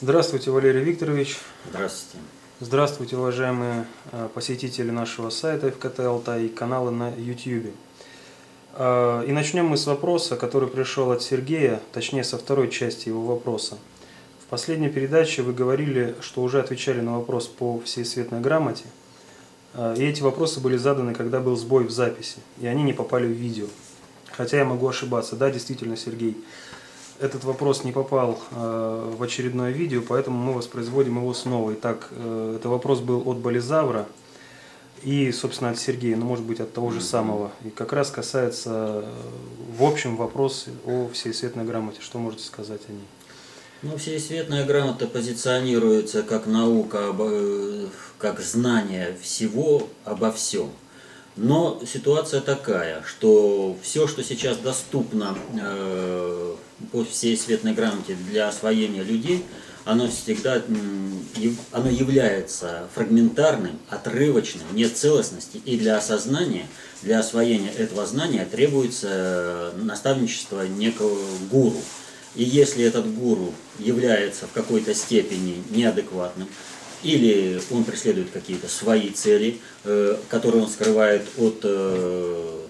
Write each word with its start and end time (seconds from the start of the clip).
Здравствуйте, 0.00 0.50
Валерий 0.50 0.82
Викторович. 0.82 1.38
Здравствуйте. 1.70 2.24
Здравствуйте, 2.60 3.16
уважаемые 3.16 3.86
э, 4.10 4.28
посетители 4.34 4.90
нашего 4.90 5.30
сайта 5.30 5.70
ФКТ 5.70 6.00
Алтай 6.00 6.46
и 6.46 6.48
канала 6.48 6.90
на 6.90 7.12
YouTube. 7.14 7.72
Э, 8.74 9.24
и 9.26 9.32
начнем 9.32 9.66
мы 9.66 9.76
с 9.76 9.86
вопроса, 9.86 10.36
который 10.36 10.68
пришел 10.68 11.12
от 11.12 11.22
Сергея, 11.22 11.80
точнее 11.92 12.24
со 12.24 12.38
второй 12.38 12.70
части 12.70 13.08
его 13.08 13.22
вопроса. 13.22 13.78
В 14.40 14.46
последней 14.46 14.88
передаче 14.88 15.42
вы 15.42 15.52
говорили, 15.52 16.16
что 16.20 16.42
уже 16.42 16.60
отвечали 16.60 17.00
на 17.00 17.18
вопрос 17.18 17.46
по 17.46 17.80
всесветной 17.80 18.40
грамоте, 18.40 18.84
э, 19.74 19.94
и 19.96 20.04
эти 20.04 20.22
вопросы 20.22 20.60
были 20.60 20.76
заданы, 20.76 21.14
когда 21.14 21.40
был 21.40 21.56
сбой 21.56 21.84
в 21.84 21.90
записи, 21.90 22.38
и 22.60 22.66
они 22.66 22.82
не 22.82 22.92
попали 22.92 23.26
в 23.26 23.36
видео. 23.36 23.66
Хотя 24.30 24.58
я 24.58 24.64
могу 24.64 24.88
ошибаться. 24.88 25.36
Да, 25.36 25.50
действительно, 25.50 25.96
Сергей, 25.96 26.36
этот 27.20 27.44
вопрос 27.44 27.84
не 27.84 27.92
попал 27.92 28.38
э, 28.50 29.14
в 29.16 29.22
очередное 29.22 29.70
видео, 29.70 30.02
поэтому 30.06 30.38
мы 30.38 30.52
воспроизводим 30.54 31.18
его 31.18 31.34
снова. 31.34 31.74
Итак, 31.74 32.08
э, 32.10 32.56
это 32.58 32.68
вопрос 32.68 33.00
был 33.00 33.28
от 33.28 33.38
Болизавра 33.38 34.06
и, 35.02 35.30
собственно, 35.32 35.70
от 35.70 35.78
Сергея, 35.78 36.16
но 36.16 36.24
может 36.24 36.44
быть 36.44 36.60
от 36.60 36.72
того 36.72 36.90
же 36.90 37.00
самого. 37.00 37.50
И 37.64 37.70
как 37.70 37.92
раз 37.92 38.10
касается, 38.10 39.02
э, 39.04 39.12
в 39.78 39.84
общем, 39.84 40.16
вопрос 40.16 40.66
о 40.86 41.08
всесветной 41.12 41.64
грамоте. 41.64 42.00
Что 42.00 42.18
можете 42.18 42.44
сказать 42.44 42.82
о 42.88 42.92
ней? 42.92 43.06
Ну, 43.82 43.96
всесветная 43.96 44.64
грамота 44.64 45.06
позиционируется 45.06 46.22
как 46.22 46.46
наука, 46.46 47.14
э, 47.18 47.86
как 48.18 48.40
знание 48.40 49.16
всего 49.20 49.88
обо 50.04 50.32
всем. 50.32 50.70
Но 51.40 51.80
ситуация 51.86 52.40
такая, 52.40 53.04
что 53.06 53.76
все, 53.80 54.08
что 54.08 54.24
сейчас 54.24 54.56
доступно 54.56 55.38
э, 55.60 56.54
по 56.90 57.04
всей 57.04 57.36
светной 57.36 57.74
грамоте 57.74 58.16
для 58.28 58.48
освоения 58.48 59.04
людей, 59.04 59.44
оно 59.84 60.08
всегда 60.08 60.60
оно 61.70 61.88
является 61.88 62.88
фрагментарным, 62.92 63.78
отрывочным, 63.88 64.66
нет 64.72 64.96
целостности, 64.96 65.60
и 65.64 65.78
для 65.78 65.96
осознания, 65.96 66.66
для 67.02 67.20
освоения 67.20 67.70
этого 67.70 68.04
знания 68.04 68.44
требуется 68.44 69.72
наставничество 69.76 70.66
некого 70.66 71.20
гуру. 71.52 71.80
И 72.34 72.42
если 72.42 72.84
этот 72.84 73.14
гуру 73.14 73.54
является 73.78 74.46
в 74.48 74.52
какой-то 74.52 74.92
степени 74.92 75.62
неадекватным, 75.70 76.48
или 77.02 77.60
он 77.70 77.84
преследует 77.84 78.30
какие-то 78.30 78.68
свои 78.68 79.10
цели, 79.10 79.60
э, 79.84 80.16
которые 80.28 80.62
он 80.64 80.68
скрывает 80.68 81.26
от 81.36 81.60
э, 81.62 82.60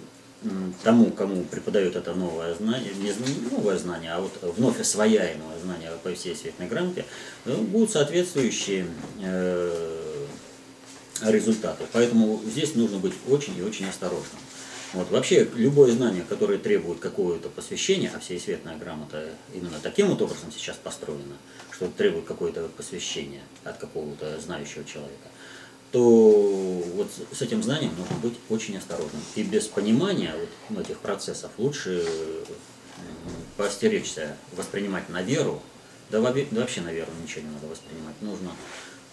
тому, 0.82 1.10
кому 1.10 1.44
преподает 1.44 1.96
это 1.96 2.14
новое 2.14 2.54
знание, 2.54 2.92
не 2.94 3.12
новое 3.50 3.78
знание, 3.78 4.12
а 4.12 4.20
вот 4.20 4.32
вновь 4.56 4.80
освояемое 4.80 5.58
знание 5.62 5.90
по 6.02 6.12
всей 6.14 6.36
светной 6.36 6.68
грамоте, 6.68 7.04
э, 7.44 7.54
будут 7.54 7.90
соответствующие 7.90 8.86
результаты. 11.20 11.84
Поэтому 11.92 12.40
здесь 12.46 12.76
нужно 12.76 12.98
быть 12.98 13.14
очень 13.28 13.58
и 13.58 13.62
очень 13.62 13.88
осторожным. 13.88 14.38
Вот. 14.92 15.10
Вообще, 15.10 15.46
любое 15.54 15.92
знание, 15.92 16.24
которое 16.26 16.58
требует 16.58 16.98
какого-то 16.98 17.50
посвящения, 17.50 18.10
а 18.14 18.20
всеесветная 18.20 18.76
грамота 18.76 19.30
именно 19.52 19.78
таким 19.82 20.08
вот 20.08 20.22
образом 20.22 20.50
сейчас 20.50 20.76
построена, 20.76 21.36
что 21.78 21.86
требует 21.86 22.24
какое-то 22.24 22.68
посвящение 22.76 23.42
от 23.62 23.78
какого-то 23.78 24.40
знающего 24.40 24.84
человека, 24.84 25.28
то 25.92 26.02
вот 26.02 27.08
с 27.32 27.40
этим 27.40 27.62
знанием 27.62 27.92
нужно 27.96 28.16
быть 28.16 28.34
очень 28.48 28.76
осторожным. 28.76 29.22
И 29.36 29.44
без 29.44 29.68
понимания 29.68 30.34
вот 30.70 30.84
этих 30.84 30.98
процессов 30.98 31.52
лучше 31.56 32.04
поостеречься 33.56 34.36
воспринимать 34.56 35.08
на 35.08 35.22
веру, 35.22 35.62
да 36.10 36.20
вообще 36.20 36.80
на 36.80 36.92
веру 36.92 37.12
ничего 37.22 37.42
не 37.42 37.54
надо 37.54 37.68
воспринимать, 37.68 38.20
нужно 38.22 38.50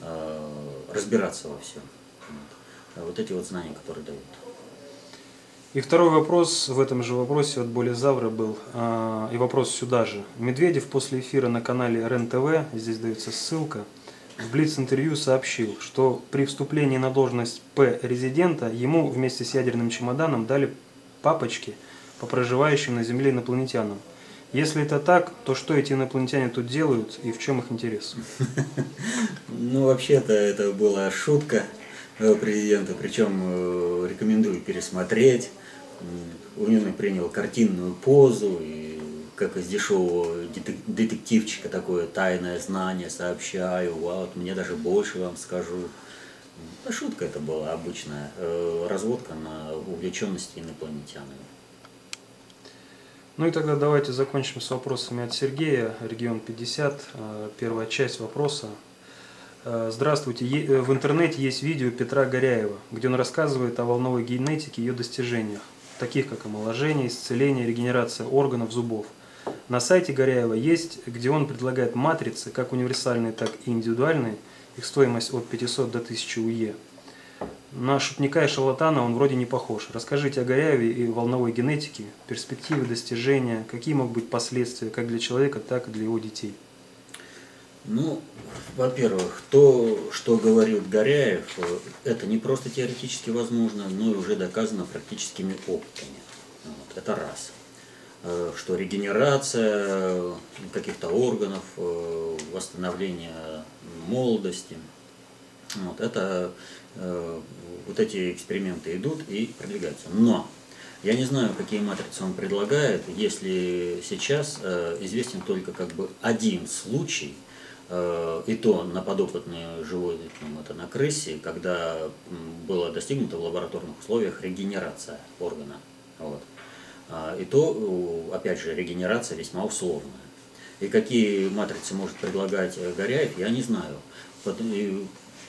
э, 0.02 0.72
разбираться 0.92 1.50
во 1.50 1.60
всем. 1.60 1.84
Вот. 2.96 3.06
вот 3.06 3.20
эти 3.20 3.32
вот 3.32 3.46
знания, 3.46 3.76
которые 3.76 4.04
дают. 4.06 4.24
И 5.76 5.82
второй 5.82 6.10
вопрос 6.10 6.70
в 6.70 6.80
этом 6.80 7.04
же 7.04 7.16
вопросе 7.16 7.60
от 7.60 7.68
Болезавра 7.68 8.30
был, 8.30 8.58
а, 8.72 9.30
и 9.34 9.36
вопрос 9.36 9.72
сюда 9.72 10.06
же. 10.06 10.24
Медведев 10.40 10.86
после 10.86 11.20
эфира 11.20 11.50
на 11.50 11.60
канале 11.60 12.08
РЕН-ТВ, 12.08 12.74
здесь 12.74 12.98
дается 12.98 13.30
ссылка, 13.34 13.84
в 14.38 14.50
Блиц-интервью 14.54 15.18
сообщил, 15.18 15.76
что 15.82 16.24
при 16.32 16.46
вступлении 16.46 16.98
на 16.98 17.10
должность 17.10 17.62
П-резидента 17.76 18.70
ему 18.70 19.10
вместе 19.10 19.44
с 19.44 19.54
ядерным 19.54 19.90
чемоданом 19.90 20.46
дали 20.46 20.74
папочки 21.22 21.74
по 22.22 22.26
проживающим 22.26 22.96
на 22.96 23.04
Земле 23.04 23.32
инопланетянам. 23.32 24.00
Если 24.54 24.82
это 24.82 24.98
так, 25.02 25.34
то 25.44 25.56
что 25.56 25.74
эти 25.74 25.92
инопланетяне 25.92 26.48
тут 26.48 26.68
делают 26.68 27.20
и 27.22 27.34
в 27.34 27.38
чем 27.38 27.60
их 27.60 27.66
интерес? 27.70 28.16
Ну, 29.50 29.88
вообще-то 29.88 30.32
это 30.32 30.72
была 30.72 31.12
шутка 31.12 31.64
э, 32.20 32.34
президента, 32.36 32.94
причем 32.94 33.42
э, 33.44 34.08
рекомендую 34.10 34.62
пересмотреть. 34.62 35.50
Умелый 36.58 36.94
принял 36.94 37.30
картинную 37.30 37.94
позу, 37.94 38.60
и 38.62 38.86
как 39.36 39.58
из 39.58 39.68
дешевого 39.68 40.44
детективчика 40.88 41.70
такое 41.70 42.08
тайное 42.08 42.60
знание 42.60 43.10
сообщаю, 43.10 43.96
вот, 43.96 44.36
мне 44.36 44.56
даже 44.56 44.76
больше 44.76 45.20
вам 45.20 45.38
скажу. 45.38 45.90
Да, 46.86 46.92
шутка 46.92 47.26
это 47.26 47.40
была 47.40 47.74
обычная, 47.74 48.32
э, 48.38 48.88
разводка 48.90 49.34
на 49.34 49.74
увлеченности 49.74 50.60
инопланетянами. 50.60 51.34
Ну 53.36 53.48
и 53.48 53.52
тогда 53.52 53.76
давайте 53.76 54.14
закончим 54.14 54.62
с 54.62 54.70
вопросами 54.70 55.26
от 55.26 55.34
Сергея, 55.34 55.94
регион 56.00 56.40
50, 56.40 57.02
э, 57.16 57.50
первая 57.60 57.88
часть 57.88 58.22
вопроса. 58.22 58.68
Э, 59.66 59.92
здравствуйте, 59.92 60.46
в 60.46 60.94
интернете 60.94 61.42
есть 61.42 61.62
видео 61.62 61.92
Петра 61.92 62.24
Горяева, 62.24 62.78
где 62.92 63.10
он 63.10 63.16
рассказывает 63.16 63.78
о 63.82 63.84
волновой 63.84 64.24
генетике 64.24 64.82
и 64.82 64.86
ее 64.86 64.94
достижениях 64.94 65.62
таких 66.00 66.30
как 66.30 66.46
омоложение, 66.46 67.08
исцеление, 67.08 67.68
регенерация 67.68 68.28
органов, 68.28 68.72
зубов. 68.72 69.06
На 69.70 69.80
сайте 69.80 70.14
Горяева 70.14 70.54
есть, 70.54 71.00
где 71.08 71.30
он 71.30 71.48
предлагает 71.48 71.96
матрицы, 71.96 72.50
как 72.50 72.72
универсальные, 72.74 73.32
так 73.32 73.52
и 73.66 73.72
индивидуальные, 73.72 74.36
их 74.78 74.86
стоимость 74.86 75.34
от 75.34 75.48
500 75.48 75.92
до 75.92 76.00
1000 76.00 76.42
УЕ. 76.42 76.76
На 77.72 78.00
шутника 78.00 78.44
и 78.44 78.48
шарлатана 78.48 79.04
он 79.04 79.16
вроде 79.16 79.36
не 79.36 79.46
похож. 79.46 79.90
Расскажите 79.92 80.42
о 80.42 80.46
Горяеве 80.46 80.92
и 80.92 81.08
волновой 81.08 81.52
генетике, 81.52 82.06
перспективы 82.28 82.86
достижения, 82.86 83.66
какие 83.70 83.94
могут 83.94 84.14
быть 84.14 84.30
последствия 84.30 84.90
как 84.90 85.08
для 85.08 85.20
человека, 85.20 85.60
так 85.60 85.88
и 85.88 85.92
для 85.92 86.06
его 86.06 86.18
детей. 86.18 86.54
Ну, 87.88 88.22
во-первых, 88.78 89.44
то, 89.52 90.10
что 90.12 90.38
говорит 90.38 90.90
Горяев, 90.90 91.46
это 92.04 92.26
не 92.26 92.38
просто 92.38 92.70
теоретически 92.70 93.30
возможно, 93.30 93.88
но 93.90 94.12
и 94.12 94.16
уже 94.16 94.36
доказано 94.36 94.86
практическими 94.86 95.56
опытами. 95.68 96.20
Вот, 96.66 96.98
это 96.98 97.16
раз. 97.16 97.52
Э, 98.24 98.52
что 98.58 98.76
регенерация 98.76 100.34
каких-то 100.74 101.10
органов, 101.10 101.64
э, 101.78 102.38
восстановление 102.52 103.64
молодости, 104.08 104.78
вот, 105.76 106.02
это 106.02 106.52
э, 106.96 107.42
вот 107.86 108.00
эти 108.00 108.32
эксперименты 108.32 108.96
идут 108.96 109.22
и 109.30 109.54
продвигаются. 109.60 110.08
Но 110.12 110.50
я 111.04 111.14
не 111.14 111.26
знаю, 111.26 111.54
какие 111.56 111.82
матрицы 111.82 112.24
он 112.24 112.34
предлагает, 112.34 113.04
если 113.16 114.02
сейчас 114.04 114.60
известен 115.02 115.42
только 115.42 115.72
как 115.72 115.90
бы 115.90 116.10
один 116.22 116.68
случай– 116.68 117.36
Э, 117.45 117.45
и 117.90 118.56
то 118.56 118.84
на 118.84 119.02
подопытной 119.02 119.84
животном, 119.84 120.60
это 120.60 120.74
на 120.74 120.88
крысе, 120.88 121.38
когда 121.42 122.10
было 122.68 122.92
достигнуто 122.92 123.38
в 123.38 123.44
лабораторных 123.44 124.00
условиях 124.00 124.42
регенерация 124.42 125.20
органа. 125.40 125.78
Вот. 126.18 126.42
А, 127.10 127.38
и 127.38 127.46
то, 127.46 128.32
опять 128.34 128.60
же, 128.60 128.74
регенерация 128.74 129.38
весьма 129.38 129.64
условная. 129.64 130.12
И 130.80 130.88
какие 130.88 131.48
матрицы 131.50 131.94
может 131.94 132.16
предлагать 132.18 132.78
Горяев, 132.98 133.38
я 133.38 133.50
не 133.50 133.62
знаю. 133.62 133.98
По 134.44 134.52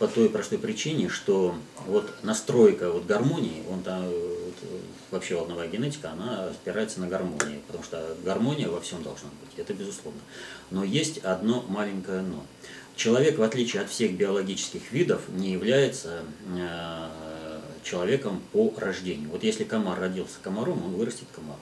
той 0.07 0.29
простой 0.29 0.59
причине, 0.59 1.09
что 1.09 1.55
вот 1.87 2.13
настройка 2.23 2.93
вот 2.93 3.07
гармонии, 3.07 3.63
он 3.71 3.83
там, 3.83 4.05
вот, 4.05 4.36
вообще 5.17 5.35
волновая 5.35 5.69
генетика, 5.69 6.13
она 6.13 6.47
опирается 6.47 7.01
на 7.01 7.09
гармонии, 7.09 7.61
потому 7.67 7.85
что 7.85 8.17
гармония 8.25 8.69
во 8.69 8.81
всем 8.81 9.03
должна 9.03 9.29
быть, 9.41 9.59
это 9.59 9.75
безусловно. 9.75 10.21
Но 10.71 10.85
есть 10.85 11.19
одно 11.19 11.65
маленькое 11.69 12.23
но. 12.23 12.45
Человек, 12.95 13.39
в 13.39 13.43
отличие 13.43 13.83
от 13.83 13.91
всех 13.91 14.13
биологических 14.13 14.91
видов, 14.91 15.23
не 15.29 15.53
является 15.53 16.23
э, 16.57 17.09
человеком 17.83 18.41
по 18.53 18.73
рождению. 18.79 19.29
Вот 19.29 19.45
если 19.45 19.65
комар 19.65 20.01
родился 20.01 20.37
комаром, 20.43 20.83
он 20.83 20.93
вырастет 20.95 21.27
комаром. 21.35 21.61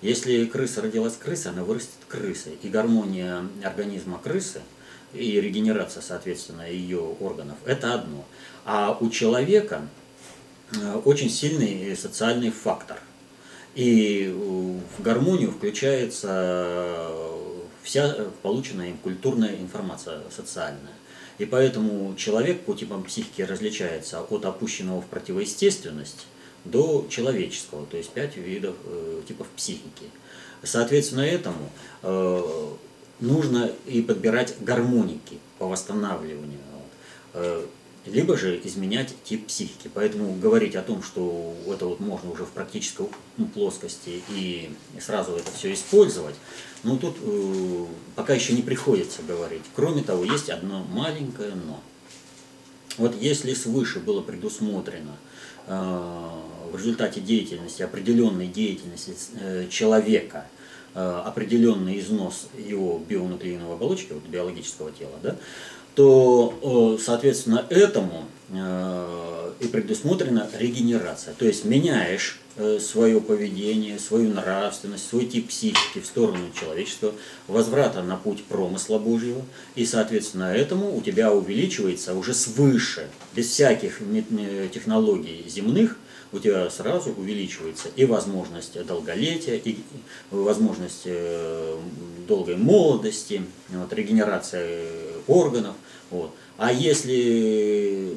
Если 0.00 0.46
крыса 0.46 0.80
родилась 0.80 1.16
крысой, 1.16 1.52
она 1.52 1.62
вырастет 1.62 1.90
крысой. 2.08 2.58
И 2.62 2.68
гармония 2.68 3.44
организма 3.62 4.18
крысы– 4.18 4.62
и 5.14 5.40
регенерация, 5.40 6.02
соответственно, 6.02 6.62
ее 6.70 7.00
органов, 7.20 7.56
это 7.66 7.94
одно. 7.94 8.24
А 8.64 8.96
у 8.98 9.10
человека 9.10 9.82
очень 11.04 11.30
сильный 11.30 11.96
социальный 11.96 12.50
фактор. 12.50 12.98
И 13.74 14.30
в 14.34 15.02
гармонию 15.02 15.50
включается 15.50 17.08
вся 17.82 18.26
полученная 18.42 18.90
им 18.90 18.98
культурная 18.98 19.56
информация 19.56 20.20
социальная. 20.30 20.92
И 21.38 21.44
поэтому 21.44 22.14
человек 22.16 22.60
по 22.60 22.74
типам 22.74 23.02
психики 23.04 23.42
различается 23.42 24.22
от 24.22 24.44
опущенного 24.44 25.00
в 25.00 25.06
противоестественность 25.06 26.26
до 26.64 27.06
человеческого, 27.08 27.86
то 27.86 27.96
есть 27.96 28.10
пять 28.10 28.36
видов 28.36 28.76
э, 28.84 29.22
типов 29.26 29.48
психики. 29.56 30.04
Соответственно, 30.62 31.22
этому 31.22 31.70
э, 32.02 32.68
нужно 33.20 33.72
и 33.86 34.02
подбирать 34.02 34.54
гармоники 34.60 35.38
по 35.58 35.66
восстанавливанию. 35.66 36.60
Э, 37.34 37.66
либо 38.06 38.36
же 38.36 38.60
изменять 38.64 39.14
тип 39.24 39.46
психики. 39.46 39.90
Поэтому 39.92 40.34
говорить 40.34 40.74
о 40.74 40.82
том, 40.82 41.02
что 41.02 41.54
это 41.68 41.86
вот 41.86 42.00
можно 42.00 42.30
уже 42.30 42.44
в 42.44 42.50
практической 42.50 43.06
плоскости 43.54 44.22
и 44.30 44.70
сразу 45.00 45.32
это 45.32 45.50
все 45.52 45.72
использовать, 45.72 46.34
ну 46.82 46.96
тут 46.96 47.16
э, 47.22 47.86
пока 48.16 48.34
еще 48.34 48.54
не 48.54 48.62
приходится 48.62 49.22
говорить. 49.22 49.62
Кроме 49.74 50.02
того, 50.02 50.24
есть 50.24 50.50
одно 50.50 50.84
маленькое 50.84 51.54
но. 51.54 51.80
Вот 52.98 53.14
если 53.20 53.54
свыше 53.54 54.00
было 54.00 54.20
предусмотрено 54.20 55.16
э, 55.66 55.72
в 56.72 56.76
результате 56.76 57.20
деятельности, 57.20 57.82
определенной 57.82 58.48
деятельности 58.48 59.14
э, 59.40 59.68
человека, 59.70 60.46
э, 60.94 61.22
определенный 61.24 62.00
износ 62.00 62.48
его 62.58 62.98
бионуклеиновой 62.98 63.76
оболочки, 63.76 64.12
вот 64.12 64.24
биологического 64.24 64.90
тела, 64.92 65.18
да, 65.22 65.36
то, 65.94 66.98
соответственно, 67.02 67.66
этому 67.68 68.24
э, 68.50 69.52
и 69.60 69.66
предусмотрена 69.66 70.48
регенерация. 70.58 71.34
То 71.34 71.44
есть 71.44 71.64
меняешь 71.64 72.40
э, 72.56 72.78
свое 72.80 73.20
поведение, 73.20 73.98
свою 73.98 74.30
нравственность, 74.30 75.08
свой 75.08 75.26
тип 75.26 75.48
психики 75.48 76.00
в 76.00 76.06
сторону 76.06 76.50
человечества, 76.58 77.12
возврата 77.46 78.02
на 78.02 78.16
путь 78.16 78.44
промысла 78.44 78.98
Божьего, 78.98 79.42
и, 79.74 79.84
соответственно, 79.86 80.54
этому 80.54 80.96
у 80.96 81.00
тебя 81.02 81.32
увеличивается 81.32 82.14
уже 82.14 82.34
свыше, 82.34 83.08
без 83.34 83.48
всяких 83.48 84.00
технологий 84.72 85.44
земных, 85.48 85.96
у 86.32 86.38
тебя 86.38 86.70
сразу 86.70 87.10
увеличивается 87.10 87.88
и 87.94 88.06
возможность 88.06 88.82
долголетия, 88.86 89.56
и 89.56 89.76
возможность 90.30 91.02
э, 91.04 91.76
долгой 92.26 92.56
молодости, 92.56 93.42
вот, 93.68 93.92
регенерация 93.92 94.86
органов. 95.26 95.74
Вот. 96.12 96.34
А 96.58 96.70
если 96.70 98.14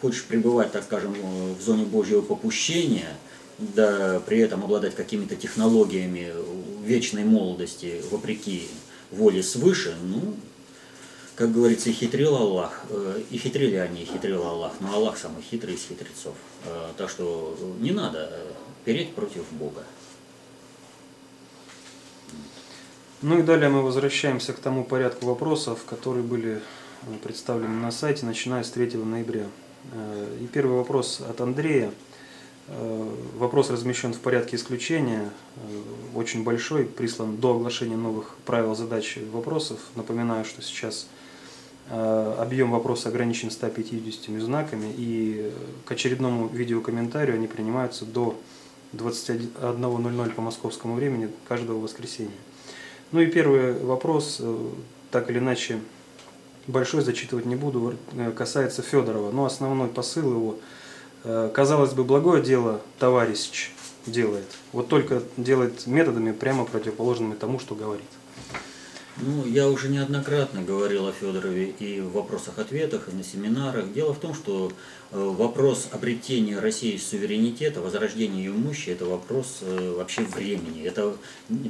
хочешь 0.00 0.24
пребывать, 0.24 0.72
так 0.72 0.82
скажем, 0.82 1.14
в 1.54 1.62
зоне 1.62 1.84
Божьего 1.84 2.22
попущения, 2.22 3.16
да 3.58 4.20
при 4.26 4.38
этом 4.38 4.64
обладать 4.64 4.94
какими-то 4.94 5.36
технологиями 5.36 6.32
вечной 6.84 7.24
молодости 7.24 8.02
вопреки 8.10 8.66
воле 9.10 9.42
свыше, 9.42 9.94
ну, 10.02 10.34
как 11.36 11.52
говорится, 11.52 11.90
и 11.90 11.92
хитрил 11.92 12.34
Аллах, 12.34 12.82
э, 12.88 13.22
и 13.30 13.36
хитрили 13.36 13.76
они, 13.76 14.02
и 14.02 14.06
хитрил 14.06 14.42
Аллах, 14.46 14.72
но 14.80 14.94
Аллах 14.94 15.18
самый 15.18 15.42
хитрый 15.42 15.74
из 15.74 15.82
хитрецов. 15.82 16.34
Э, 16.64 16.88
так 16.96 17.10
что 17.10 17.56
не 17.78 17.90
надо 17.90 18.30
переть 18.84 19.14
против 19.14 19.44
Бога. 19.52 19.84
Ну 23.20 23.38
и 23.38 23.42
далее 23.42 23.68
мы 23.68 23.82
возвращаемся 23.82 24.52
к 24.52 24.58
тому 24.58 24.82
порядку 24.82 25.26
вопросов, 25.26 25.84
которые 25.84 26.24
были 26.24 26.60
представлены 27.22 27.80
на 27.80 27.90
сайте, 27.90 28.26
начиная 28.26 28.62
с 28.62 28.70
3 28.70 28.96
ноября. 28.96 29.46
И 30.40 30.46
первый 30.52 30.76
вопрос 30.76 31.20
от 31.20 31.40
Андрея. 31.40 31.90
Вопрос 33.36 33.70
размещен 33.70 34.14
в 34.14 34.20
порядке 34.20 34.56
исключения, 34.56 35.30
очень 36.14 36.44
большой, 36.44 36.84
прислан 36.84 37.36
до 37.36 37.56
оглашения 37.56 37.96
новых 37.96 38.36
правил 38.46 38.74
задач 38.76 39.16
и 39.16 39.24
вопросов. 39.24 39.80
Напоминаю, 39.96 40.44
что 40.44 40.62
сейчас 40.62 41.08
Э, 41.94 42.36
объем 42.38 42.70
вопроса 42.70 43.08
ограничен 43.08 43.50
150 43.50 44.40
знаками, 44.40 44.92
и 44.96 45.52
к 45.84 45.92
очередному 45.92 46.48
видеокомментарию 46.48 47.36
они 47.36 47.46
принимаются 47.46 48.04
до 48.04 48.38
21.00 48.92 50.30
по 50.30 50.42
московскому 50.42 50.94
времени 50.94 51.28
каждого 51.46 51.80
воскресенья. 51.80 52.30
Ну 53.10 53.20
и 53.20 53.26
первый 53.26 53.74
вопрос, 53.74 54.38
э, 54.40 54.70
так 55.10 55.28
или 55.30 55.38
иначе, 55.38 55.80
большой 56.66 57.02
зачитывать 57.02 57.46
не 57.46 57.56
буду, 57.56 57.94
э, 58.12 58.32
касается 58.32 58.82
Федорова. 58.82 59.30
Но 59.30 59.44
основной 59.44 59.88
посыл 59.88 60.30
его, 60.30 60.56
казалось 61.54 61.92
бы, 61.92 62.02
благое 62.02 62.42
дело 62.42 62.80
товарищ 62.98 63.70
делает. 64.06 64.46
Вот 64.72 64.88
только 64.88 65.22
делает 65.36 65.86
методами 65.86 66.32
прямо 66.32 66.64
противоположными 66.64 67.34
тому, 67.34 67.60
что 67.60 67.74
говорит. 67.74 68.08
Ну, 69.18 69.46
я 69.46 69.68
уже 69.68 69.88
неоднократно 69.88 70.62
говорил 70.62 71.06
о 71.06 71.12
Федорове 71.12 71.74
и 71.78 72.00
в 72.00 72.12
вопросах-ответах, 72.12 73.10
и 73.10 73.14
на 73.14 73.22
семинарах. 73.22 73.92
Дело 73.92 74.14
в 74.14 74.18
том, 74.18 74.34
что 74.34 74.72
э, 75.10 75.18
вопрос 75.18 75.88
обретения 75.92 76.58
России 76.58 76.96
суверенитета, 76.96 77.82
возрождения 77.82 78.38
ее 78.38 78.52
мощи, 78.52 78.88
это 78.88 79.04
вопрос 79.04 79.58
э, 79.60 79.94
вообще 79.98 80.22
времени. 80.22 80.82
Это 80.84 81.14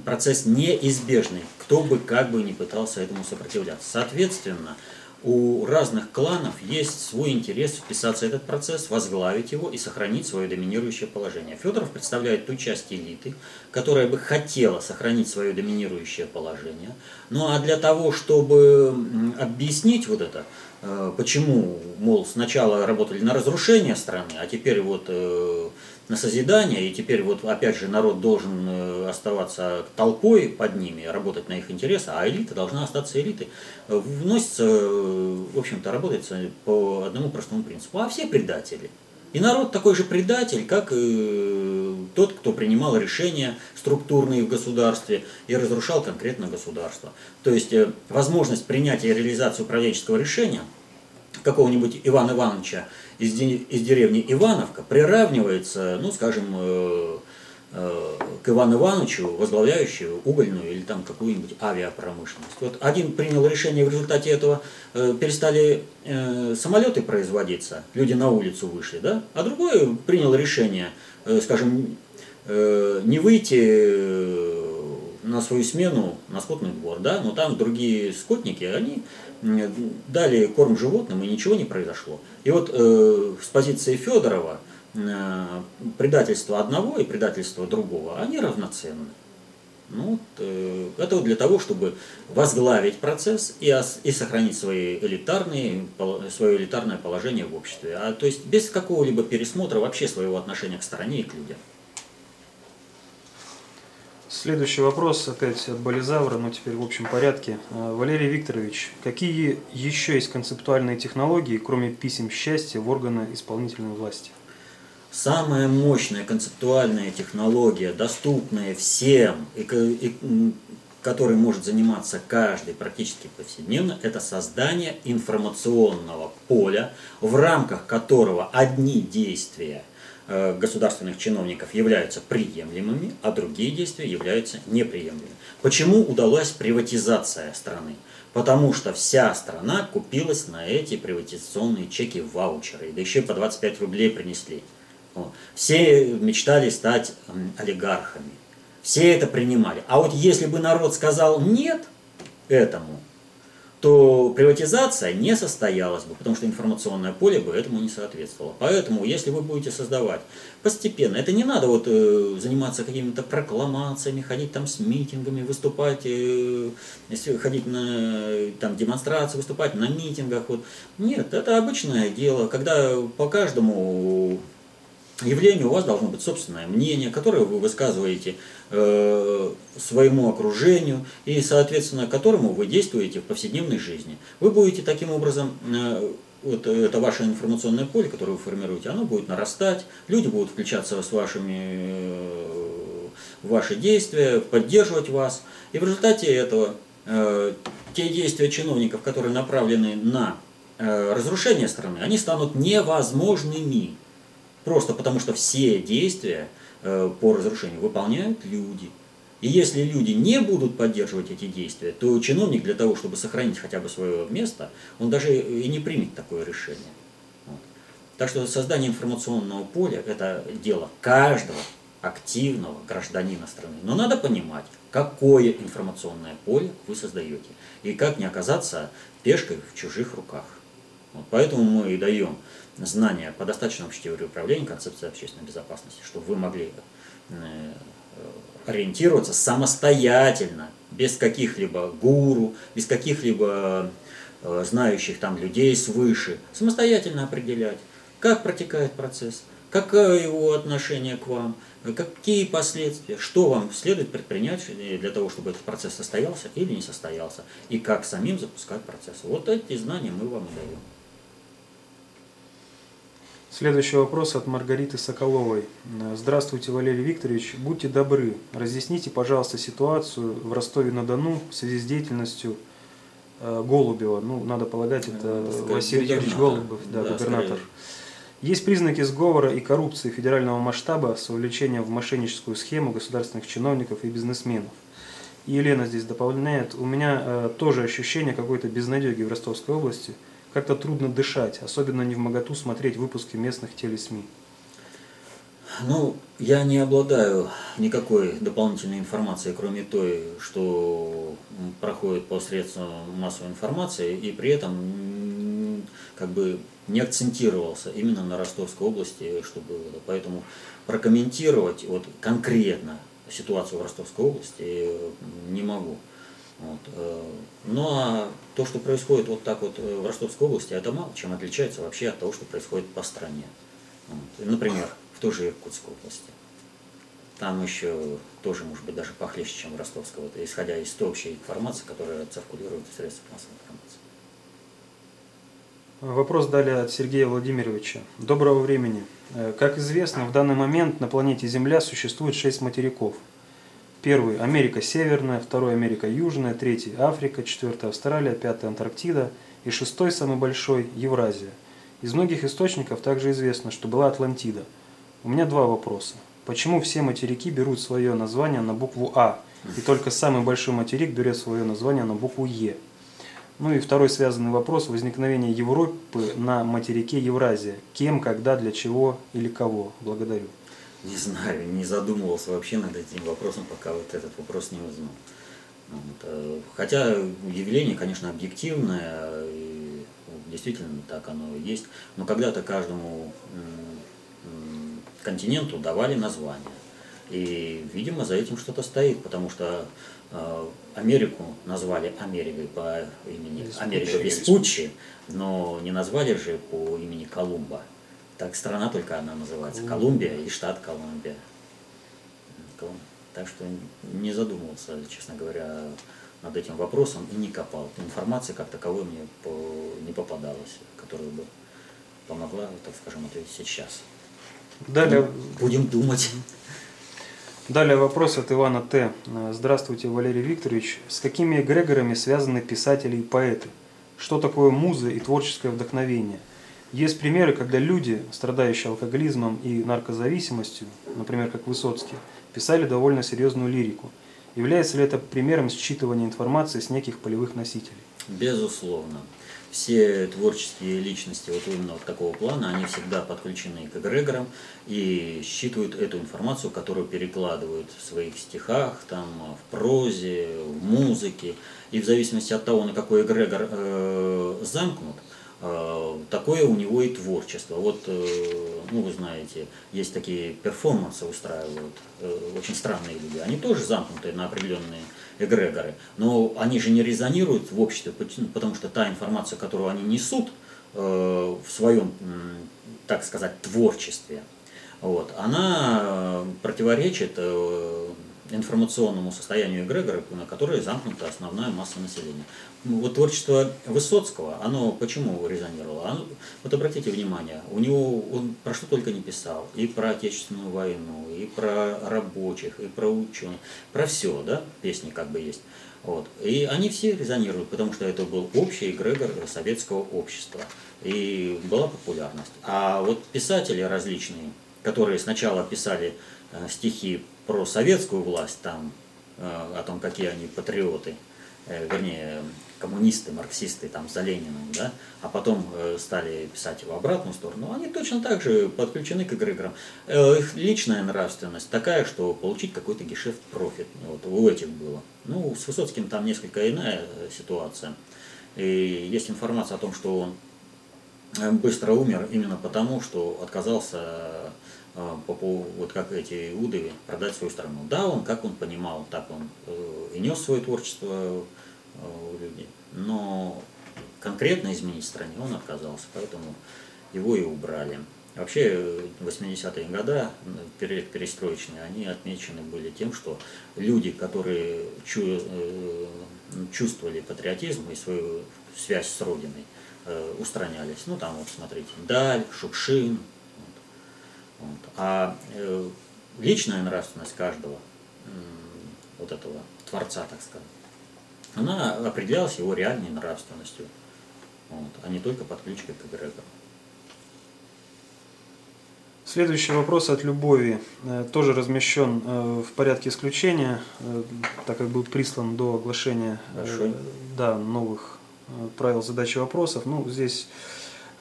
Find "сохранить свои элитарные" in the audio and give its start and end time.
94.13-95.87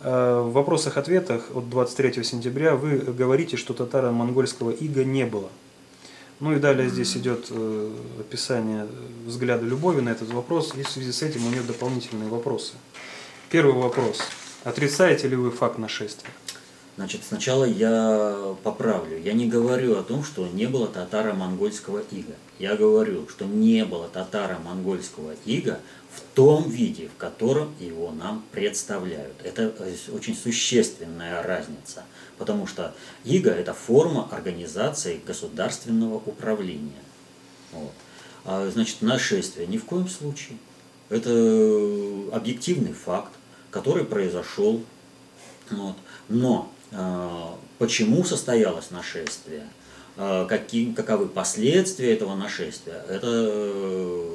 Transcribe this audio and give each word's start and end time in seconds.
в 0.04 0.52
вопросах-ответах 0.52 1.44
от 1.54 1.70
23 1.70 2.24
сентября 2.24 2.76
вы 2.76 2.98
говорите, 2.98 3.58
что 3.58 3.74
татаро-монгольского 3.74 4.72
ига 4.72 5.04
не 5.04 5.26
было. 5.26 5.50
Ну 6.42 6.54
и 6.54 6.60
далее 6.60 6.90
здесь 6.90 7.16
идет 7.16 7.48
э, 7.52 7.92
описание 8.20 8.88
взгляда 9.28 9.64
Любови 9.64 10.02
на 10.02 10.10
этот 10.10 10.34
вопрос, 10.34 10.74
и 10.76 10.82
в 10.82 10.90
связи 10.90 11.12
с 11.12 11.22
этим 11.22 11.46
у 11.46 11.52
нее 11.52 11.62
дополнительные 11.62 12.30
вопросы. 12.30 12.74
Первый 13.52 13.76
вопрос. 13.76 14.22
Отрицаете 14.64 15.28
ли 15.28 15.36
вы 15.36 15.52
факт 15.52 15.78
нашествия? 15.78 16.32
Значит, 16.98 17.22
сначала 17.28 17.64
я 17.64 18.56
поправлю. 18.64 19.22
Я 19.22 19.34
не 19.34 19.48
говорю 19.48 19.98
о 20.00 20.04
том, 20.04 20.24
что 20.24 20.48
не 20.48 20.66
было 20.66 20.88
татаро-монгольского 20.88 22.02
ига. 22.10 22.34
Я 22.58 22.76
говорю, 22.76 23.30
что 23.30 23.46
не 23.46 23.86
было 23.86 24.08
татаро-монгольского 24.08 25.36
ига 25.46 25.80
в 26.14 26.36
том 26.36 26.70
виде, 26.70 27.08
в 27.08 27.18
котором 27.18 27.74
его 27.80 28.12
нам 28.12 28.44
представляют. 28.52 29.36
Это 29.44 29.74
э, 29.80 29.96
очень 30.14 30.36
существенная 30.36 31.42
разница, 31.42 32.04
потому 32.38 32.68
что 32.68 32.94
ИГА– 33.24 33.52
это 33.52 33.74
форма 33.74 34.28
организации 34.32 35.22
государственного 35.26 36.16
управления. 36.16 37.04
Вот. 37.72 37.92
А, 38.44 38.70
значит, 38.70 39.02
нашествие 39.02 39.68
ни 39.68 39.78
в 39.78 39.86
коем 39.86 40.10
случае. 40.10 40.58
Это 41.10 41.30
объективный 42.34 42.94
факт, 42.94 43.32
который 43.70 44.04
произошел. 44.04 44.84
Вот. 45.70 45.96
Но 46.28 46.72
а, 46.92 47.58
почему 47.78 48.24
состоялось 48.26 48.92
нашествие, 48.92 49.68
какие, 50.18 50.92
каковы 50.94 51.28
последствия 51.28 52.14
этого 52.14 52.36
нашествия, 52.36 53.02
это 53.08 53.28
э, 53.28 54.31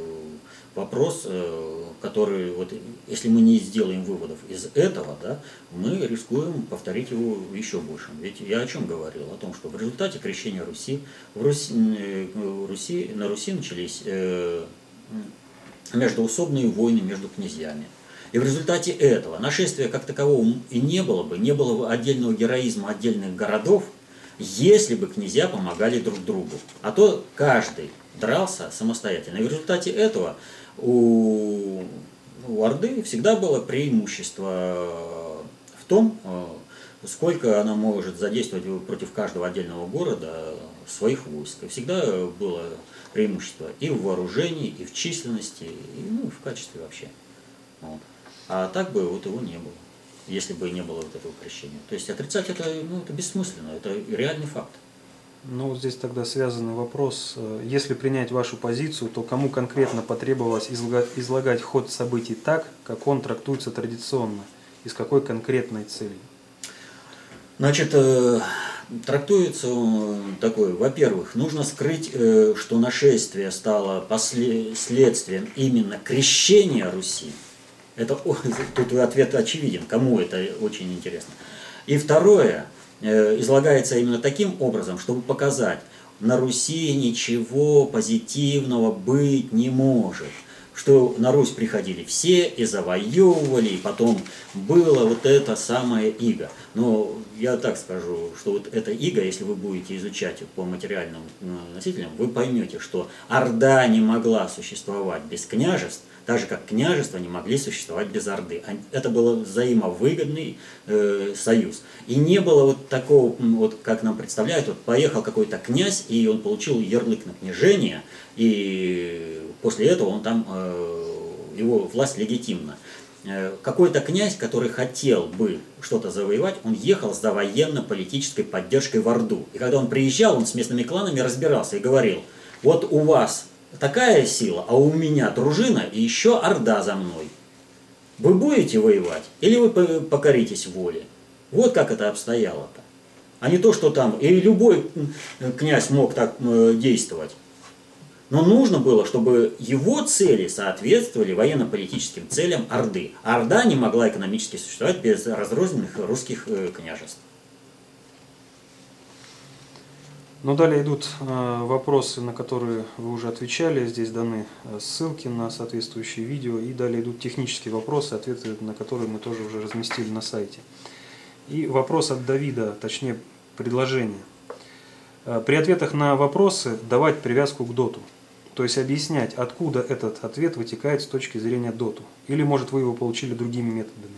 вопрос, 0.76 1.22
э, 1.24 1.82
который, 2.00 2.52
вот, 2.52 2.72
если 3.08 3.28
мы 3.28 3.40
не 3.40 3.58
сделаем 3.58 4.04
выводов 4.04 4.38
из 4.48 4.68
этого, 4.74 5.16
да, 5.20 5.40
мы 5.72 6.06
рискуем 6.06 6.62
повторить 6.62 7.10
его 7.10 7.38
еще 7.52 7.80
больше. 7.80 8.10
Ведь 8.20 8.40
я 8.40 8.60
о 8.60 8.66
чем 8.66 8.86
говорил? 8.86 9.22
О 9.32 9.36
том, 9.36 9.54
что 9.54 9.68
в 9.68 9.76
результате 9.76 10.18
крещения 10.18 10.64
Руси, 10.64 11.00
в 11.34 11.42
Руси, 11.42 11.74
э, 11.98 12.66
Руси 12.68 13.10
на 13.14 13.26
Руси 13.26 13.52
начались 13.52 14.02
э, 14.04 14.64
междуусобные 15.94 16.68
войны 16.68 17.00
между 17.00 17.28
князьями. 17.28 17.86
И 18.32 18.38
в 18.38 18.44
результате 18.44 18.90
этого 18.90 19.38
нашествия 19.38 19.88
как 19.88 20.04
такового 20.04 20.44
и 20.68 20.80
не 20.80 21.02
было 21.02 21.22
бы, 21.22 21.38
не 21.38 21.54
было 21.54 21.78
бы 21.78 21.90
отдельного 21.90 22.34
героизма 22.34 22.90
отдельных 22.90 23.34
городов, 23.34 23.84
если 24.38 24.94
бы 24.94 25.06
князья 25.06 25.48
помогали 25.48 26.00
друг 26.00 26.22
другу. 26.22 26.50
А 26.82 26.92
то 26.92 27.24
каждый 27.34 27.90
дрался 28.20 28.70
самостоятельно. 28.70 29.38
И 29.38 29.42
в 29.42 29.48
результате 29.48 29.90
этого 29.90 30.36
у, 30.78 31.84
у 32.48 32.64
Орды 32.64 33.02
всегда 33.02 33.36
было 33.36 33.60
преимущество 33.60 35.42
в 35.78 35.84
том, 35.86 36.18
э, 36.24 36.46
сколько 37.06 37.60
она 37.60 37.74
может 37.74 38.18
задействовать 38.18 38.64
против 38.86 39.12
каждого 39.12 39.46
отдельного 39.46 39.86
города 39.86 40.54
своих 40.86 41.26
войск. 41.26 41.68
Всегда 41.68 42.26
было 42.38 42.62
преимущество 43.12 43.70
и 43.80 43.88
в 43.90 44.02
вооружении, 44.02 44.68
и 44.68 44.84
в 44.84 44.92
численности, 44.92 45.64
и 45.64 46.10
ну, 46.10 46.30
в 46.30 46.42
качестве 46.42 46.80
вообще. 46.80 47.08
Вот. 47.80 48.00
А 48.48 48.68
так 48.68 48.92
бы 48.92 49.08
вот 49.08 49.26
его 49.26 49.40
не 49.40 49.58
было, 49.58 49.72
если 50.28 50.52
бы 50.52 50.70
не 50.70 50.82
было 50.82 50.96
вот 50.96 51.14
этого 51.14 51.32
крещения. 51.42 51.78
То 51.88 51.94
есть 51.94 52.08
отрицать 52.10 52.48
это, 52.48 52.64
ну, 52.88 52.98
это 53.00 53.12
бессмысленно, 53.12 53.70
это 53.70 53.94
реальный 54.08 54.46
факт. 54.46 54.70
Ну, 55.48 55.76
здесь 55.76 55.94
тогда 55.94 56.24
связанный 56.24 56.74
вопрос. 56.74 57.34
Э, 57.36 57.60
если 57.64 57.94
принять 57.94 58.32
вашу 58.32 58.56
позицию, 58.56 59.10
то 59.10 59.22
кому 59.22 59.48
конкретно 59.48 60.02
потребовалось 60.02 60.68
излагать 60.70 61.62
ход 61.62 61.90
событий 61.90 62.34
так, 62.34 62.66
как 62.84 63.06
он 63.06 63.20
трактуется 63.20 63.70
традиционно? 63.70 64.42
И 64.84 64.88
с 64.88 64.92
какой 64.92 65.20
конкретной 65.22 65.84
целью? 65.84 66.18
Значит, 67.58 67.90
э, 67.92 68.40
трактуется 69.06 69.68
он 69.72 70.36
такой, 70.40 70.72
во-первых, 70.72 71.34
нужно 71.34 71.62
скрыть, 71.62 72.10
э, 72.12 72.54
что 72.56 72.78
нашествие 72.78 73.50
стало 73.50 74.00
последствием 74.00 75.48
именно 75.56 75.98
крещения 76.02 76.90
Руси, 76.90 77.32
Это, 77.94 78.16
тут 78.74 78.92
ответ 78.94 79.34
очевиден, 79.34 79.84
кому 79.86 80.20
это 80.20 80.44
очень 80.60 80.92
интересно. 80.92 81.32
И 81.86 81.98
второе, 81.98 82.66
э, 82.66 82.75
излагается 83.00 83.98
именно 83.98 84.18
таким 84.18 84.56
образом, 84.60 84.98
чтобы 84.98 85.22
показать, 85.22 85.80
на 86.20 86.38
Руси 86.38 86.94
ничего 86.94 87.84
позитивного 87.84 88.90
быть 88.90 89.52
не 89.52 89.70
может 89.70 90.28
что 90.76 91.14
на 91.18 91.32
Русь 91.32 91.50
приходили 91.50 92.04
все 92.04 92.46
и 92.46 92.64
завоевывали, 92.64 93.70
и 93.70 93.76
потом 93.78 94.20
было 94.52 95.06
вот 95.06 95.24
это 95.24 95.56
самое 95.56 96.10
иго. 96.10 96.50
Но 96.74 97.12
я 97.38 97.56
так 97.56 97.78
скажу, 97.78 98.30
что 98.38 98.52
вот 98.52 98.68
это 98.72 98.90
иго, 98.90 99.22
если 99.22 99.44
вы 99.44 99.54
будете 99.54 99.96
изучать 99.96 100.42
по 100.54 100.64
материальным 100.64 101.22
э, 101.40 101.46
носителям, 101.74 102.10
вы 102.18 102.28
поймете, 102.28 102.78
что 102.78 103.08
Орда 103.28 103.86
не 103.88 104.00
могла 104.00 104.48
существовать 104.48 105.22
без 105.22 105.46
княжеств, 105.46 106.02
так 106.26 106.40
же 106.40 106.46
как 106.46 106.66
княжества 106.66 107.18
не 107.18 107.28
могли 107.28 107.56
существовать 107.56 108.08
без 108.08 108.26
Орды. 108.26 108.62
Это 108.90 109.08
был 109.08 109.36
взаимовыгодный 109.36 110.58
э, 110.86 111.34
союз. 111.36 111.82
И 112.08 112.16
не 112.16 112.40
было 112.40 112.64
вот 112.64 112.88
такого, 112.88 113.34
вот 113.38 113.78
как 113.82 114.02
нам 114.02 114.16
представляют, 114.16 114.66
вот 114.66 114.78
поехал 114.80 115.22
какой-то 115.22 115.56
князь, 115.58 116.04
и 116.08 116.26
он 116.26 116.42
получил 116.42 116.80
ярлык 116.80 117.24
на 117.26 117.32
княжение, 117.32 118.02
и 118.34 119.40
после 119.62 119.86
этого 119.86 120.08
он 120.08 120.22
там, 120.22 120.44
э, 120.50 121.56
его 121.56 121.78
власть 121.84 122.18
легитимна. 122.18 122.76
Э, 123.24 123.52
какой-то 123.62 124.00
князь, 124.00 124.34
который 124.34 124.68
хотел 124.68 125.26
бы 125.26 125.60
что-то 125.80 126.10
завоевать, 126.10 126.56
он 126.64 126.72
ехал 126.72 127.14
за 127.14 127.32
военно-политической 127.32 128.42
поддержкой 128.42 129.00
в 129.00 129.08
Орду. 129.08 129.46
И 129.52 129.58
когда 129.58 129.78
он 129.78 129.88
приезжал, 129.88 130.36
он 130.36 130.46
с 130.46 130.54
местными 130.54 130.82
кланами 130.82 131.20
разбирался 131.20 131.76
и 131.76 131.80
говорил, 131.80 132.22
вот 132.64 132.86
у 132.90 132.98
вас 133.00 133.46
такая 133.78 134.26
сила, 134.26 134.64
а 134.68 134.76
у 134.76 134.92
меня 134.92 135.30
дружина 135.30 135.84
и 135.92 136.00
еще 136.00 136.38
Орда 136.38 136.82
за 136.82 136.94
мной. 136.94 137.28
Вы 138.18 138.34
будете 138.34 138.78
воевать 138.78 139.24
или 139.40 139.56
вы 139.56 140.00
покоритесь 140.00 140.66
воле? 140.66 141.04
Вот 141.50 141.72
как 141.72 141.90
это 141.90 142.08
обстояло-то. 142.08 142.80
А 143.40 143.50
не 143.50 143.58
то, 143.58 143.72
что 143.72 143.90
там, 143.90 144.18
и 144.18 144.28
любой 144.40 144.90
князь 145.58 145.90
мог 145.90 146.14
так 146.14 146.34
действовать. 146.38 147.32
Но 148.28 148.42
нужно 148.42 148.78
было, 148.78 149.06
чтобы 149.06 149.54
его 149.60 150.02
цели 150.02 150.48
соответствовали 150.48 151.32
военно-политическим 151.32 152.28
целям 152.28 152.66
Орды. 152.70 153.12
А 153.22 153.36
Орда 153.36 153.64
не 153.64 153.76
могла 153.76 154.08
экономически 154.08 154.56
существовать 154.56 154.98
без 154.98 155.26
разрозненных 155.26 155.96
русских 155.98 156.48
э, 156.48 156.70
княжеств. 156.74 157.18
Ну, 160.46 160.54
далее 160.54 160.80
идут 160.82 161.08
э, 161.18 161.58
вопросы, 161.64 162.20
на 162.20 162.32
которые 162.32 162.84
вы 162.98 163.10
уже 163.10 163.26
отвечали. 163.26 163.84
Здесь 163.84 164.12
даны 164.12 164.46
э, 164.62 164.78
ссылки 164.80 165.26
на 165.26 165.50
соответствующие 165.50 166.24
видео. 166.24 166.60
И 166.60 166.72
далее 166.72 167.02
идут 167.02 167.18
технические 167.18 167.74
вопросы, 167.74 168.14
ответы 168.14 168.56
на 168.60 168.72
которые 168.72 169.08
мы 169.08 169.18
тоже 169.18 169.42
уже 169.42 169.60
разместили 169.60 170.08
на 170.08 170.20
сайте. 170.20 170.60
И 171.48 171.66
вопрос 171.66 172.12
от 172.12 172.24
Давида, 172.24 172.78
точнее 172.80 173.18
предложение. 173.56 174.20
При 175.24 175.56
ответах 175.56 175.94
на 175.94 176.14
вопросы 176.14 176.78
давать 176.88 177.22
привязку 177.22 177.64
к 177.64 177.74
доту. 177.74 177.98
То 178.54 178.62
есть 178.62 178.78
объяснять, 178.78 179.34
откуда 179.34 179.80
этот 179.80 180.22
ответ 180.22 180.56
вытекает 180.56 181.02
с 181.02 181.06
точки 181.06 181.38
зрения 181.38 181.72
доту. 181.72 182.04
Или, 182.28 182.44
может, 182.44 182.70
вы 182.70 182.82
его 182.82 182.94
получили 182.94 183.34
другими 183.34 183.70
методами. 183.70 184.14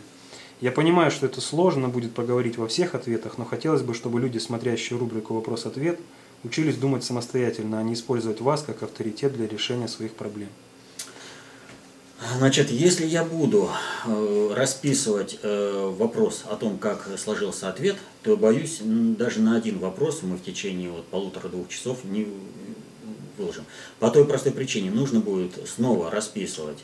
Я 0.60 0.72
понимаю, 0.72 1.10
что 1.10 1.26
это 1.26 1.40
сложно 1.40 1.88
будет 1.88 2.14
поговорить 2.14 2.58
во 2.58 2.66
всех 2.66 2.94
ответах, 2.94 3.38
но 3.38 3.44
хотелось 3.44 3.82
бы, 3.82 3.94
чтобы 3.94 4.20
люди, 4.20 4.38
смотрящие 4.38 4.98
рубрику 4.98 5.34
«Вопрос-ответ», 5.34 6.00
учились 6.42 6.76
думать 6.76 7.04
самостоятельно, 7.04 7.78
а 7.78 7.82
не 7.82 7.94
использовать 7.94 8.40
вас 8.40 8.62
как 8.62 8.82
авторитет 8.82 9.34
для 9.34 9.46
решения 9.46 9.86
своих 9.86 10.14
проблем. 10.14 10.48
Значит, 12.38 12.70
если 12.70 13.06
я 13.06 13.22
буду 13.22 13.70
э, 14.04 14.52
расписывать 14.52 15.38
э, 15.40 15.94
вопрос 15.96 16.44
о 16.50 16.56
том, 16.56 16.76
как 16.78 17.08
сложился 17.16 17.68
ответ, 17.68 17.96
то 18.24 18.36
боюсь, 18.36 18.80
даже 18.82 19.40
на 19.40 19.56
один 19.56 19.78
вопрос 19.78 20.22
мы 20.24 20.36
в 20.36 20.42
течение 20.42 20.90
вот 20.90 21.06
полутора-двух 21.06 21.68
часов 21.68 22.02
не, 22.02 22.26
выложим. 23.38 23.64
По 24.00 24.10
той 24.10 24.24
простой 24.24 24.52
причине 24.52 24.90
нужно 24.90 25.20
будет 25.20 25.52
снова 25.68 26.10
расписывать 26.10 26.78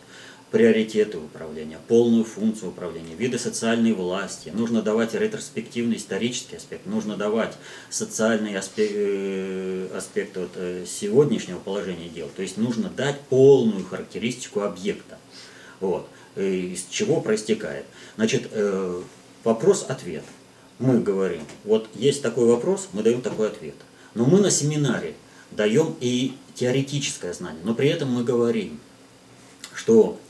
приоритеты 0.55 1.19
управления, 1.19 1.81
полную 1.89 2.25
функцию 2.25 2.69
управления, 2.69 3.17
виды 3.17 3.41
социальной 3.41 3.93
власти. 3.93 4.53
Нужно 4.55 4.83
давать 4.83 5.13
ретроспективный 5.13 5.97
исторический 5.97 6.55
аспект, 6.55 6.87
нужно 6.87 7.17
давать 7.17 7.57
социальный 7.91 8.57
аспект, 8.57 8.93
э, 8.95 9.89
аспект 9.97 10.37
вот, 10.37 10.53
э, 10.55 10.85
сегодняшнего 10.87 11.59
положения 11.59 12.09
дел. 12.09 12.31
То 12.37 12.43
есть 12.43 12.57
нужно 12.57 12.89
дать 12.89 13.21
полную 13.23 13.85
характеристику 13.85 14.61
объекта. 14.61 15.19
Вот. 15.81 16.09
Э, 16.37 16.49
из 16.49 16.87
чего 16.89 17.21
проистекает. 17.21 17.85
Значит, 18.15 18.49
вопрос-ответ. 19.43 20.23
Мы 20.79 21.01
говорим, 21.01 21.43
вот 21.65 21.89
есть 21.97 22.23
такой 22.23 22.47
вопрос, 22.47 22.91
мы 22.93 23.03
даем 23.03 23.23
такой 23.23 23.49
ответ. 23.49 23.75
Но 24.15 24.25
мы 24.25 24.39
на 24.39 24.53
семинаре 24.53 25.15
даем 25.51 25.97
и 26.01 26.37
теоретическое 26.55 27.33
знание, 27.33 27.63
но 27.65 27.75
при 27.75 27.89
этом 27.89 28.13
мы 28.13 28.23
говорим, 28.23 28.79
что 29.75 30.21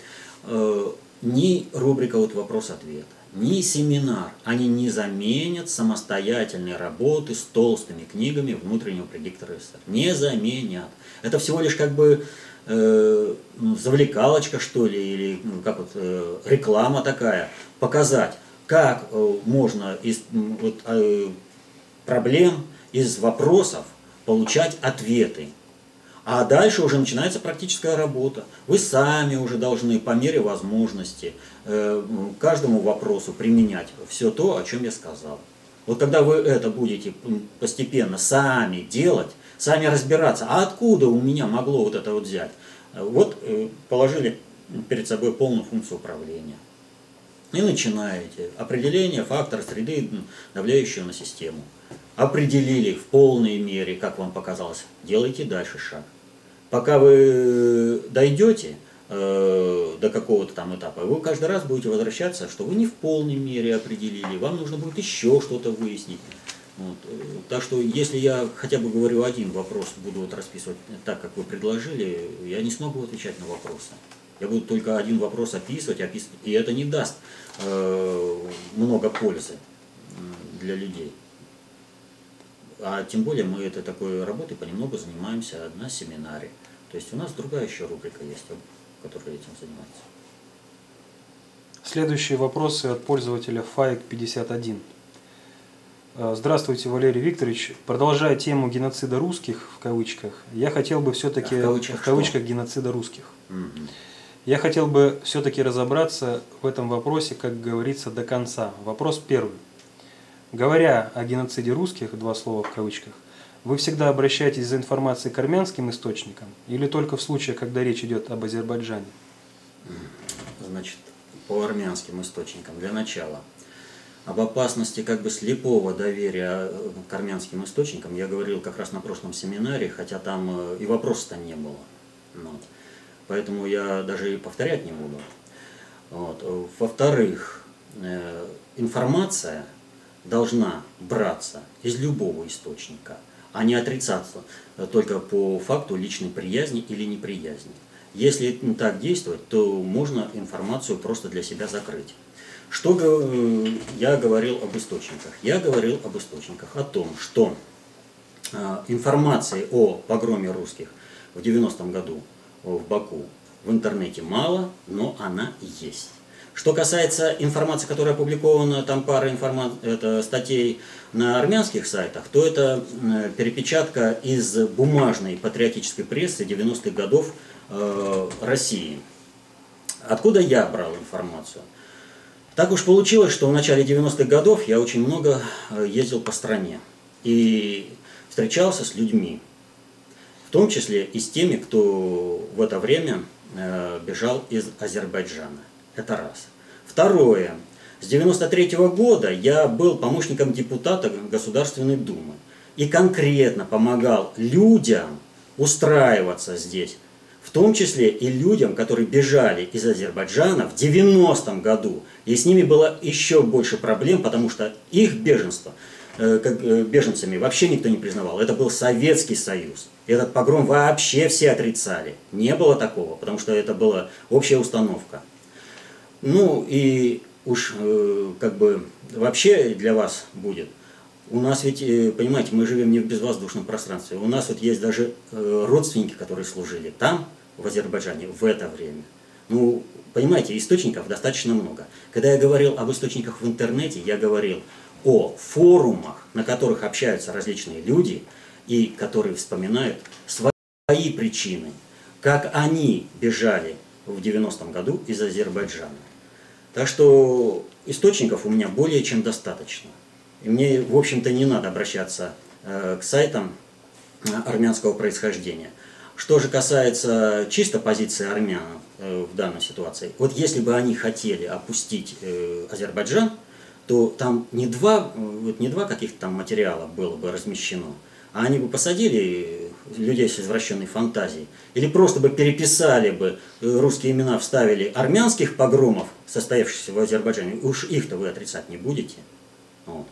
ни 1.22 1.68
рубрика 1.72 2.18
вот 2.18 2.34
вопрос-ответ, 2.34 3.06
ни 3.34 3.60
семинар, 3.62 4.30
они 4.44 4.68
не 4.68 4.90
заменят 4.90 5.68
самостоятельной 5.68 6.76
работы 6.76 7.34
с 7.34 7.42
толстыми 7.42 8.04
книгами 8.04 8.54
внутреннего 8.54 9.06
предиктора 9.06 9.54
СССР. 9.54 9.80
Не 9.86 10.14
заменят. 10.14 10.88
Это 11.22 11.38
всего 11.38 11.60
лишь 11.60 11.74
как 11.74 11.92
бы 11.92 12.26
э, 12.66 13.34
завлекалочка, 13.78 14.60
что 14.60 14.86
ли, 14.86 15.14
или 15.14 15.40
ну, 15.42 15.62
как 15.62 15.78
вот, 15.78 15.90
э, 15.94 16.38
реклама 16.44 17.02
такая, 17.02 17.50
показать, 17.80 18.38
как 18.66 19.08
э, 19.10 19.34
можно 19.46 19.98
из 20.02 20.22
вот, 20.30 20.80
э, 20.86 21.28
проблем, 22.06 22.64
из 22.92 23.18
вопросов 23.18 23.84
получать 24.26 24.76
ответы. 24.80 25.48
А 26.24 26.44
дальше 26.44 26.82
уже 26.82 26.98
начинается 26.98 27.38
практическая 27.38 27.96
работа. 27.96 28.44
Вы 28.66 28.78
сами 28.78 29.36
уже 29.36 29.58
должны 29.58 30.00
по 30.00 30.12
мере 30.12 30.40
возможности 30.40 31.34
э, 31.66 32.02
каждому 32.38 32.80
вопросу 32.80 33.34
применять 33.34 33.88
все 34.08 34.30
то, 34.30 34.56
о 34.56 34.64
чем 34.64 34.84
я 34.84 34.90
сказал. 34.90 35.38
Вот 35.86 36.00
когда 36.00 36.22
вы 36.22 36.36
это 36.36 36.70
будете 36.70 37.12
постепенно 37.60 38.16
сами 38.16 38.80
делать, 38.80 39.32
сами 39.58 39.84
разбираться, 39.84 40.46
а 40.48 40.62
откуда 40.62 41.08
у 41.08 41.20
меня 41.20 41.46
могло 41.46 41.84
вот 41.84 41.94
это 41.94 42.14
вот 42.14 42.24
взять? 42.24 42.52
Вот 42.94 43.36
э, 43.42 43.68
положили 43.90 44.38
перед 44.88 45.06
собой 45.06 45.34
полную 45.34 45.64
функцию 45.64 45.98
управления. 45.98 46.56
И 47.52 47.60
начинаете. 47.60 48.50
Определение 48.56 49.24
фактора 49.24 49.62
среды, 49.62 50.08
давляющего 50.54 51.04
на 51.04 51.12
систему 51.12 51.60
определили 52.16 52.94
в 52.94 53.06
полной 53.06 53.58
мере, 53.58 53.96
как 53.96 54.18
вам 54.18 54.32
показалось, 54.32 54.84
делайте 55.02 55.44
дальше 55.44 55.78
шаг. 55.78 56.04
Пока 56.74 56.98
вы 56.98 58.02
дойдете 58.10 58.74
э, 59.08 59.96
до 60.00 60.10
какого-то 60.10 60.54
там 60.54 60.74
этапа, 60.74 61.02
вы 61.02 61.20
каждый 61.20 61.44
раз 61.44 61.62
будете 61.62 61.88
возвращаться, 61.88 62.48
что 62.48 62.64
вы 62.64 62.74
не 62.74 62.86
в 62.86 62.94
полной 62.94 63.36
мере 63.36 63.76
определили, 63.76 64.38
вам 64.38 64.56
нужно 64.56 64.76
будет 64.76 64.98
еще 64.98 65.40
что-то 65.40 65.70
выяснить. 65.70 66.18
Вот. 66.78 66.96
Так 67.48 67.62
что, 67.62 67.80
если 67.80 68.18
я 68.18 68.48
хотя 68.56 68.78
бы 68.78 68.90
говорю 68.90 69.22
один 69.22 69.52
вопрос, 69.52 69.86
буду 69.98 70.22
вот 70.22 70.34
расписывать 70.34 70.76
так, 71.04 71.22
как 71.22 71.30
вы 71.36 71.44
предложили, 71.44 72.28
я 72.44 72.60
не 72.60 72.72
смогу 72.72 73.04
отвечать 73.04 73.38
на 73.38 73.46
вопросы. 73.46 73.92
Я 74.40 74.48
буду 74.48 74.62
только 74.62 74.98
один 74.98 75.20
вопрос 75.20 75.54
описывать, 75.54 76.00
описывать, 76.00 76.40
и 76.42 76.50
это 76.50 76.72
не 76.72 76.84
даст 76.84 77.14
э, 77.62 78.38
много 78.74 79.10
пользы 79.10 79.52
для 80.60 80.74
людей. 80.74 81.12
А 82.86 83.02
тем 83.02 83.22
более 83.22 83.44
мы 83.44 83.62
этой 83.64 83.82
такой 83.82 84.24
работой 84.24 84.58
понемногу 84.58 84.98
занимаемся 84.98 85.70
на 85.80 85.88
семинаре. 85.88 86.50
То 86.90 86.98
есть 86.98 87.14
у 87.14 87.16
нас 87.16 87.32
другая 87.32 87.66
еще 87.66 87.86
рубрика 87.86 88.22
есть, 88.22 88.44
которая 89.02 89.36
этим 89.36 89.48
занимается. 89.58 90.02
Следующие 91.82 92.36
вопросы 92.36 92.86
от 92.86 93.02
пользователя 93.02 93.64
FAIC51. 93.74 94.78
Э, 96.16 96.34
здравствуйте, 96.36 96.90
Валерий 96.90 97.22
Викторович. 97.22 97.72
Продолжая 97.86 98.36
тему 98.36 98.68
геноцида 98.68 99.18
русских, 99.18 99.66
в 99.76 99.78
кавычках, 99.78 100.34
я 100.52 100.70
хотел 100.70 101.00
бы 101.00 101.12
все-таки... 101.12 101.56
А 101.56 101.58
в 101.60 101.62
кавычках, 101.62 102.00
в 102.00 102.04
кавычках 102.04 102.42
геноцида 102.42 102.92
русских. 102.92 103.24
Угу. 103.48 103.88
Я 104.44 104.58
хотел 104.58 104.88
бы 104.88 105.22
все-таки 105.24 105.62
разобраться 105.62 106.42
в 106.60 106.66
этом 106.66 106.90
вопросе, 106.90 107.34
как 107.34 107.62
говорится, 107.62 108.10
до 108.10 108.24
конца. 108.24 108.74
Вопрос 108.84 109.18
первый. 109.18 109.56
Говоря 110.54 111.10
о 111.14 111.24
геноциде 111.24 111.72
русских, 111.72 112.16
два 112.16 112.32
слова 112.32 112.62
в 112.62 112.70
кавычках, 112.70 113.12
вы 113.64 113.76
всегда 113.76 114.08
обращаетесь 114.08 114.68
за 114.68 114.76
информацией 114.76 115.34
к 115.34 115.38
армянским 115.40 115.90
источникам 115.90 116.46
или 116.68 116.86
только 116.86 117.16
в 117.16 117.22
случае, 117.22 117.56
когда 117.56 117.82
речь 117.82 118.04
идет 118.04 118.30
об 118.30 118.44
Азербайджане? 118.44 119.04
Значит, 120.64 120.98
по 121.48 121.64
армянским 121.64 122.22
источникам, 122.22 122.78
для 122.78 122.92
начала. 122.92 123.40
Об 124.26 124.38
опасности 124.38 125.02
как 125.02 125.22
бы 125.22 125.30
слепого 125.30 125.92
доверия 125.92 126.68
э, 126.70 126.90
к 127.08 127.12
армянским 127.12 127.64
источникам 127.64 128.14
я 128.14 128.28
говорил 128.28 128.60
как 128.60 128.78
раз 128.78 128.92
на 128.92 129.00
прошлом 129.00 129.32
семинаре, 129.32 129.88
хотя 129.88 130.20
там 130.20 130.48
э, 130.56 130.76
и 130.78 130.86
вопроса-то 130.86 131.36
не 131.36 131.56
было. 131.56 131.80
Вот. 132.34 132.62
Поэтому 133.26 133.66
я 133.66 134.04
даже 134.04 134.32
и 134.32 134.36
повторять 134.36 134.86
не 134.86 134.92
буду. 134.92 135.20
Вот. 136.10 136.70
Во-вторых, 136.78 137.64
информация 138.76 139.64
должна 140.24 140.82
браться 141.00 141.62
из 141.82 141.98
любого 141.98 142.46
источника, 142.46 143.16
а 143.52 143.64
не 143.64 143.74
отрицаться 143.74 144.38
только 144.92 145.20
по 145.20 145.58
факту 145.58 145.96
личной 145.96 146.30
приязни 146.30 146.84
или 146.88 147.04
неприязни. 147.04 147.72
Если 148.14 148.52
так 148.78 149.00
действовать, 149.00 149.46
то 149.48 149.82
можно 149.82 150.30
информацию 150.34 150.98
просто 150.98 151.28
для 151.28 151.42
себя 151.42 151.66
закрыть. 151.66 152.14
Что 152.70 152.98
э, 153.00 153.78
я 153.98 154.16
говорил 154.16 154.56
об 154.62 154.76
источниках? 154.76 155.32
Я 155.42 155.58
говорил 155.58 156.00
об 156.04 156.16
источниках, 156.16 156.76
о 156.76 156.82
том, 156.82 157.08
что 157.18 157.56
э, 158.52 158.78
информации 158.88 159.68
о 159.70 159.94
погроме 160.08 160.50
русских 160.50 160.88
в 161.34 161.40
90-м 161.40 161.92
году 161.92 162.20
в 162.62 162.82
Баку 162.88 163.26
в 163.64 163.70
интернете 163.70 164.22
мало, 164.22 164.70
но 164.86 165.16
она 165.18 165.52
есть. 165.60 166.10
Что 166.54 166.72
касается 166.72 167.34
информации, 167.40 167.86
которая 167.86 168.14
опубликована, 168.14 168.84
там 168.84 169.02
пара 169.02 169.28
информа... 169.28 169.72
это 169.82 170.22
статей 170.22 170.80
на 171.12 171.40
армянских 171.40 171.86
сайтах, 171.86 172.24
то 172.30 172.46
это 172.46 172.84
э, 173.02 173.30
перепечатка 173.36 174.12
из 174.22 174.56
бумажной 174.68 175.36
патриотической 175.36 176.04
прессы 176.04 176.44
90-х 176.44 176.90
годов 176.90 177.34
э, 177.70 178.30
России. 178.40 179.00
Откуда 180.02 180.40
я 180.40 180.66
брал 180.66 180.94
информацию? 180.94 181.62
Так 182.54 182.70
уж 182.70 182.84
получилось, 182.84 183.32
что 183.32 183.48
в 183.48 183.52
начале 183.52 183.82
90-х 183.82 184.24
годов 184.24 184.68
я 184.68 184.80
очень 184.80 185.04
много 185.04 185.42
э, 185.70 185.86
ездил 185.88 186.20
по 186.20 186.30
стране 186.30 186.78
и 187.24 187.92
встречался 188.28 188.84
с 188.84 188.94
людьми, 188.94 189.40
в 190.48 190.50
том 190.50 190.68
числе 190.68 191.04
и 191.04 191.18
с 191.18 191.28
теми, 191.30 191.56
кто 191.56 192.48
в 192.54 192.60
это 192.62 192.78
время 192.78 193.24
э, 193.56 194.00
бежал 194.06 194.44
из 194.50 194.66
Азербайджана. 194.78 195.58
Это 195.96 196.16
раз. 196.16 196.48
Второе. 196.86 197.52
С 198.00 198.06
93 198.06 198.76
-го 198.76 198.94
года 198.94 199.30
я 199.30 199.68
был 199.68 199.96
помощником 199.96 200.52
депутата 200.52 201.10
Государственной 201.30 201.96
Думы 201.96 202.34
и 202.76 202.86
конкретно 202.86 203.64
помогал 203.64 204.32
людям 204.36 205.18
устраиваться 205.56 206.56
здесь, 206.56 206.96
в 207.42 207.50
том 207.50 207.72
числе 207.72 208.08
и 208.08 208.26
людям, 208.28 208.74
которые 208.74 209.06
бежали 209.06 209.64
из 209.72 209.86
Азербайджана 209.86 210.68
в 210.68 210.74
90-м 210.74 211.62
году. 211.62 212.02
И 212.24 212.34
с 212.34 212.44
ними 212.44 212.62
было 212.62 212.98
еще 213.00 213.42
больше 213.42 213.76
проблем, 213.76 214.22
потому 214.22 214.50
что 214.50 214.72
их 214.90 215.14
беженство 215.14 215.72
э, 216.18 216.40
как 216.42 216.62
э, 216.64 216.82
беженцами 216.82 217.36
вообще 217.36 217.68
никто 217.68 217.88
не 217.88 217.96
признавал. 217.96 218.40
Это 218.40 218.52
был 218.54 218.70
Советский 218.70 219.36
Союз. 219.36 219.88
Этот 220.08 220.32
погром 220.32 220.66
вообще 220.66 221.28
все 221.28 221.52
отрицали. 221.52 222.16
Не 222.32 222.54
было 222.56 222.74
такого, 222.74 223.14
потому 223.14 223.38
что 223.38 223.52
это 223.52 223.74
была 223.74 224.10
общая 224.28 224.58
установка. 224.58 225.22
Ну 226.26 226.64
и 226.66 227.20
уж 227.44 227.74
э, 227.78 228.32
как 228.40 228.56
бы 228.56 228.86
вообще 229.12 229.74
для 229.74 229.92
вас 229.92 230.24
будет. 230.32 230.68
У 231.28 231.38
нас 231.38 231.64
ведь, 231.64 231.82
э, 231.82 232.12
понимаете, 232.12 232.50
мы 232.52 232.66
живем 232.66 232.90
не 232.90 233.00
в 233.00 233.06
безвоздушном 233.06 233.64
пространстве. 233.66 234.16
У 234.16 234.26
нас 234.26 234.48
вот 234.48 234.58
есть 234.60 234.80
даже 234.80 235.12
э, 235.32 235.66
родственники, 235.68 236.14
которые 236.14 236.46
служили 236.46 236.94
там, 236.98 237.28
в 237.58 237.66
Азербайджане, 237.66 238.28
в 238.28 238.42
это 238.42 238.70
время. 238.70 239.02
Ну, 239.50 239.82
понимаете, 240.14 240.56
источников 240.56 241.08
достаточно 241.08 241.52
много. 241.52 241.86
Когда 242.10 242.32
я 242.32 242.38
говорил 242.38 242.78
об 242.78 242.90
источниках 242.90 243.42
в 243.42 243.46
интернете, 243.46 244.00
я 244.00 244.16
говорил 244.16 244.62
о 245.04 245.36
форумах, 245.36 246.26
на 246.32 246.42
которых 246.42 246.84
общаются 246.84 247.34
различные 247.34 247.82
люди 247.82 248.22
и 248.66 248.86
которые 248.86 249.34
вспоминают 249.34 249.96
свои 250.26 251.12
причины, 251.12 251.70
как 252.22 252.50
они 252.54 253.08
бежали 253.20 253.76
в 254.06 254.20
90-м 254.20 254.72
году 254.72 255.02
из 255.06 255.20
Азербайджана. 255.20 255.90
Так 256.74 256.88
что 256.88 257.64
источников 257.86 258.44
у 258.44 258.50
меня 258.50 258.68
более 258.68 259.02
чем 259.02 259.22
достаточно. 259.22 259.90
И 260.42 260.48
мне, 260.48 260.80
в 260.82 260.96
общем-то, 260.96 261.32
не 261.32 261.46
надо 261.46 261.68
обращаться 261.68 262.34
э, 262.64 262.98
к 263.00 263.04
сайтам 263.04 263.54
э, 264.24 264.28
армянского 264.44 264.92
происхождения. 264.92 265.70
Что 266.16 266.38
же 266.38 266.48
касается 266.48 267.46
чисто 267.48 267.78
позиции 267.78 268.26
армян 268.28 268.60
э, 268.98 269.24
в 269.32 269.34
данной 269.36 269.60
ситуации, 269.60 270.12
вот 270.18 270.32
если 270.32 270.60
бы 270.60 270.74
они 270.74 270.94
хотели 270.94 271.44
опустить 271.44 272.16
Азербайджан, 272.70 273.30
то 273.86 274.08
там 274.08 274.46
не 274.50 274.66
два, 274.66 275.12
вот 275.14 275.60
не 275.60 275.68
два 275.68 275.84
каких-то 275.84 276.20
там 276.20 276.34
материала 276.34 276.86
было 276.86 277.16
бы 277.16 277.30
размещено, 277.30 277.94
а 278.32 278.44
они 278.44 278.58
бы 278.58 278.68
посадили 278.68 279.63
людей 279.96 280.28
с 280.28 280.38
извращенной 280.40 280.86
фантазией, 280.86 281.46
или 281.74 281.86
просто 281.86 282.20
бы 282.20 282.30
переписали 282.30 283.10
бы 283.10 283.38
э, 283.60 283.80
русские 283.80 284.12
имена, 284.12 284.38
вставили 284.38 284.90
армянских 284.94 285.56
погромов, 285.56 286.08
состоявшихся 286.26 286.92
в 286.92 286.98
Азербайджане, 286.98 287.60
уж 287.62 287.84
их-то 287.84 288.16
вы 288.16 288.28
отрицать 288.28 288.68
не 288.68 288.76
будете. 288.76 289.16
Вот. 289.86 290.06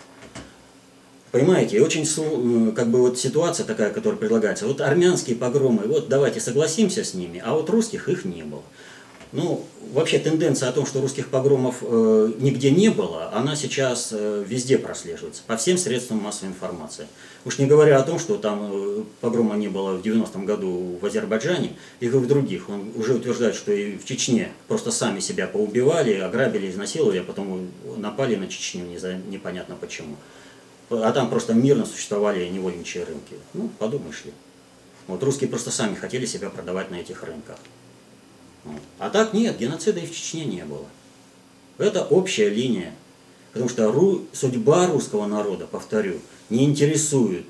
Понимаете, 1.30 1.80
очень 1.80 2.04
э, 2.04 2.72
как 2.72 2.88
бы 2.88 3.00
вот 3.00 3.18
ситуация 3.18 3.64
такая, 3.64 3.90
которая 3.90 4.18
предлагается. 4.18 4.66
Вот 4.66 4.82
армянские 4.82 5.36
погромы, 5.36 5.84
вот 5.86 6.08
давайте 6.08 6.40
согласимся 6.40 7.04
с 7.04 7.14
ними, 7.14 7.42
а 7.44 7.54
вот 7.54 7.70
русских 7.70 8.10
их 8.10 8.26
не 8.26 8.42
было. 8.42 8.62
Ну, 9.32 9.64
вообще 9.92 10.18
тенденция 10.18 10.68
о 10.68 10.72
том, 10.72 10.84
что 10.84 11.00
русских 11.00 11.30
погромов 11.30 11.76
э, 11.80 12.32
нигде 12.38 12.70
не 12.70 12.90
было, 12.90 13.30
она 13.32 13.56
сейчас 13.56 14.10
э, 14.12 14.44
везде 14.46 14.76
прослеживается, 14.76 15.42
по 15.46 15.56
всем 15.56 15.78
средствам 15.78 16.18
массовой 16.18 16.50
информации. 16.50 17.06
Уж 17.46 17.58
не 17.58 17.64
говоря 17.66 17.98
о 17.98 18.02
том, 18.02 18.18
что 18.18 18.36
там 18.36 18.68
э, 18.70 19.04
погрома 19.22 19.56
не 19.56 19.68
было 19.68 19.96
в 19.96 20.02
90-м 20.02 20.44
году 20.44 20.98
в 21.00 21.06
Азербайджане 21.06 21.76
и 22.00 22.08
в 22.08 22.26
других. 22.26 22.68
Он 22.68 22.92
уже 22.94 23.14
утверждает, 23.14 23.54
что 23.54 23.72
и 23.72 23.96
в 23.96 24.04
Чечне 24.04 24.52
просто 24.68 24.90
сами 24.90 25.20
себя 25.20 25.46
поубивали, 25.46 26.12
ограбили, 26.12 26.70
изнасиловали, 26.70 27.20
а 27.20 27.24
потом 27.24 27.70
напали 27.96 28.36
на 28.36 28.48
Чечню 28.48 28.84
не 28.84 28.98
за, 28.98 29.14
непонятно 29.14 29.76
почему. 29.80 30.16
А 30.90 31.10
там 31.10 31.30
просто 31.30 31.54
мирно 31.54 31.86
существовали 31.86 32.46
невольничьи 32.48 33.02
рынки. 33.02 33.36
Ну, 33.54 33.70
подумаешь 33.78 34.26
ли. 34.26 34.32
Вот 35.06 35.22
русские 35.22 35.48
просто 35.48 35.70
сами 35.70 35.94
хотели 35.94 36.26
себя 36.26 36.50
продавать 36.50 36.90
на 36.90 36.96
этих 36.96 37.22
рынках. 37.22 37.56
А 38.98 39.10
так 39.10 39.32
нет, 39.32 39.58
геноцида 39.58 40.00
и 40.00 40.06
в 40.06 40.14
Чечне 40.14 40.44
не 40.44 40.64
было. 40.64 40.86
Это 41.78 42.04
общая 42.04 42.48
линия. 42.48 42.94
Потому 43.52 43.68
что 43.68 43.92
ру, 43.92 44.24
судьба 44.32 44.86
русского 44.86 45.26
народа, 45.26 45.66
повторю, 45.66 46.20
не 46.48 46.64
интересует 46.64 47.44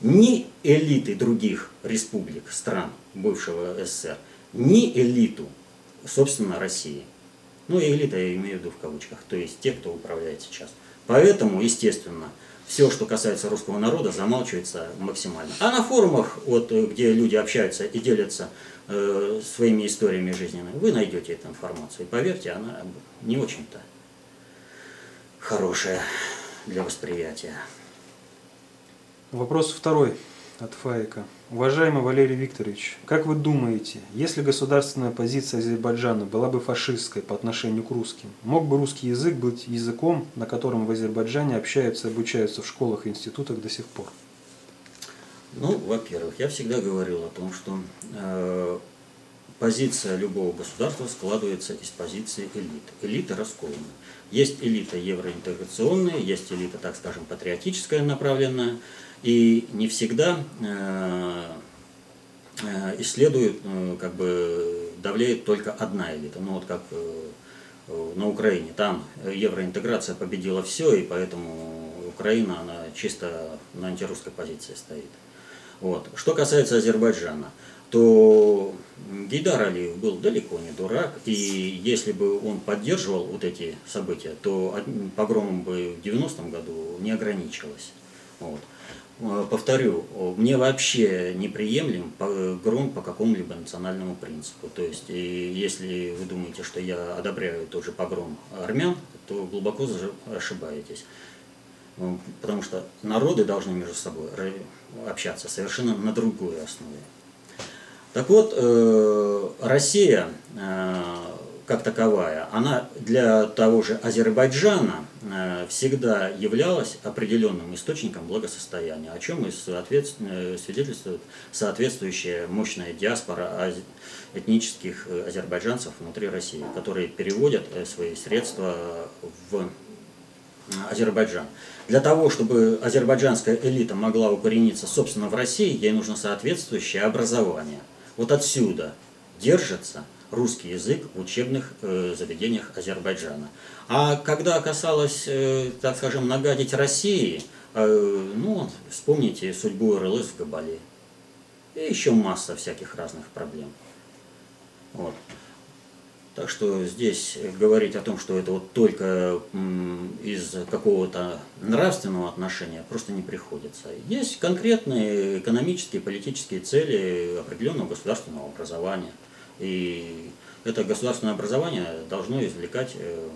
ни 0.00 0.46
элиты 0.62 1.14
других 1.14 1.70
республик, 1.82 2.50
стран 2.50 2.90
бывшего 3.14 3.74
СССР, 3.84 4.16
ни 4.52 4.90
элиту, 4.92 5.46
собственно, 6.06 6.58
России. 6.58 7.04
Ну, 7.68 7.78
элита 7.78 8.18
я 8.18 8.34
имею 8.34 8.58
в 8.58 8.60
виду 8.60 8.70
в 8.70 8.78
кавычках, 8.78 9.18
то 9.28 9.36
есть 9.36 9.60
те, 9.60 9.72
кто 9.72 9.92
управляет 9.92 10.42
сейчас. 10.42 10.70
Поэтому, 11.06 11.62
естественно, 11.62 12.28
все, 12.66 12.90
что 12.90 13.06
касается 13.06 13.48
русского 13.48 13.78
народа, 13.78 14.10
замалчивается 14.10 14.88
максимально. 14.98 15.52
А 15.60 15.70
на 15.70 15.82
форумах, 15.82 16.38
вот, 16.46 16.70
где 16.70 17.12
люди 17.12 17.36
общаются 17.36 17.84
и 17.84 17.98
делятся 17.98 18.48
э, 18.88 19.40
своими 19.42 19.86
историями 19.86 20.32
жизненными, 20.32 20.78
вы 20.78 20.92
найдете 20.92 21.34
эту 21.34 21.48
информацию. 21.48 22.06
И 22.06 22.08
поверьте, 22.08 22.52
она 22.52 22.82
не 23.22 23.36
очень-то 23.36 23.80
хорошая 25.38 26.00
для 26.66 26.82
восприятия. 26.82 27.54
Вопрос 29.32 29.72
второй 29.72 30.14
от 30.60 30.72
Фаика. 30.74 31.24
Уважаемый 31.50 32.02
Валерий 32.02 32.36
Викторович, 32.36 32.96
как 33.04 33.26
вы 33.26 33.34
думаете, 33.34 34.00
если 34.14 34.42
государственная 34.42 35.10
позиция 35.10 35.58
Азербайджана 35.58 36.24
была 36.24 36.48
бы 36.48 36.60
фашистской 36.60 37.22
по 37.22 37.34
отношению 37.34 37.82
к 37.82 37.90
русским, 37.90 38.30
мог 38.42 38.66
бы 38.66 38.78
русский 38.78 39.08
язык 39.08 39.34
быть 39.34 39.66
языком, 39.68 40.26
на 40.36 40.46
котором 40.46 40.86
в 40.86 40.90
Азербайджане 40.90 41.56
общаются 41.56 42.08
и 42.08 42.10
обучаются 42.12 42.62
в 42.62 42.66
школах 42.66 43.06
и 43.06 43.10
институтах 43.10 43.60
до 43.60 43.68
сих 43.68 43.86
пор? 43.86 44.06
Ну, 45.56 45.78
во-первых, 45.78 46.34
я 46.38 46.48
всегда 46.48 46.80
говорил 46.80 47.24
о 47.24 47.28
том, 47.28 47.52
что 47.52 47.78
э, 48.12 48.78
позиция 49.58 50.16
любого 50.16 50.52
государства 50.52 51.06
складывается 51.06 51.74
из 51.74 51.88
позиции 51.88 52.48
элит. 52.54 52.82
Элита 53.02 53.36
расколана. 53.36 53.76
Есть 54.30 54.62
элита 54.62 54.96
евроинтеграционная, 54.96 56.18
есть 56.18 56.50
элита, 56.52 56.78
так 56.78 56.96
скажем, 56.96 57.24
патриотическая 57.24 58.02
направленная, 58.02 58.78
и 59.22 59.66
не 59.72 59.88
всегда 59.88 60.38
э, 60.60 61.44
э, 62.62 63.00
исследует, 63.00 63.56
э, 63.64 63.96
как 64.00 64.14
бы 64.14 64.90
давляет 65.02 65.44
только 65.44 65.72
одна 65.72 66.14
элита. 66.16 66.40
Ну 66.40 66.52
вот 66.54 66.64
как 66.64 66.82
на 68.16 68.28
Украине, 68.28 68.72
там 68.74 69.04
евроинтеграция 69.24 70.14
победила 70.14 70.62
все, 70.62 70.94
и 70.94 71.02
поэтому 71.02 71.92
Украина, 72.08 72.60
она 72.60 72.86
чисто 72.94 73.58
на 73.74 73.88
антирусской 73.88 74.32
позиции 74.32 74.74
стоит. 74.74 75.10
Вот. 75.84 76.08
Что 76.16 76.32
касается 76.32 76.78
Азербайджана, 76.78 77.50
то 77.90 78.74
Гейдар 79.28 79.64
Алиев 79.64 79.98
был 79.98 80.16
далеко 80.16 80.58
не 80.58 80.70
дурак, 80.70 81.12
и 81.26 81.30
если 81.30 82.12
бы 82.12 82.40
он 82.42 82.60
поддерживал 82.60 83.24
вот 83.24 83.44
эти 83.44 83.76
события, 83.86 84.32
то 84.40 84.80
погромом 85.14 85.60
бы 85.60 85.94
в 86.02 86.06
90-м 86.06 86.50
году 86.50 86.96
не 87.00 87.10
ограничилось. 87.10 87.92
Вот. 88.40 88.60
э, 89.20 89.44
повторю, 89.50 90.06
мне 90.38 90.56
вообще 90.56 91.34
неприемлем 91.34 92.12
погром 92.16 92.88
по 92.88 93.02
какому-либо 93.02 93.54
национальному 93.54 94.14
принципу. 94.14 94.70
То 94.74 94.80
есть, 94.80 95.10
если 95.10 96.16
вы 96.18 96.24
думаете, 96.24 96.62
что 96.62 96.80
я 96.80 97.14
одобряю 97.16 97.66
тот 97.66 97.84
же 97.84 97.92
погром 97.92 98.38
армян, 98.58 98.96
то 99.26 99.44
глубоко 99.44 99.86
ошибаетесь. 100.34 101.04
Потому 102.40 102.62
что 102.62 102.84
народы 103.02 103.44
должны 103.44 103.72
между 103.72 103.94
собой 103.94 104.28
общаться 105.06 105.48
совершенно 105.48 105.96
на 105.96 106.12
другой 106.12 106.62
основе. 106.62 106.98
Так 108.12 108.28
вот, 108.28 108.54
э, 108.56 109.48
Россия 109.60 110.28
как 111.66 111.82
таковая, 111.82 112.48
она 112.52 112.88
для 112.98 113.46
того 113.46 113.82
же 113.82 113.94
Азербайджана 114.02 115.06
э, 115.22 115.66
всегда 115.68 116.28
являлась 116.28 116.98
определенным 117.02 117.74
источником 117.74 118.26
благосостояния, 118.26 119.10
о 119.10 119.18
чем 119.18 119.46
и 119.46 119.50
э, 119.50 120.56
свидетельствует 120.58 121.20
соответствующая 121.52 122.46
мощная 122.48 122.92
диаспора 122.92 123.72
этнических 124.34 125.06
э, 125.08 125.24
азербайджанцев 125.28 125.92
внутри 126.00 126.28
России, 126.28 126.64
которые 126.74 127.08
переводят 127.08 127.64
свои 127.86 128.14
средства 128.14 129.08
в 129.50 129.68
Азербайджан. 130.90 131.46
Для 131.88 132.00
того, 132.00 132.30
чтобы 132.30 132.78
азербайджанская 132.82 133.58
элита 133.62 133.94
могла 133.94 134.30
укорениться, 134.30 134.86
собственно, 134.86 135.28
в 135.28 135.34
России, 135.34 135.76
ей 135.76 135.92
нужно 135.92 136.16
соответствующее 136.16 137.02
образование. 137.02 137.80
Вот 138.16 138.32
отсюда 138.32 138.94
держится 139.38 140.04
русский 140.30 140.70
язык 140.70 141.04
в 141.14 141.20
учебных 141.20 141.72
э, 141.82 142.14
заведениях 142.16 142.72
Азербайджана. 142.74 143.48
А 143.88 144.16
когда 144.16 144.60
касалось, 144.60 145.24
э, 145.26 145.70
так 145.80 145.96
скажем, 145.96 146.26
нагадить 146.26 146.72
России, 146.72 147.42
э, 147.74 148.30
ну, 148.34 148.70
вспомните 148.88 149.52
судьбу 149.52 149.98
РЛС 149.98 150.28
в 150.28 150.36
Габале. 150.38 150.78
И 151.74 151.80
еще 151.80 152.12
масса 152.12 152.56
всяких 152.56 152.94
разных 152.94 153.26
проблем. 153.28 153.70
Вот. 154.94 155.14
Так 156.34 156.50
что 156.50 156.84
здесь 156.84 157.38
говорить 157.60 157.94
о 157.94 158.00
том, 158.00 158.18
что 158.18 158.36
это 158.36 158.50
вот 158.50 158.72
только 158.72 159.40
из 160.22 160.56
какого-то 160.68 161.38
нравственного 161.60 162.28
отношения, 162.28 162.84
просто 162.88 163.12
не 163.12 163.22
приходится. 163.22 163.88
Есть 164.08 164.40
конкретные 164.40 165.38
экономические, 165.38 166.02
политические 166.02 166.60
цели 166.60 167.36
определенного 167.38 167.90
государственного 167.90 168.46
образования– 168.48 169.12
и 169.58 170.30
это 170.64 170.84
государственное 170.84 171.34
образование 171.34 171.86
должно 172.08 172.44
извлекать, 172.44 172.92
э, 172.98 173.28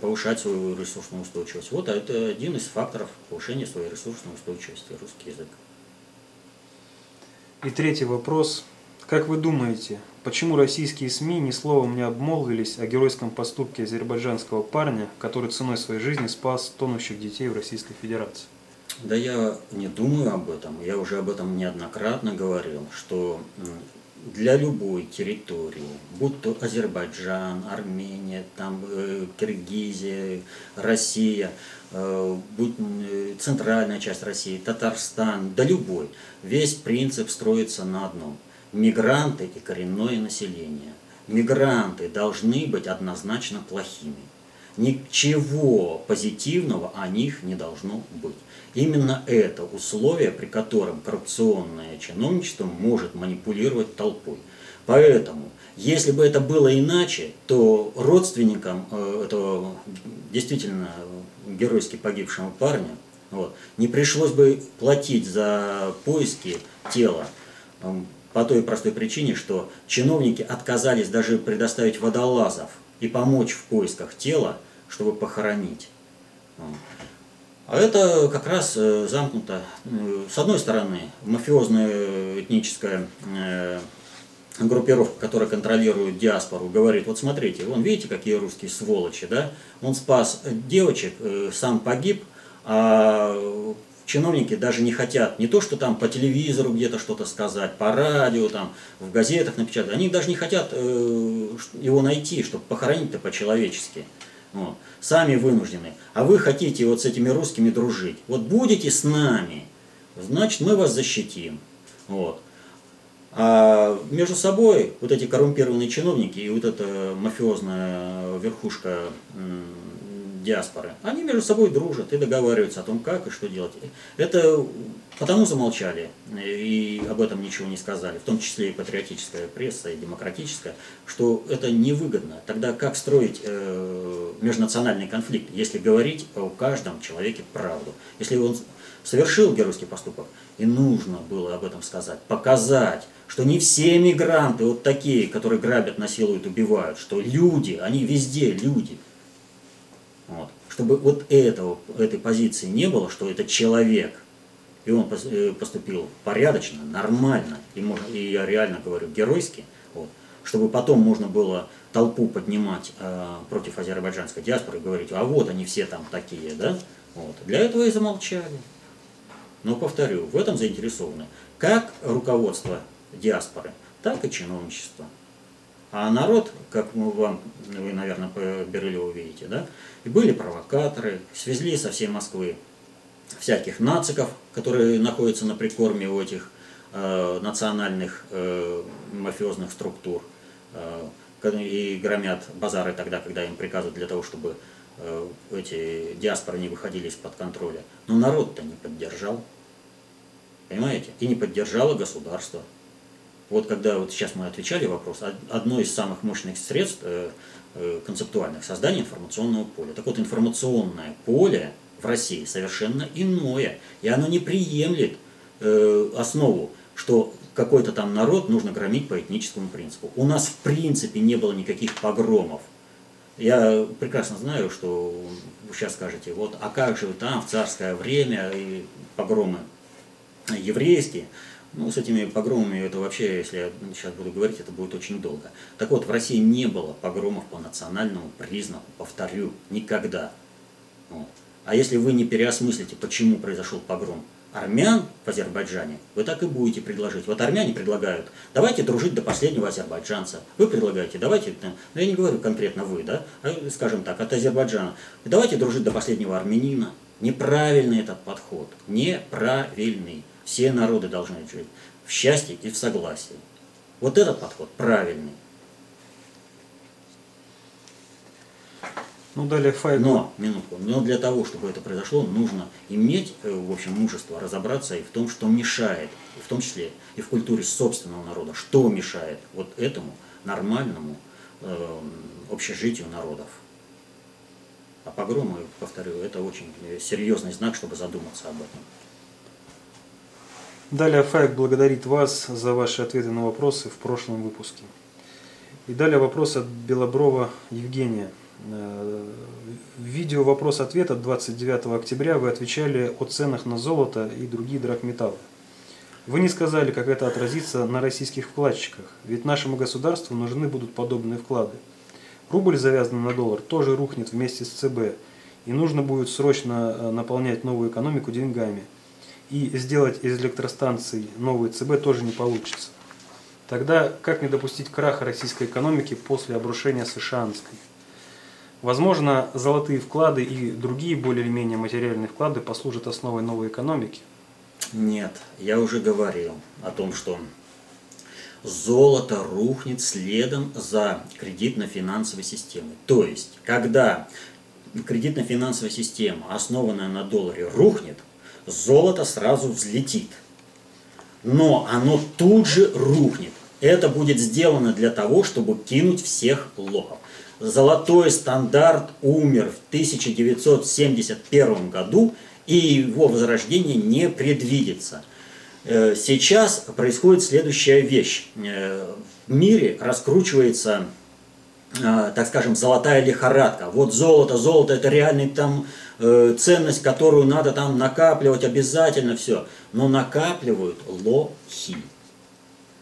повышать 0.00 0.38
свою 0.38 0.76
ресурсную 0.76 1.22
устойчивость. 1.22 1.72
Вот 1.72 1.88
это 1.88 2.28
один 2.28 2.56
из 2.56 2.66
факторов 2.66 3.08
повышения 3.28 3.66
своей 3.66 3.90
ресурсной 3.90 4.34
устойчивости, 4.34 4.92
русский 5.00 5.30
язык. 5.30 5.48
И 7.64 7.70
третий 7.70 8.04
вопрос. 8.04 8.64
Как 9.14 9.28
вы 9.28 9.36
думаете, 9.36 10.00
почему 10.24 10.56
российские 10.56 11.08
СМИ 11.08 11.38
ни 11.38 11.52
словом 11.52 11.94
не 11.94 12.02
обмолвились 12.02 12.80
о 12.80 12.86
геройском 12.88 13.30
поступке 13.30 13.84
азербайджанского 13.84 14.60
парня, 14.62 15.08
который 15.20 15.52
ценой 15.52 15.76
своей 15.76 16.00
жизни 16.00 16.26
спас 16.26 16.74
тонущих 16.76 17.20
детей 17.20 17.46
в 17.46 17.54
Российской 17.54 17.94
Федерации? 18.02 18.46
Да 19.04 19.14
я 19.14 19.56
не 19.70 19.86
думаю 19.86 20.34
об 20.34 20.50
этом. 20.50 20.82
Я 20.84 20.98
уже 20.98 21.18
об 21.18 21.30
этом 21.30 21.56
неоднократно 21.56 22.34
говорил, 22.34 22.88
что 22.90 23.40
для 24.34 24.56
любой 24.56 25.04
территории, 25.04 25.94
будь 26.18 26.40
то 26.40 26.56
Азербайджан, 26.60 27.62
Армения, 27.70 28.42
там, 28.56 28.84
э, 28.90 29.26
Киргизия, 29.36 30.40
Россия, 30.74 31.52
э, 31.92 32.36
будь 32.56 32.74
э, 32.80 33.34
центральная 33.38 34.00
часть 34.00 34.24
России, 34.24 34.58
Татарстан, 34.58 35.54
да 35.54 35.62
любой, 35.62 36.08
весь 36.42 36.74
принцип 36.74 37.30
строится 37.30 37.84
на 37.84 38.06
одном. 38.06 38.38
Мигранты 38.74 39.48
и 39.54 39.60
коренное 39.60 40.18
население. 40.18 40.92
Мигранты 41.28 42.08
должны 42.08 42.66
быть 42.66 42.88
однозначно 42.88 43.60
плохими. 43.68 44.16
Ничего 44.76 46.04
позитивного 46.08 46.92
о 46.96 47.06
них 47.06 47.44
не 47.44 47.54
должно 47.54 48.02
быть. 48.20 48.34
Именно 48.74 49.22
это 49.26 49.62
условие, 49.62 50.32
при 50.32 50.46
котором 50.46 51.00
коррупционное 51.00 51.98
чиновничество 51.98 52.64
может 52.64 53.14
манипулировать 53.14 53.94
толпой. 53.94 54.38
Поэтому, 54.86 55.48
если 55.76 56.10
бы 56.10 56.26
это 56.26 56.40
было 56.40 56.76
иначе, 56.76 57.30
то 57.46 57.92
родственникам 57.94 58.86
э, 58.90 59.22
этого 59.24 59.76
действительно 60.32 60.90
геройски 61.46 61.94
погибшего 61.94 62.50
парня 62.50 62.96
вот, 63.30 63.54
не 63.76 63.86
пришлось 63.86 64.32
бы 64.32 64.60
платить 64.80 65.26
за 65.26 65.94
поиски 66.04 66.58
тела 66.92 67.28
эм, 67.82 68.06
по 68.34 68.44
той 68.44 68.62
простой 68.62 68.92
причине, 68.92 69.34
что 69.34 69.70
чиновники 69.86 70.42
отказались 70.42 71.08
даже 71.08 71.38
предоставить 71.38 72.00
водолазов 72.00 72.68
и 73.00 73.08
помочь 73.08 73.52
в 73.52 73.62
поисках 73.64 74.14
тела, 74.14 74.58
чтобы 74.88 75.14
похоронить. 75.14 75.88
А 77.66 77.78
это 77.78 78.28
как 78.28 78.46
раз 78.46 78.74
э, 78.76 79.06
замкнуто, 79.08 79.62
э, 79.84 80.24
с 80.28 80.36
одной 80.36 80.58
стороны, 80.58 81.02
мафиозная 81.22 82.40
этническая 82.40 83.06
э, 83.34 83.80
группировка, 84.58 85.18
которая 85.18 85.48
контролирует 85.48 86.18
диаспору, 86.18 86.68
говорит, 86.68 87.06
вот 87.06 87.18
смотрите, 87.18 87.64
вон 87.64 87.82
видите, 87.82 88.08
какие 88.08 88.34
русские 88.34 88.70
сволочи, 88.70 89.26
да? 89.26 89.52
Он 89.80 89.94
спас 89.94 90.42
девочек, 90.44 91.14
сам 91.52 91.78
погиб, 91.78 92.24
а 92.64 93.74
чиновники 94.06 94.54
даже 94.56 94.82
не 94.82 94.92
хотят 94.92 95.38
не 95.38 95.46
то, 95.46 95.60
что 95.60 95.76
там 95.76 95.96
по 95.96 96.08
телевизору 96.08 96.72
где-то 96.72 96.98
что-то 96.98 97.24
сказать, 97.24 97.76
по 97.76 97.92
радио, 97.92 98.48
там, 98.48 98.72
в 99.00 99.10
газетах 99.10 99.56
напечатать, 99.56 99.92
они 99.92 100.08
даже 100.08 100.28
не 100.28 100.34
хотят 100.34 100.72
его 100.72 102.02
найти, 102.02 102.42
чтобы 102.42 102.64
похоронить-то 102.68 103.18
по-человечески. 103.18 104.04
Вот. 104.52 104.76
Сами 105.00 105.36
вынуждены. 105.36 105.94
А 106.12 106.24
вы 106.24 106.38
хотите 106.38 106.86
вот 106.86 107.02
с 107.02 107.04
этими 107.04 107.28
русскими 107.28 107.70
дружить. 107.70 108.18
Вот 108.28 108.42
будете 108.42 108.90
с 108.90 109.02
нами, 109.04 109.64
значит 110.16 110.60
мы 110.60 110.76
вас 110.76 110.92
защитим. 110.92 111.58
Вот. 112.06 112.40
А 113.32 113.98
между 114.12 114.36
собой 114.36 114.92
вот 115.00 115.10
эти 115.10 115.26
коррумпированные 115.26 115.88
чиновники 115.88 116.38
и 116.38 116.48
вот 116.50 116.64
эта 116.64 117.16
мафиозная 117.20 118.38
верхушка 118.38 119.00
диаспоры, 120.44 120.92
они 121.02 121.22
между 121.22 121.42
собой 121.42 121.70
дружат 121.70 122.12
и 122.12 122.18
договариваются 122.18 122.80
о 122.80 122.82
том, 122.84 123.00
как 123.00 123.26
и 123.26 123.30
что 123.30 123.48
делать. 123.48 123.72
Это 124.16 124.64
потому 125.18 125.46
замолчали 125.46 126.10
и 126.36 127.02
об 127.08 127.20
этом 127.20 127.42
ничего 127.42 127.66
не 127.68 127.76
сказали, 127.76 128.18
в 128.18 128.22
том 128.22 128.38
числе 128.38 128.70
и 128.70 128.72
патриотическая 128.72 129.48
пресса, 129.48 129.90
и 129.90 129.96
демократическая, 129.96 130.74
что 131.06 131.44
это 131.48 131.70
невыгодно. 131.70 132.40
Тогда 132.46 132.72
как 132.72 132.96
строить 132.96 133.40
э, 133.42 134.32
межнациональный 134.40 135.08
конфликт, 135.08 135.50
если 135.52 135.78
говорить 135.78 136.26
о 136.36 136.48
каждом 136.48 137.00
человеке 137.00 137.42
правду? 137.52 137.92
Если 138.18 138.36
он 138.36 138.56
совершил 139.02 139.54
геройский 139.54 139.86
поступок, 139.86 140.26
и 140.58 140.66
нужно 140.66 141.18
было 141.18 141.54
об 141.54 141.64
этом 141.64 141.82
сказать, 141.82 142.20
показать, 142.28 143.06
что 143.28 143.44
не 143.44 143.58
все 143.58 143.98
мигранты 143.98 144.64
вот 144.64 144.82
такие, 144.82 145.28
которые 145.28 145.60
грабят, 145.60 145.98
насилуют, 145.98 146.46
убивают, 146.46 146.98
что 146.98 147.20
люди, 147.20 147.78
они 147.82 148.04
везде 148.04 148.52
люди– 148.52 148.98
вот. 150.28 150.50
Чтобы 150.68 150.96
вот 150.96 151.24
этого, 151.28 151.78
этой 151.98 152.18
позиции 152.18 152.66
не 152.66 152.88
было, 152.88 153.10
что 153.10 153.30
это 153.30 153.44
человек, 153.44 154.14
и 154.84 154.90
он 154.90 155.08
э, 155.10 155.52
поступил 155.58 156.08
порядочно, 156.24 156.82
нормально, 156.82 157.58
и, 157.74 157.80
можно, 157.80 158.06
и 158.06 158.32
я 158.32 158.44
реально 158.44 158.80
говорю, 158.84 159.08
геройски, 159.08 159.64
вот, 159.94 160.08
чтобы 160.42 160.68
потом 160.68 161.00
можно 161.00 161.26
было 161.26 161.68
толпу 161.92 162.26
поднимать 162.26 162.92
э, 162.98 163.34
против 163.50 163.78
азербайджанской 163.78 164.42
диаспоры 164.42 164.78
и 164.78 164.80
говорить, 164.80 165.12
а 165.12 165.24
вот 165.24 165.48
они 165.48 165.64
все 165.64 165.86
там 165.86 166.04
такие, 166.10 166.54
да? 166.54 166.76
Вот. 167.14 167.36
Для 167.46 167.60
этого 167.60 167.84
и 167.84 167.90
замолчали. 167.90 168.58
Но 169.62 169.76
повторю, 169.76 170.26
в 170.26 170.36
этом 170.36 170.58
заинтересованы 170.58 171.26
как 171.58 171.92
руководство 172.02 172.80
диаспоры, 173.12 173.72
так 174.02 174.24
и 174.24 174.30
чиновничество. 174.30 175.06
А 175.96 176.10
народ, 176.10 176.50
как 176.70 176.92
мы 176.96 177.08
вам, 177.12 177.40
вы, 177.68 177.92
наверное, 177.92 178.28
по 178.28 178.64
Берлеву 178.68 179.12
видите, 179.12 179.46
да, 179.46 179.64
и 180.02 180.08
были 180.08 180.32
провокаторы, 180.32 181.20
свезли 181.32 181.76
со 181.76 181.92
всей 181.92 182.08
Москвы 182.08 182.56
всяких 183.38 183.78
нациков, 183.78 184.28
которые 184.54 184.98
находятся 184.98 185.46
на 185.46 185.54
прикорме 185.54 186.08
у 186.08 186.20
этих 186.20 186.50
э, 186.92 187.38
национальных 187.40 188.24
э, 188.32 188.82
мафиозных 189.12 189.70
структур, 189.70 190.24
э, 190.72 191.08
и 191.60 192.00
громят 192.02 192.42
базары 192.54 192.92
тогда, 192.92 193.20
когда 193.20 193.44
им 193.44 193.54
приказывают 193.54 193.94
для 193.94 194.08
того, 194.08 194.24
чтобы 194.24 194.56
э, 194.98 195.28
эти 195.52 196.14
диаспоры 196.14 196.58
не 196.58 196.68
выходили 196.68 197.06
из-под 197.06 197.36
контроля. 197.36 197.82
Но 198.08 198.16
народ-то 198.16 198.62
не 198.62 198.74
поддержал, 198.74 199.44
понимаете, 200.68 201.12
и 201.20 201.28
не 201.28 201.36
поддержало 201.36 201.94
государство. 201.94 202.62
Вот 203.54 203.68
когда 203.68 204.00
вот 204.00 204.10
сейчас 204.10 204.34
мы 204.34 204.48
отвечали 204.48 204.86
вопрос, 204.86 205.22
одно 205.48 205.78
из 205.78 205.94
самых 205.94 206.24
мощных 206.24 206.58
средств 206.58 207.02
э, 207.02 207.30
э, 207.76 208.00
концептуальных 208.04 208.64
создания 208.64 209.02
информационного 209.02 209.62
поля. 209.62 209.92
Так 209.92 210.06
вот, 210.06 210.18
информационное 210.18 211.14
поле 211.24 211.70
в 212.02 212.04
России 212.04 212.46
совершенно 212.46 213.06
иное, 213.14 213.78
и 214.02 214.08
оно 214.08 214.26
не 214.26 214.40
приемлет 214.40 215.12
э, 215.60 216.10
основу, 216.16 216.72
что 216.96 217.32
какой-то 217.54 217.92
там 217.92 218.12
народ 218.12 218.48
нужно 218.48 218.72
громить 218.72 219.06
по 219.06 219.20
этническому 219.20 219.68
принципу. 219.68 220.10
У 220.16 220.24
нас 220.24 220.48
в 220.48 220.56
принципе 220.56 221.20
не 221.20 221.36
было 221.36 221.52
никаких 221.52 221.94
погромов. 222.00 222.60
Я 223.38 223.86
прекрасно 224.00 224.36
знаю, 224.36 224.68
что 224.68 225.14
вы 225.68 225.74
сейчас 225.76 225.92
скажете, 225.92 226.32
вот, 226.32 226.58
а 226.60 226.70
как 226.70 226.98
же 226.98 227.06
там 227.12 227.40
в 227.40 227.46
царское 227.46 227.94
время 227.94 228.50
и 228.52 228.84
погромы 229.14 229.58
еврейские, 230.48 231.26
ну, 231.76 231.90
с 231.90 231.96
этими 231.96 232.24
погромами, 232.24 232.80
это 232.80 232.98
вообще, 232.98 233.38
если 233.38 233.58
я 233.58 233.70
сейчас 233.94 234.12
буду 234.12 234.30
говорить, 234.30 234.60
это 234.60 234.72
будет 234.72 234.94
очень 234.94 235.20
долго. 235.20 235.50
Так 235.78 235.90
вот, 235.90 236.06
в 236.06 236.10
России 236.10 236.38
не 236.38 236.66
было 236.66 236.92
погромов 236.92 237.44
по 237.46 237.58
национальному 237.58 238.30
признаку, 238.38 238.84
повторю, 238.98 239.52
никогда. 239.70 240.32
Вот. 241.10 241.28
А 241.64 241.74
если 241.74 241.96
вы 241.96 242.12
не 242.12 242.24
переосмыслите, 242.24 242.96
почему 242.96 243.38
произошел 243.38 243.80
погром 243.80 244.24
армян 244.52 245.02
в 245.24 245.28
Азербайджане, 245.28 245.98
вы 246.14 246.22
так 246.22 246.42
и 246.42 246.46
будете 246.46 246.80
предложить. 246.80 247.26
Вот 247.26 247.40
армяне 247.40 247.74
предлагают, 247.74 248.26
давайте 248.54 248.82
дружить 248.84 249.14
до 249.14 249.20
последнего 249.20 249.68
азербайджанца. 249.68 250.40
Вы 250.58 250.68
предлагаете, 250.68 251.18
давайте, 251.18 251.54
ну 251.62 251.72
я 251.94 252.06
не 252.06 252.14
говорю 252.14 252.38
конкретно 252.38 252.84
вы, 252.84 253.02
да, 253.02 253.24
а, 253.42 253.52
скажем 253.70 254.04
так, 254.04 254.20
от 254.20 254.32
Азербайджана, 254.32 254.94
давайте 255.24 255.56
дружить 255.56 255.82
до 255.82 255.90
последнего 255.90 256.36
армянина. 256.36 256.92
Неправильный 257.20 258.00
этот 258.00 258.20
подход, 258.20 258.68
неправильный. 258.86 260.22
Все 260.44 260.72
народы 260.72 261.08
должны 261.08 261.48
жить 261.48 261.66
в 262.04 262.10
счастье 262.10 262.56
и 262.60 262.70
в 262.70 262.76
согласии. 262.76 263.36
Вот 264.00 264.18
этот 264.18 264.40
подход 264.40 264.70
правильный. 264.72 265.32
Ну, 269.34 269.46
далее 269.46 269.72
Файгл. 269.72 270.04
Но, 270.04 270.34
минутку, 270.38 270.76
но 270.78 271.00
для 271.00 271.18
того, 271.18 271.44
чтобы 271.44 271.68
это 271.68 271.80
произошло, 271.80 272.22
нужно 272.22 272.68
иметь, 272.88 273.34
э, 273.42 273.50
в 273.50 273.72
общем, 273.72 273.92
мужество, 273.92 274.38
разобраться 274.38 274.94
и 274.96 275.02
в 275.02 275.08
том, 275.08 275.28
что 275.28 275.48
мешает, 275.48 276.10
в 276.44 276.48
том 276.48 276.60
числе 276.60 276.92
и 277.16 277.20
в 277.20 277.28
культуре 277.28 277.64
собственного 277.64 278.24
народа, 278.24 278.54
что 278.54 278.88
мешает 278.88 279.40
вот 279.54 279.72
этому 279.76 280.14
нормальному 280.44 281.16
э, 281.62 282.00
общежитию 282.50 283.08
народов. 283.08 283.48
А 285.04 285.10
погромы, 285.10 285.66
повторю, 285.80 286.12
это 286.18 286.40
очень 286.40 286.72
э, 286.82 287.00
серьезный 287.00 287.52
знак, 287.52 287.74
чтобы 287.74 287.96
задуматься 287.96 288.48
об 288.48 288.56
этом. 288.56 288.80
Далее 290.90 291.22
Файк 291.22 291.54
благодарит 291.54 292.04
вас 292.04 292.46
за 292.46 292.74
ваши 292.74 293.00
ответы 293.00 293.30
на 293.30 293.46
вопросы 293.46 293.88
в 293.88 293.94
прошлом 293.94 294.42
выпуске. 294.42 294.82
И 295.88 295.94
далее 295.94 296.18
вопрос 296.18 296.56
от 296.56 296.66
Белоброва 296.66 297.48
Евгения. 297.70 298.30
Э, 298.70 299.24
в 299.98 300.02
видео 300.04 300.44
вопрос-ответ 300.44 301.10
от 301.10 301.22
29 301.22 301.86
октября 301.86 302.36
вы 302.36 302.50
отвечали 302.50 303.16
о 303.18 303.24
ценах 303.24 303.64
на 303.64 303.78
золото 303.78 304.30
и 304.38 304.46
другие 304.46 304.78
драгметаллы. 304.78 305.36
Вы 306.26 306.40
не 306.40 306.50
сказали, 306.50 306.92
как 306.92 307.08
это 307.08 307.26
отразится 307.26 307.86
на 307.86 308.02
российских 308.02 308.46
вкладчиках, 308.46 309.06
ведь 309.24 309.46
нашему 309.46 309.76
государству 309.76 310.36
нужны 310.36 310.68
будут 310.68 310.94
подобные 310.94 311.38
вклады. 311.38 311.76
Рубль, 312.50 312.76
завязанный 312.76 313.22
на 313.22 313.32
доллар, 313.32 313.60
тоже 313.60 313.96
рухнет 313.96 314.32
вместе 314.32 314.66
с 314.66 314.68
ЦБ, 314.68 315.16
и 315.64 315.72
нужно 315.72 316.02
будет 316.02 316.28
срочно 316.28 316.94
э, 316.96 317.10
наполнять 317.10 317.64
новую 317.64 317.90
экономику 317.90 318.30
деньгами– 318.30 318.82
и 319.54 319.78
сделать 319.78 320.18
из 320.24 320.40
электростанций 320.40 321.30
новые 321.36 321.72
ЦБ 321.72 322.02
тоже 322.02 322.24
не 322.24 322.32
получится. 322.32 322.88
Тогда 323.68 324.12
как 324.20 324.42
не 324.42 324.48
допустить 324.48 324.88
краха 324.88 325.24
российской 325.24 325.68
экономики 325.68 326.14
после 326.14 326.56
обрушения 326.56 327.06
США-анской? 327.06 327.78
Возможно, 328.82 329.48
золотые 329.54 330.00
вклады 330.00 330.42
и 330.42 330.72
другие 330.72 331.14
более 331.14 331.44
или 331.44 331.52
менее 331.52 331.78
материальные 331.78 332.26
вклады 332.26 332.60
послужат 332.60 333.06
основой 333.06 333.42
новой 333.42 333.68
экономики? 333.68 334.22
Нет, 334.92 335.40
я 335.60 335.78
уже 335.78 336.00
говорил 336.00 336.54
о 336.82 336.90
том, 336.90 337.12
что 337.12 337.38
золото 338.64 339.40
рухнет 339.44 340.00
следом 340.00 340.72
за 340.74 341.22
кредитно-финансовой 341.38 342.42
системой. 342.42 342.96
То 343.06 343.24
есть, 343.24 343.52
когда 343.62 344.26
кредитно-финансовая 345.06 345.90
система, 345.90 346.52
основанная 346.52 347.08
на 347.08 347.22
долларе, 347.22 347.68
рухнет– 347.68 348.18
золото 348.66 349.24
сразу 349.24 349.68
взлетит. 349.68 350.30
Но 351.42 351.86
оно 351.90 352.20
тут 352.36 352.66
же 352.66 352.90
рухнет. 352.94 353.52
Это 353.80 354.08
будет 354.08 354.40
сделано 354.40 354.92
для 354.92 355.10
того, 355.10 355.44
чтобы 355.44 355.76
кинуть 355.76 356.22
всех 356.22 356.68
лохов. 356.76 357.18
Золотой 357.60 358.30
стандарт 358.30 359.10
умер 359.22 359.70
в 359.70 359.78
1971 359.88 361.90
году, 361.90 362.34
и 362.66 362.76
его 362.76 363.28
возрождение 363.28 363.96
не 363.96 364.28
предвидится. 364.28 365.22
Э, 365.84 366.14
сейчас 366.16 366.86
происходит 366.96 367.42
следующая 367.42 368.00
вещь. 368.00 368.46
Э, 368.56 369.12
в 369.46 369.52
мире 369.52 369.98
раскручивается, 370.00 371.04
э, 372.00 372.32
так 372.34 372.48
скажем, 372.48 372.74
золотая 372.74 373.22
лихорадка. 373.22 373.90
Вот 373.90 374.14
золото, 374.14 374.56
золото 374.56 374.94
это 374.94 375.10
реальный 375.10 375.48
там 375.48 375.86
Э, 376.18 376.54
ценность, 376.56 377.02
которую 377.02 377.44
надо 377.44 377.72
там 377.72 377.98
накапливать 377.98 378.64
обязательно 378.64 379.36
все. 379.36 379.66
Но 379.92 380.08
накапливают 380.08 380.98
лохи. 381.06 381.96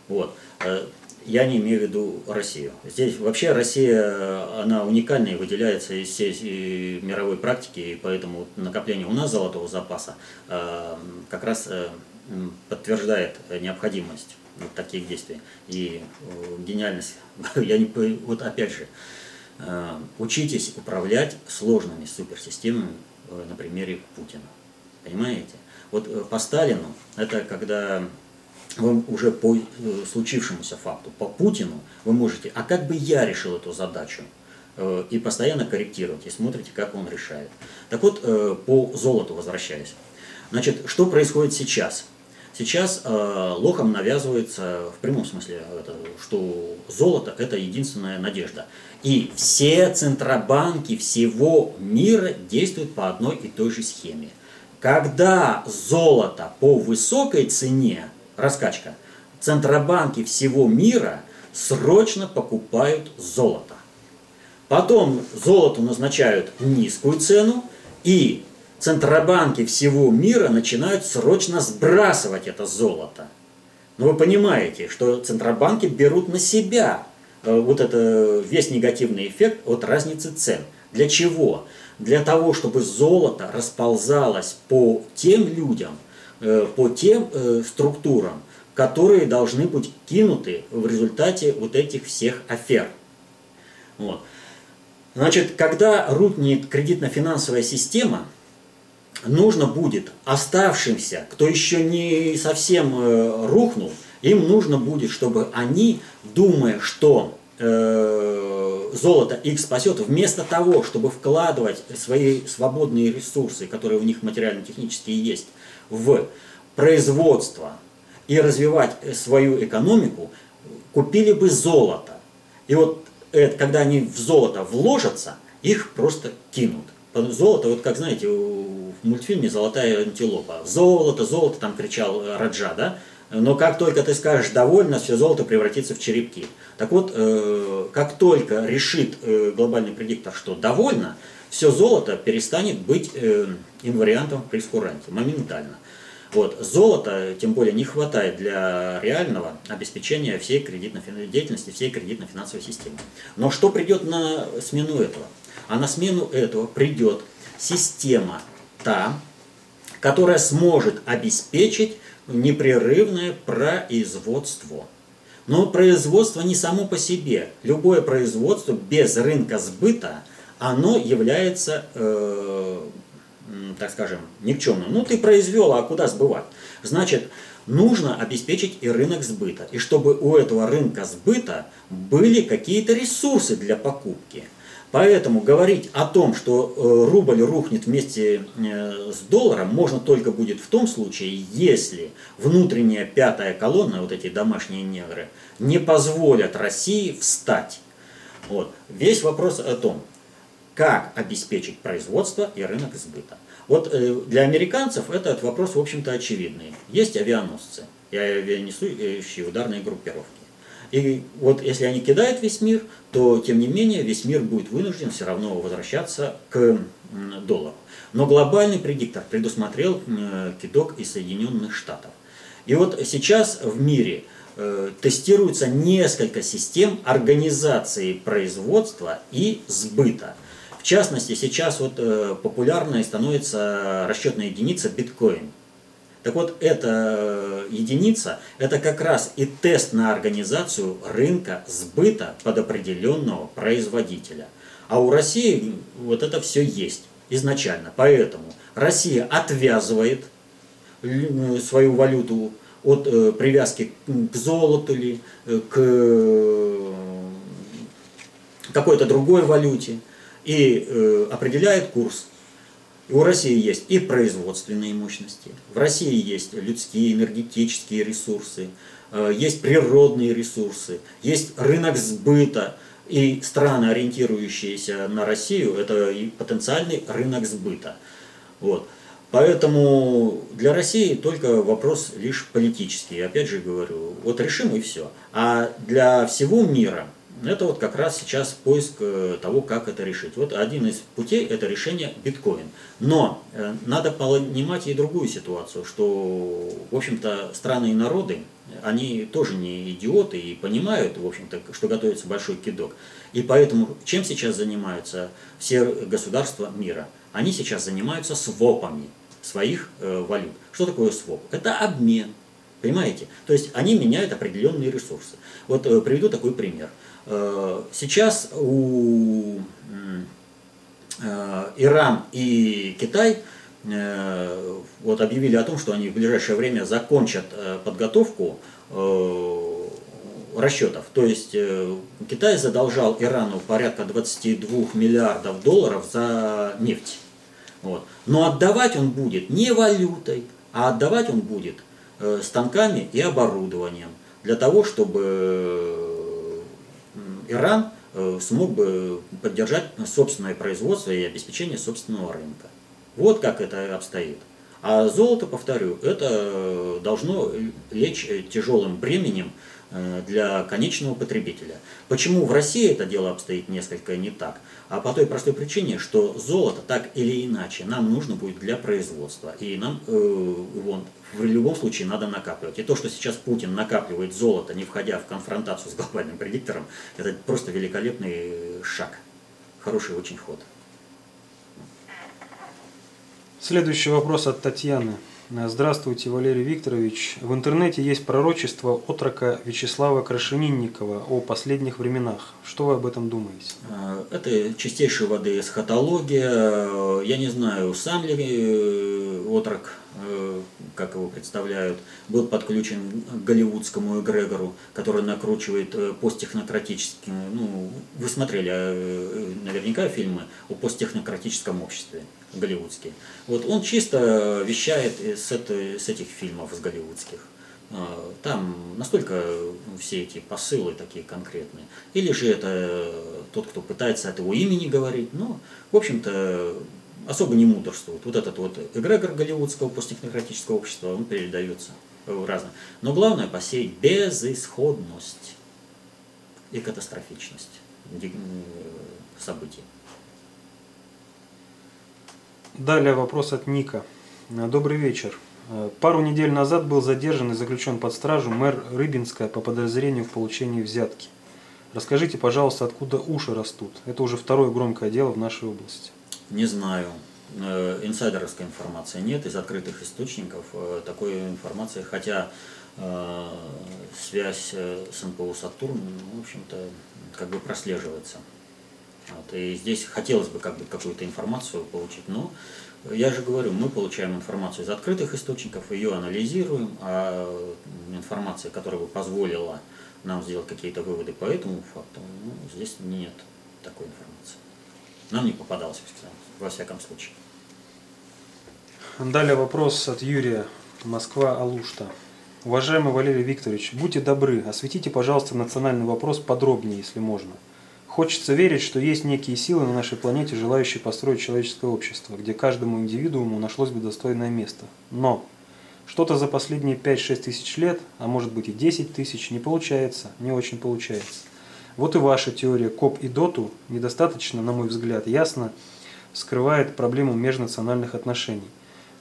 Вот. 0.09 0.35
Э, 0.65 0.87
я 1.27 1.47
не 1.47 1.59
имею 1.59 1.81
в 1.81 1.83
виду 1.83 2.23
Россию. 2.27 2.73
Здесь 2.85 3.19
вообще 3.19 3.53
Россия, 3.53 4.61
она 4.61 4.85
уникальна 4.85 5.29
и 5.29 5.37
выделяется 5.37 5.95
из 5.95 6.09
всей 6.09 7.01
мировой 7.01 7.37
практики, 7.37 7.79
и 7.79 7.95
поэтому 7.95 8.49
накопление 8.57 9.07
у 9.07 9.13
нас 9.13 9.31
золотого 9.31 9.69
запаса 9.69 10.17
э, 10.49 10.97
как 11.31 11.45
раз 11.45 11.69
подтверждает 12.69 13.37
необходимость 13.61 14.37
вот 14.59 14.73
таких 14.75 15.07
действий 15.07 15.41
и 15.69 16.03
гениальность. 16.59 17.15
Я 17.55 17.79
не, 17.79 17.85
вот 18.25 18.43
опять 18.43 18.73
же, 18.73 18.87
Э, 18.87 19.12
учитесь 20.19 20.73
управлять 20.77 21.37
сложными 21.47 22.05
суперсистемами 22.05 22.93
э, 23.29 23.45
на 23.49 23.55
примере 23.55 24.01
Путина. 24.17 24.43
Понимаете? 25.05 25.55
Вот 25.91 26.09
э, 26.09 26.25
по 26.29 26.39
Сталину, 26.39 26.95
это 27.17 27.41
когда 27.41 28.03
вы 28.77 29.03
уже 29.09 29.31
по 29.31 29.57
случившемуся 30.11 30.77
факту, 30.77 31.11
по 31.19 31.27
Путину, 31.27 31.81
вы 32.05 32.13
можете, 32.13 32.51
а 32.55 32.63
как 32.63 32.87
бы 32.87 32.95
я 32.97 33.27
решил 33.27 33.57
эту 33.57 33.73
задачу? 33.73 34.23
И 35.11 35.19
постоянно 35.19 35.67
корректировать, 35.67 36.23
смотрите, 36.33 36.71
как 36.75 36.95
он 36.95 37.07
решает. 37.07 37.51
Так 37.91 38.03
вот, 38.03 38.23
по 38.65 38.91
золоту 38.95 39.35
возвращаясь. 39.35 39.93
Значит, 40.51 40.85
что 40.87 41.05
происходит 41.05 41.53
сейчас? 41.53 42.07
Сейчас 42.53 43.01
э, 43.05 43.55
лохам 43.57 43.93
навязывается 43.93 44.91
в 44.95 44.99
прямом 45.01 45.25
смысле, 45.25 45.63
что 46.21 46.77
золото– 46.89 47.35
это 47.39 47.57
единственная 47.57 48.19
надежда. 48.19 48.67
И 49.03 49.33
все 49.35 49.93
центробанки 49.93 50.97
всего 50.97 51.73
мира 51.79 52.31
действуют 52.49 52.95
по 52.95 53.09
одной 53.09 53.37
и 53.37 53.49
той 53.49 53.71
же 53.71 53.83
схеме. 53.83 54.29
Когда 54.81 55.65
золото 55.67 56.53
по 56.61 56.77
высокой 56.77 57.47
цене, 57.47 58.09
раскачка, 58.37 58.95
центробанки 59.41 60.23
всего 60.23 60.69
мира 60.69 61.23
срочно 61.53 62.27
покупают 62.29 63.11
золото. 63.19 63.75
Потом 64.69 65.21
золоту 65.45 65.83
назначают 65.83 66.51
низкую 66.61 67.19
цену, 67.21 67.65
и 68.05 68.45
центробанки 68.79 69.67
всего 69.67 70.11
мира 70.11 70.49
начинают 70.49 71.05
срочно 71.05 71.61
сбрасывать 71.61 72.47
это 72.47 72.67
золото. 72.67 73.29
Но 73.99 74.09
вы 74.09 74.15
понимаете, 74.15 74.89
что 74.89 75.21
центробанки 75.21 75.87
берут 75.87 76.29
на 76.29 76.39
себя 76.39 77.07
вот 77.43 77.81
это 77.81 78.43
весь 78.49 78.71
негативный 78.71 79.29
эффект 79.29 79.61
от 79.67 79.85
разницы 79.85 80.33
цен. 80.33 80.61
Для 80.93 81.09
чего? 81.09 81.67
Для 81.99 82.23
того, 82.23 82.53
чтобы 82.53 82.81
золото 82.81 83.51
расползалось 83.53 84.57
по 84.69 85.03
тем 85.15 85.49
людям, 85.49 85.99
э, 86.41 86.67
по 86.77 86.89
тем 86.89 87.29
э, 87.33 87.63
структурам, 87.67 88.43
которые 88.75 89.27
должны 89.27 89.67
быть 89.67 89.91
кинуты 90.07 90.65
в 90.71 90.87
результате 90.87 91.53
вот 91.53 91.77
этих 91.77 92.07
всех 92.07 92.43
афер. 92.49 92.89
Вот. 93.99 94.21
Значит, 95.15 95.53
когда 95.57 96.07
рухнет 96.09 96.67
кредитно-финансовая 96.69 97.63
система, 97.63 98.27
нужно 99.27 99.67
будет 99.67 100.11
оставшимся, 100.25 101.27
кто 101.31 101.47
еще 101.47 101.85
не 101.85 102.37
совсем 102.37 102.99
э, 102.99 103.47
рухнул, 103.47 103.93
им 104.23 104.49
нужно 104.49 104.79
будет, 104.79 105.11
чтобы 105.11 105.49
они, 105.53 106.01
думая, 106.23 106.81
что 106.81 107.39
э, 107.59 108.91
золото 108.93 109.35
их 109.35 109.61
спасет, 109.61 109.99
вместо 109.99 110.45
того, 110.45 110.83
чтобы 110.83 111.11
вкладывать 111.11 111.83
свои 111.97 112.47
свободные 112.47 113.13
ресурсы, 113.13 113.67
которые 113.67 114.01
у 114.01 114.05
них 114.05 114.23
материально-технические 114.23 115.23
есть, 115.23 115.47
в 115.91 116.27
производство 116.77 117.73
и 118.29 118.41
развивать 118.41 118.97
свою 119.15 119.63
экономику, 119.63 120.31
купили 120.93 121.33
бы 121.33 121.51
золото. 121.51 122.13
И 122.69 122.75
вот 122.75 123.05
это, 123.33 123.59
когда 123.59 123.81
они 123.81 124.01
в 124.01 124.17
золото 124.17 124.63
вложатся, 124.63 125.37
их 125.63 125.93
просто 125.93 126.33
кинут. 126.51 126.85
Золото, 127.15 127.69
вот 127.69 127.83
как 127.83 127.97
знаете, 127.97 128.27
в 128.29 128.93
мультфильме 129.03 129.51
«Золотая 129.51 130.03
антилопа». 130.03 130.63
Золото, 130.65 131.25
золото, 131.25 131.59
там 131.61 131.75
кричал 131.77 132.23
Раджа, 132.39 132.73
да? 132.75 132.99
Но 133.33 133.55
как 133.55 133.79
только 133.79 134.03
ты 134.03 134.15
скажешь 134.15 134.51
«довольно», 134.51 134.99
все 134.99 135.17
золото 135.17 135.45
превратится 135.45 135.95
в 135.95 135.99
черепки. 135.99 136.47
Так 136.77 136.93
вот, 136.93 137.13
э, 137.15 137.87
как 137.93 138.19
только 138.19 138.67
решит 138.67 139.17
э, 139.23 139.53
глобальный 139.57 139.93
предиктор, 139.93 140.35
что 140.35 140.55
«довольно», 140.55 141.17
все 141.49 141.71
золото 141.71 142.17
перестанет 142.17 142.79
быть 142.79 143.11
э, 143.15 143.47
инвариантом 143.83 144.43
в 144.43 144.51
прескуранте 144.51 145.11
моментально. 145.11 145.79
Вот. 146.33 146.59
Золота, 146.61 147.35
тем 147.39 147.55
более, 147.55 147.73
не 147.73 147.85
хватает 147.85 148.37
для 148.37 149.01
реального 149.03 149.59
обеспечения 149.69 150.39
всей 150.39 150.61
кредитной 150.61 151.03
деятельности, 151.27 151.71
всей 151.71 151.91
кредитно-финансовой 151.91 152.63
системы. 152.63 152.97
Но 153.37 153.51
что 153.51 153.71
придет 153.71 154.05
на 154.05 154.47
смену 154.61 154.99
этого? 154.99 155.27
А 155.69 155.79
на 155.79 155.89
смену 155.89 156.27
этого 156.33 156.67
придет 156.67 157.21
система 157.59 158.43
та, 158.83 159.19
которая 160.01 160.39
сможет 160.39 161.03
обеспечить 161.07 161.97
непрерывное 162.27 163.35
производство. 163.47 164.87
Но 165.47 165.67
производство 165.67 166.41
не 166.41 166.55
само 166.55 166.87
по 166.87 166.97
себе. 166.97 167.51
Любое 167.63 168.01
производство 168.01 168.73
без 168.73 169.17
рынка 169.17 169.59
сбыта, 169.59 170.23
оно 170.59 170.97
является 170.97 171.87
э, 171.95 172.81
так 173.79 173.91
скажем, 173.91 174.21
никчемным. 174.41 174.93
Ну, 174.93 175.05
ты 175.05 175.19
произвел, 175.19 175.73
а 175.73 175.83
куда 175.83 176.07
сбывать? 176.07 176.45
Значит, 176.83 177.29
нужно 177.67 178.17
обеспечить 178.17 178.79
и 178.81 178.89
рынок 178.89 179.23
сбыта. 179.23 179.69
И 179.71 179.79
чтобы 179.79 180.17
у 180.19 180.37
этого 180.37 180.67
рынка 180.67 181.05
сбыта 181.05 181.67
были 181.91 182.43
какие-то 182.43 182.93
ресурсы 182.93 183.57
для 183.57 183.77
покупки. 183.77 184.45
Поэтому 184.93 185.41
говорить 185.41 185.89
о 185.95 186.05
том, 186.05 186.35
что 186.35 186.75
э, 186.77 187.11
рубль 187.11 187.41
рухнет 187.41 187.87
вместе 187.87 188.45
э, 188.59 189.11
с 189.11 189.21
долларом, 189.21 189.75
можно 189.75 189.99
только 189.99 190.31
будет 190.31 190.61
в 190.61 190.67
том 190.67 190.87
случае, 190.87 191.45
если 191.55 192.11
внутренняя 192.37 193.07
пятая 193.07 193.55
колонна, 193.55 194.03
вот 194.03 194.13
эти 194.13 194.29
домашние 194.29 194.83
негры, 194.83 195.29
не 195.59 195.79
позволят 195.79 196.57
России 196.57 197.17
встать. 197.19 197.81
Вот. 198.51 198.71
Весь 198.91 199.23
вопрос 199.23 199.61
о 199.61 199.77
том, 199.77 200.03
как 200.75 201.13
обеспечить 201.15 201.79
производство 201.79 202.51
и 202.55 202.63
рынок 202.63 202.95
сбыта. 202.95 203.39
Вот 203.69 203.89
э, 203.91 204.15
для 204.27 204.43
американцев 204.43 205.11
этот 205.11 205.43
вопрос, 205.43 205.75
в 205.75 205.81
общем-то, 205.81 206.13
очевидный. 206.13 206.75
Есть 206.91 207.17
авианосцы 207.17 207.87
и 208.11 208.19
авианесущие 208.19 209.49
ударные 209.49 209.81
группировки. 209.81 210.42
И 210.93 211.23
вот 211.41 211.63
если 211.63 211.85
они 211.87 212.01
кидают 212.01 212.43
весь 212.43 212.61
мир, 212.61 212.83
то 213.11 213.39
тем 213.39 213.59
не 213.59 213.67
менее 213.67 214.03
весь 214.03 214.25
мир 214.25 214.43
будет 214.43 214.71
вынужден 214.71 215.11
все 215.11 215.25
равно 215.25 215.55
возвращаться 215.55 216.37
к 216.51 216.79
доллару. 217.47 217.75
Но 218.13 218.27
глобальный 218.27 218.79
предиктор 218.79 219.25
предусмотрел 219.29 220.01
кидок 220.61 220.99
из 220.99 221.13
Соединенных 221.13 221.75
Штатов. 221.75 222.11
И 222.67 222.75
вот 222.75 223.01
сейчас 223.05 223.61
в 223.63 223.81
мире 223.81 224.25
э, 224.57 224.91
тестируется 225.01 225.67
несколько 225.67 226.43
систем 226.43 227.01
организации 227.05 228.13
производства 228.13 229.21
и 229.33 229.63
сбыта. 229.67 230.37
В 230.79 230.85
частности, 230.85 231.35
сейчас 231.35 231.81
вот 231.81 231.95
э, 231.97 232.37
популярной 232.41 233.03
становится 233.03 234.07
расчетная 234.09 234.47
единица 234.47 234.91
биткоин. 234.91 235.51
Так 236.23 236.35
вот, 236.35 236.57
эта 236.61 237.65
единица, 237.71 238.39
это 238.59 238.79
как 238.79 239.01
раз 239.01 239.33
и 239.37 239.47
тест 239.47 239.93
на 239.93 240.13
организацию 240.13 240.99
рынка 241.05 241.65
сбыта 241.67 242.35
под 242.45 242.59
определенного 242.59 243.49
производителя. 243.49 244.47
А 244.89 245.01
у 245.01 245.11
России 245.11 245.75
вот 245.99 246.23
это 246.23 246.41
все 246.41 246.63
есть 246.63 247.05
изначально. 247.29 247.93
Поэтому 247.97 248.45
Россия 248.75 249.27
отвязывает 249.31 250.25
э, 251.03 251.59
свою 251.59 251.95
валюту 251.95 252.53
от 252.85 253.07
э, 253.07 253.33
привязки 253.33 253.93
к 254.07 254.37
золоту 254.37 254.95
или 254.95 255.21
к 255.47 255.79
какой-то 258.73 259.07
другой 259.07 259.43
валюте 259.43 259.99
и 260.45 260.87
э, 260.87 261.27
определяет 261.31 261.89
курс. 261.89 262.27
У 263.13 263.25
России 263.25 263.61
есть 263.61 263.85
и 263.89 263.99
производственные 263.99 264.95
мощности, 264.95 265.51
в 265.75 265.77
России 265.77 266.15
есть 266.15 266.55
людские, 266.55 267.13
энергетические 267.13 268.05
ресурсы, 268.05 268.71
э, 269.11 269.33
есть 269.37 269.61
природные 269.61 270.33
ресурсы, 270.33 270.99
есть 271.23 271.53
рынок 271.59 271.99
сбыта, 271.99 272.79
и 273.09 273.43
страны, 273.43 273.91
ориентирующиеся 273.91 275.09
на 275.09 275.27
Россию, 275.27 275.75
это 275.75 276.11
и 276.11 276.29
потенциальный 276.29 277.05
рынок 277.07 277.45
сбыта. 277.45 277.97
Вот. 278.61 278.89
Поэтому 279.31 280.43
для 280.55 280.73
России 280.73 281.15
только 281.15 281.63
вопрос 281.63 282.13
лишь 282.17 282.47
политический. 282.47 283.21
Опять 283.21 283.49
же 283.49 283.59
говорю, 283.59 284.15
вот 284.23 284.41
решим 284.41 284.75
и 284.75 284.81
все. 284.81 285.11
А 285.33 285.71
для 285.87 286.27
всего 286.27 286.63
мира– 286.63 287.09
это 287.51 287.65
вот 287.65 287.79
как 287.79 287.97
раз 287.97 288.19
сейчас 288.19 288.53
поиск 288.53 288.95
э, 289.01 289.39
того, 289.41 289.63
как 289.63 289.89
это 289.89 290.05
решить. 290.05 290.37
Вот 290.37 290.53
один 290.53 290.87
из 290.87 291.03
путей– 291.17 291.45
это 291.51 291.67
решение 291.67 292.15
биткоин. 292.25 292.67
Но 293.01 293.43
э, 293.53 293.75
надо 293.87 294.13
понимать 294.13 294.87
и 294.87 294.95
другую 294.95 295.29
ситуацию, 295.29 295.85
что, 295.85 296.71
в 296.91 296.97
общем-то, 296.97 297.51
страны 297.55 297.91
и 297.91 297.95
народы, 297.95 298.41
они 298.83 299.25
тоже 299.25 299.55
не 299.55 299.91
идиоты 299.91 300.39
и 300.39 300.55
понимают, 300.55 301.19
в 301.19 301.27
общем-то, 301.27 301.61
что 301.73 301.89
готовится 301.89 302.27
большой 302.27 302.57
кидок. 302.57 302.95
И 303.33 303.43
поэтому 303.43 303.97
чем 304.05 304.25
сейчас 304.25 304.57
занимаются 304.57 305.31
все 305.59 305.85
государства 305.85 306.71
мира? 306.75 307.09
Они 307.33 307.53
сейчас 307.53 307.85
занимаются 307.85 308.35
свопами 308.35 309.09
своих 309.43 309.91
э, 310.01 310.25
валют. 310.27 310.53
Что 310.71 310.87
такое 310.87 311.11
своп? 311.11 311.43
Это 311.51 311.77
обмен. 311.79 312.33
Понимаете? 312.83 313.27
То 313.47 313.53
есть 313.53 313.71
они 313.73 313.95
меняют 313.95 314.33
определенные 314.33 314.91
ресурсы. 314.91 315.37
Вот 315.69 315.87
э, 315.87 316.01
приведу 316.01 316.29
такой 316.29 316.53
пример– 316.53 316.91
Э, 317.27 317.83
сейчас 317.93 318.51
у 318.53 319.61
э, 321.21 321.65
Иран 321.77 322.25
и 322.33 322.97
Китай 323.01 323.39
вот 325.03 325.21
объявили 325.21 325.57
о 325.57 325.65
том, 325.65 325.77
что 325.77 325.93
они 325.93 326.09
в 326.09 326.15
ближайшее 326.15 326.55
время 326.55 326.85
закончат 326.85 327.47
подготовку 327.85 328.61
расчетов. 330.57 331.07
То 331.13 331.27
есть 331.27 331.57
Китай 332.31 332.59
задолжал 332.59 333.17
Ирану 333.19 333.59
порядка 333.59 334.05
22 334.05 334.91
миллиардов 334.95 335.65
долларов 335.65 336.09
за 336.13 336.77
нефть. 336.79 337.19
Вот. 337.83 338.05
Но 338.27 338.47
отдавать 338.47 338.95
он 338.95 339.11
будет 339.11 339.51
не 339.51 339.73
валютой, 339.73 340.45
а 340.73 340.91
отдавать 340.91 341.29
он 341.29 341.41
будет 341.41 341.83
станками 342.43 343.09
и 343.13 343.21
оборудованием 343.21 344.11
для 344.43 344.57
того, 344.57 344.85
чтобы 344.85 346.63
Иран 347.49 347.91
э, 348.15 348.39
смог 348.41 348.73
бы 348.73 349.21
поддержать 349.41 349.85
собственное 350.07 350.55
производство 350.55 351.11
и 351.11 351.25
обеспечение 351.25 351.79
собственного 351.79 352.33
рынка. 352.33 352.69
Вот 353.17 353.41
как 353.41 353.61
это 353.61 353.95
обстоит. 353.95 354.39
А 354.83 355.09
золото, 355.09 355.47
повторю, 355.47 355.99
это 356.03 356.99
должно 357.05 357.53
лечь 357.93 358.29
тяжелым 358.51 358.97
бременем 358.97 359.53
э, 359.91 360.23
для 360.27 360.65
конечного 360.65 361.15
потребителя. 361.15 361.77
Почему 362.09 362.47
в 362.47 362.53
России 362.53 362.91
это 362.91 363.05
дело 363.05 363.31
обстоит 363.31 363.69
несколько 363.69 364.17
не 364.17 364.31
так? 364.31 364.61
А 364.89 365.01
по 365.01 365.13
той 365.13 365.27
простой 365.27 365.53
причине, 365.53 365.99
что 365.99 366.37
золото 366.37 366.81
так 366.85 367.11
или 367.15 367.47
иначе 367.47 367.85
нам 367.85 368.13
нужно 368.13 368.35
будет 368.35 368.59
для 368.59 368.77
производства. 368.77 369.55
И 369.61 369.77
нам 369.77 370.01
э, 370.07 370.13
его 370.13 371.05
в 371.33 371.45
любом 371.45 371.77
случае 371.77 372.09
надо 372.09 372.27
накапливать. 372.27 372.79
И 372.79 372.83
то, 372.83 372.97
что 372.97 373.09
сейчас 373.09 373.37
Путин 373.37 373.75
накапливает 373.75 374.35
золото, 374.35 374.75
не 374.75 374.85
входя 374.85 375.19
в 375.19 375.27
конфронтацию 375.27 375.91
с 375.91 375.95
глобальным 375.95 376.39
предиктором, 376.39 376.87
это 377.17 377.35
просто 377.47 377.71
великолепный 377.71 378.83
шаг. 378.83 379.19
Хороший 379.81 380.17
очень 380.17 380.37
ход. 380.37 380.61
Следующий 383.61 384.11
вопрос 384.11 384.47
от 384.47 384.61
Татьяны. 384.61 385.15
Здравствуйте, 385.51 386.31
Валерий 386.31 386.63
Викторович. 386.63 387.37
В 387.43 387.53
интернете 387.53 388.03
есть 388.03 388.25
пророчество 388.25 389.03
отрока 389.07 389.61
Вячеслава 389.67 390.23
Крашенинникова 390.23 391.25
о 391.29 391.41
последних 391.41 391.99
временах. 391.99 392.55
Что 392.65 392.87
вы 392.87 392.95
об 392.95 393.05
этом 393.05 393.29
думаете? 393.29 393.75
А, 393.91 394.25
это 394.31 394.73
чистейшей 394.75 395.27
воды 395.27 395.61
эсхатология. 395.61 397.21
Я 397.23 397.37
не 397.37 397.49
знаю, 397.49 397.93
сам 397.93 398.25
ли 398.25 398.35
э, 398.39 399.45
отрок 399.47 399.93
как 400.95 401.15
его 401.15 401.29
представляют, 401.29 401.99
был 402.29 402.47
подключен 402.47 403.23
к 403.23 403.45
голливудскому 403.45 404.21
эгрегору, 404.21 404.75
который 404.95 405.23
накручивает 405.23 405.95
э, 405.95 406.13
посттехнократические, 406.21 407.35
ну, 407.53 407.91
вы 408.17 408.29
смотрели 408.29 408.71
э, 408.73 409.53
наверняка 409.65 410.09
фильмы 410.09 410.43
о 410.69 410.75
посттехнократическом 410.75 411.83
обществе 411.83 412.23
голливудские. 412.55 413.13
Вот 413.47 413.65
он 413.67 413.83
чисто 413.83 414.63
вещает 414.67 415.21
с, 415.21 415.53
это, 415.53 415.75
с 415.75 416.09
этих 416.09 416.27
фильмов, 416.27 416.73
с 416.75 416.81
голливудских. 416.81 417.39
Там 418.43 418.95
настолько 418.97 419.43
все 419.99 420.23
эти 420.23 420.39
посылы 420.39 420.95
такие 420.95 421.25
конкретные. 421.25 421.85
Или 422.15 422.33
же 422.33 422.49
это 422.49 423.13
тот, 423.53 423.67
кто 423.67 423.83
пытается 423.83 424.31
от 424.31 424.39
его 424.39 424.55
имени 424.55 424.89
говорить. 424.89 425.29
Ну, 425.35 425.59
в 425.91 425.97
общем-то, 425.99 426.77
особо 427.27 427.55
не 427.55 427.65
мудрствуют. 427.65 428.25
Вот 428.25 428.37
этот 428.37 428.59
вот 428.59 428.79
эгрегор 428.95 429.33
голливудского 429.33 429.89
посттехнократического 429.89 430.77
общества, 430.77 431.15
он 431.15 431.25
передается 431.25 431.91
разно. 432.27 432.71
Но 433.01 433.13
главное 433.13 433.47
посеять 433.47 433.93
безысходность 434.01 435.57
и 436.71 436.81
катастрофичность 436.81 437.81
событий. 439.39 439.83
Далее 442.75 443.15
вопрос 443.15 443.53
от 443.53 443.67
Ника. 443.67 444.05
Добрый 444.49 444.97
вечер. 444.97 445.39
Пару 446.01 446.23
недель 446.23 446.51
назад 446.51 446.87
был 446.87 447.01
задержан 447.01 447.53
и 447.53 447.55
заключен 447.55 447.99
под 447.99 448.13
стражу 448.13 448.51
мэр 448.51 448.85
Рыбинская 448.93 449.49
по 449.49 449.61
подозрению 449.61 450.25
в 450.25 450.31
получении 450.31 450.83
взятки. 450.83 451.29
Расскажите, 451.93 452.39
пожалуйста, 452.39 452.87
откуда 452.87 453.19
уши 453.19 453.55
растут? 453.55 453.93
Это 454.07 454.23
уже 454.23 454.37
второе 454.37 454.71
громкое 454.71 455.11
дело 455.11 455.31
в 455.31 455.39
нашей 455.39 455.69
области. 455.69 456.11
Не 456.53 456.67
знаю. 456.67 457.11
Э, 457.61 458.01
инсайдерской 458.03 458.67
информации 458.67 459.21
нет, 459.21 459.47
из 459.47 459.57
открытых 459.57 460.03
источников 460.03 460.67
э, 460.75 461.01
такой 461.05 461.41
информации, 461.49 462.03
хотя 462.03 462.51
э, 462.99 463.49
связь 464.15 464.75
с 464.75 465.23
НПУ 465.23 465.55
«Сатурн», 465.55 465.99
в 466.35 466.41
общем-то, 466.41 466.77
как 467.39 467.49
бы 467.49 467.59
прослеживается. 467.59 468.37
Вот, 469.31 469.55
и 469.55 469.75
здесь 469.77 470.05
хотелось 470.05 470.49
бы 470.49 470.59
как 470.59 470.77
бы 470.77 470.85
какую-то 470.85 471.25
информацию 471.25 471.85
получить, 471.85 472.29
но 472.29 472.53
я 473.11 473.33
же 473.33 473.41
говорю, 473.41 473.73
мы 473.73 473.89
получаем 473.89 474.35
информацию 474.35 474.85
из 474.85 474.91
открытых 474.91 475.35
источников, 475.35 475.91
ее 475.91 476.15
анализируем, 476.15 476.99
а 477.01 477.75
информация, 478.11 478.71
которая 478.71 479.01
бы 479.01 479.07
позволила 479.07 479.81
нам 480.25 480.43
сделать 480.43 480.67
какие-то 480.67 481.03
выводы 481.03 481.33
по 481.33 481.47
этому 481.47 481.83
факту, 481.95 482.21
ну, 482.45 482.53
здесь 482.75 482.97
нет 483.01 483.33
такой 483.83 484.07
информации. 484.07 484.57
Нам 485.31 485.47
не 485.47 485.53
попадалось, 485.53 486.01
во 486.63 486.71
всяком 486.71 487.01
случае. 487.01 487.35
Далее 489.19 489.57
вопрос 489.57 490.09
от 490.09 490.23
Юрия, 490.23 490.65
Москва, 491.05 491.57
Алушта. 491.59 492.07
Уважаемый 492.65 493.13
Валерий 493.13 493.43
Викторович, 493.43 493.93
будьте 493.95 494.21
добры, 494.21 494.61
осветите, 494.61 495.11
пожалуйста, 495.11 495.57
национальный 495.57 496.07
вопрос 496.07 496.39
подробнее, 496.39 496.99
если 496.99 497.19
можно. 497.19 497.51
Хочется 498.07 498.55
верить, 498.55 498.83
что 498.83 499.01
есть 499.01 499.25
некие 499.25 499.57
силы 499.57 499.85
на 499.85 499.93
нашей 499.93 500.17
планете, 500.17 500.55
желающие 500.55 501.01
построить 501.01 501.41
человеческое 501.41 501.91
общество, 501.91 502.37
где 502.37 502.55
каждому 502.55 503.01
индивидууму 503.01 503.59
нашлось 503.59 503.91
бы 503.91 504.01
достойное 504.01 504.51
место. 504.51 504.85
Но 505.11 505.45
что-то 506.07 506.37
за 506.37 506.47
последние 506.47 506.97
5-6 506.97 507.37
тысяч 507.37 507.77
лет, 507.79 508.01
а 508.19 508.29
может 508.29 508.53
быть 508.53 508.69
и 508.69 508.73
10 508.73 509.15
тысяч, 509.15 509.51
не 509.51 509.59
получается, 509.59 510.31
не 510.39 510.53
очень 510.53 510.79
получается. 510.79 511.41
Вот 511.97 512.15
и 512.15 512.19
ваша 512.19 512.53
теория 512.53 512.89
КОП 512.89 513.19
и 513.21 513.29
ДОТу 513.29 513.71
недостаточно, 513.89 514.63
на 514.63 514.73
мой 514.73 514.89
взгляд, 514.89 515.27
ясно 515.27 515.73
скрывает 516.33 516.97
проблему 516.97 517.35
межнациональных 517.35 518.15
отношений. 518.15 518.69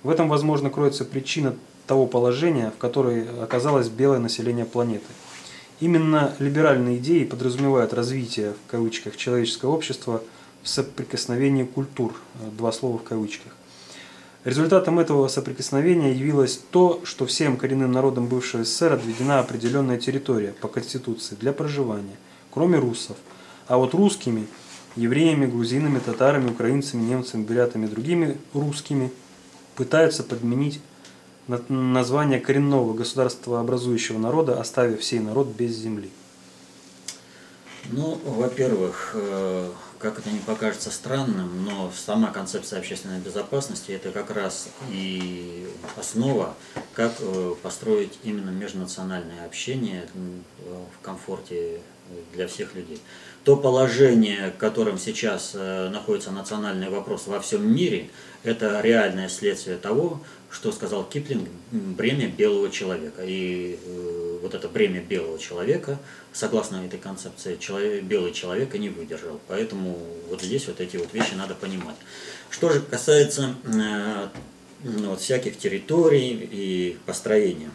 В 0.03 0.09
этом, 0.09 0.29
возможно, 0.29 0.69
кроется 0.69 1.05
причина 1.05 1.55
того 1.87 2.07
положения, 2.07 2.71
в 2.71 2.77
которой 2.79 3.27
оказалось 3.43 3.89
белое 3.89 4.19
население 4.19 4.65
планеты. 4.65 5.05
Именно 5.79 6.35
либеральные 6.39 6.97
идеи 6.97 7.23
подразумевают 7.23 7.93
развитие, 7.93 8.53
в 8.53 8.71
кавычках, 8.71 9.17
человеческого 9.17 9.71
общества 9.71 10.21
в 10.63 10.69
соприкосновении 10.69 11.63
культур, 11.63 12.13
два 12.57 12.71
слова 12.71 12.97
в 12.97 13.03
кавычках. 13.03 13.51
Результатом 14.43 14.99
этого 14.99 15.27
соприкосновения 15.27 16.13
явилось 16.13 16.59
то, 16.71 17.01
что 17.03 17.27
всем 17.27 17.57
коренным 17.57 17.91
народам 17.91 18.25
бывшего 18.25 18.63
СССР 18.63 18.93
отведена 18.93 19.39
определенная 19.39 19.99
территория 19.99 20.53
по 20.61 20.67
Конституции 20.67 21.35
для 21.35 21.53
проживания, 21.53 22.15
кроме 22.51 22.79
руссов. 22.79 23.17
А 23.67 23.77
вот 23.77 23.93
русскими, 23.93 24.47
евреями, 24.95 25.45
грузинами, 25.45 25.99
татарами, 25.99 26.49
украинцами, 26.49 27.01
немцами, 27.01 27.43
бурятами 27.43 27.85
и 27.85 27.89
другими 27.89 28.37
русскими 28.53 29.11
пытаются 29.75 30.23
подменить 30.23 30.81
название 31.69 32.39
коренного 32.39 32.93
государства 32.93 33.59
образующего 33.59 34.17
народа, 34.17 34.59
оставив 34.59 35.01
всей 35.01 35.19
народ 35.19 35.47
без 35.47 35.75
земли. 35.75 36.09
Ну, 37.89 38.19
во-первых, 38.23 39.11
э, 39.15 39.71
как 39.97 40.19
это 40.19 40.29
не 40.29 40.39
покажется 40.39 40.91
странным, 40.91 41.65
но 41.65 41.91
сама 41.95 42.31
концепция 42.31 42.79
общественной 42.79 43.19
безопасности– 43.19 43.91
это 43.93 44.11
как 44.11 44.29
раз 44.31 44.69
и 44.89 45.67
основа, 45.97 46.55
как 46.93 47.13
э, 47.19 47.55
построить 47.61 48.19
именно 48.23 48.51
межнациональное 48.51 49.45
общение 49.45 50.07
в 50.63 51.03
комфорте 51.03 51.81
для 52.33 52.47
всех 52.47 52.75
людей. 52.75 53.01
То 53.43 53.57
положение, 53.57 54.51
в 54.51 54.57
котором 54.57 54.99
сейчас 54.99 55.53
э, 55.55 55.89
находится 55.89 56.29
национальный 56.29 56.89
вопрос 56.89 57.25
во 57.25 57.39
всем 57.39 57.73
мире, 57.75 58.11
это 58.43 58.81
реальное 58.81 59.29
следствие 59.29 59.77
того, 59.77 60.21
что 60.51 60.71
сказал 60.71 61.03
Киплинг, 61.03 61.49
бремя 61.71 62.27
белого 62.27 62.69
человека. 62.69 63.23
И 63.25 63.79
э, 63.83 64.39
вот 64.43 64.53
это 64.53 64.67
бремя 64.67 65.01
белого 65.01 65.39
человека, 65.39 65.97
согласно 66.33 66.85
этой 66.85 66.99
концепции, 66.99 67.55
человек, 67.55 68.03
белый 68.03 68.31
человек 68.31 68.75
и 68.75 68.79
не 68.79 68.89
выдержал. 68.89 69.39
Поэтому 69.47 69.97
вот 70.29 70.43
здесь 70.43 70.67
вот 70.67 70.79
эти 70.79 70.97
вот 70.97 71.11
вещи 71.11 71.33
надо 71.33 71.55
понимать. 71.55 71.95
Что 72.51 72.69
же 72.69 72.79
касается 72.79 73.55
э, 73.63 74.27
ну, 74.83 75.09
вот 75.09 75.21
всяких 75.21 75.57
территорий 75.57 76.47
и 76.51 76.97
построения. 77.07 77.71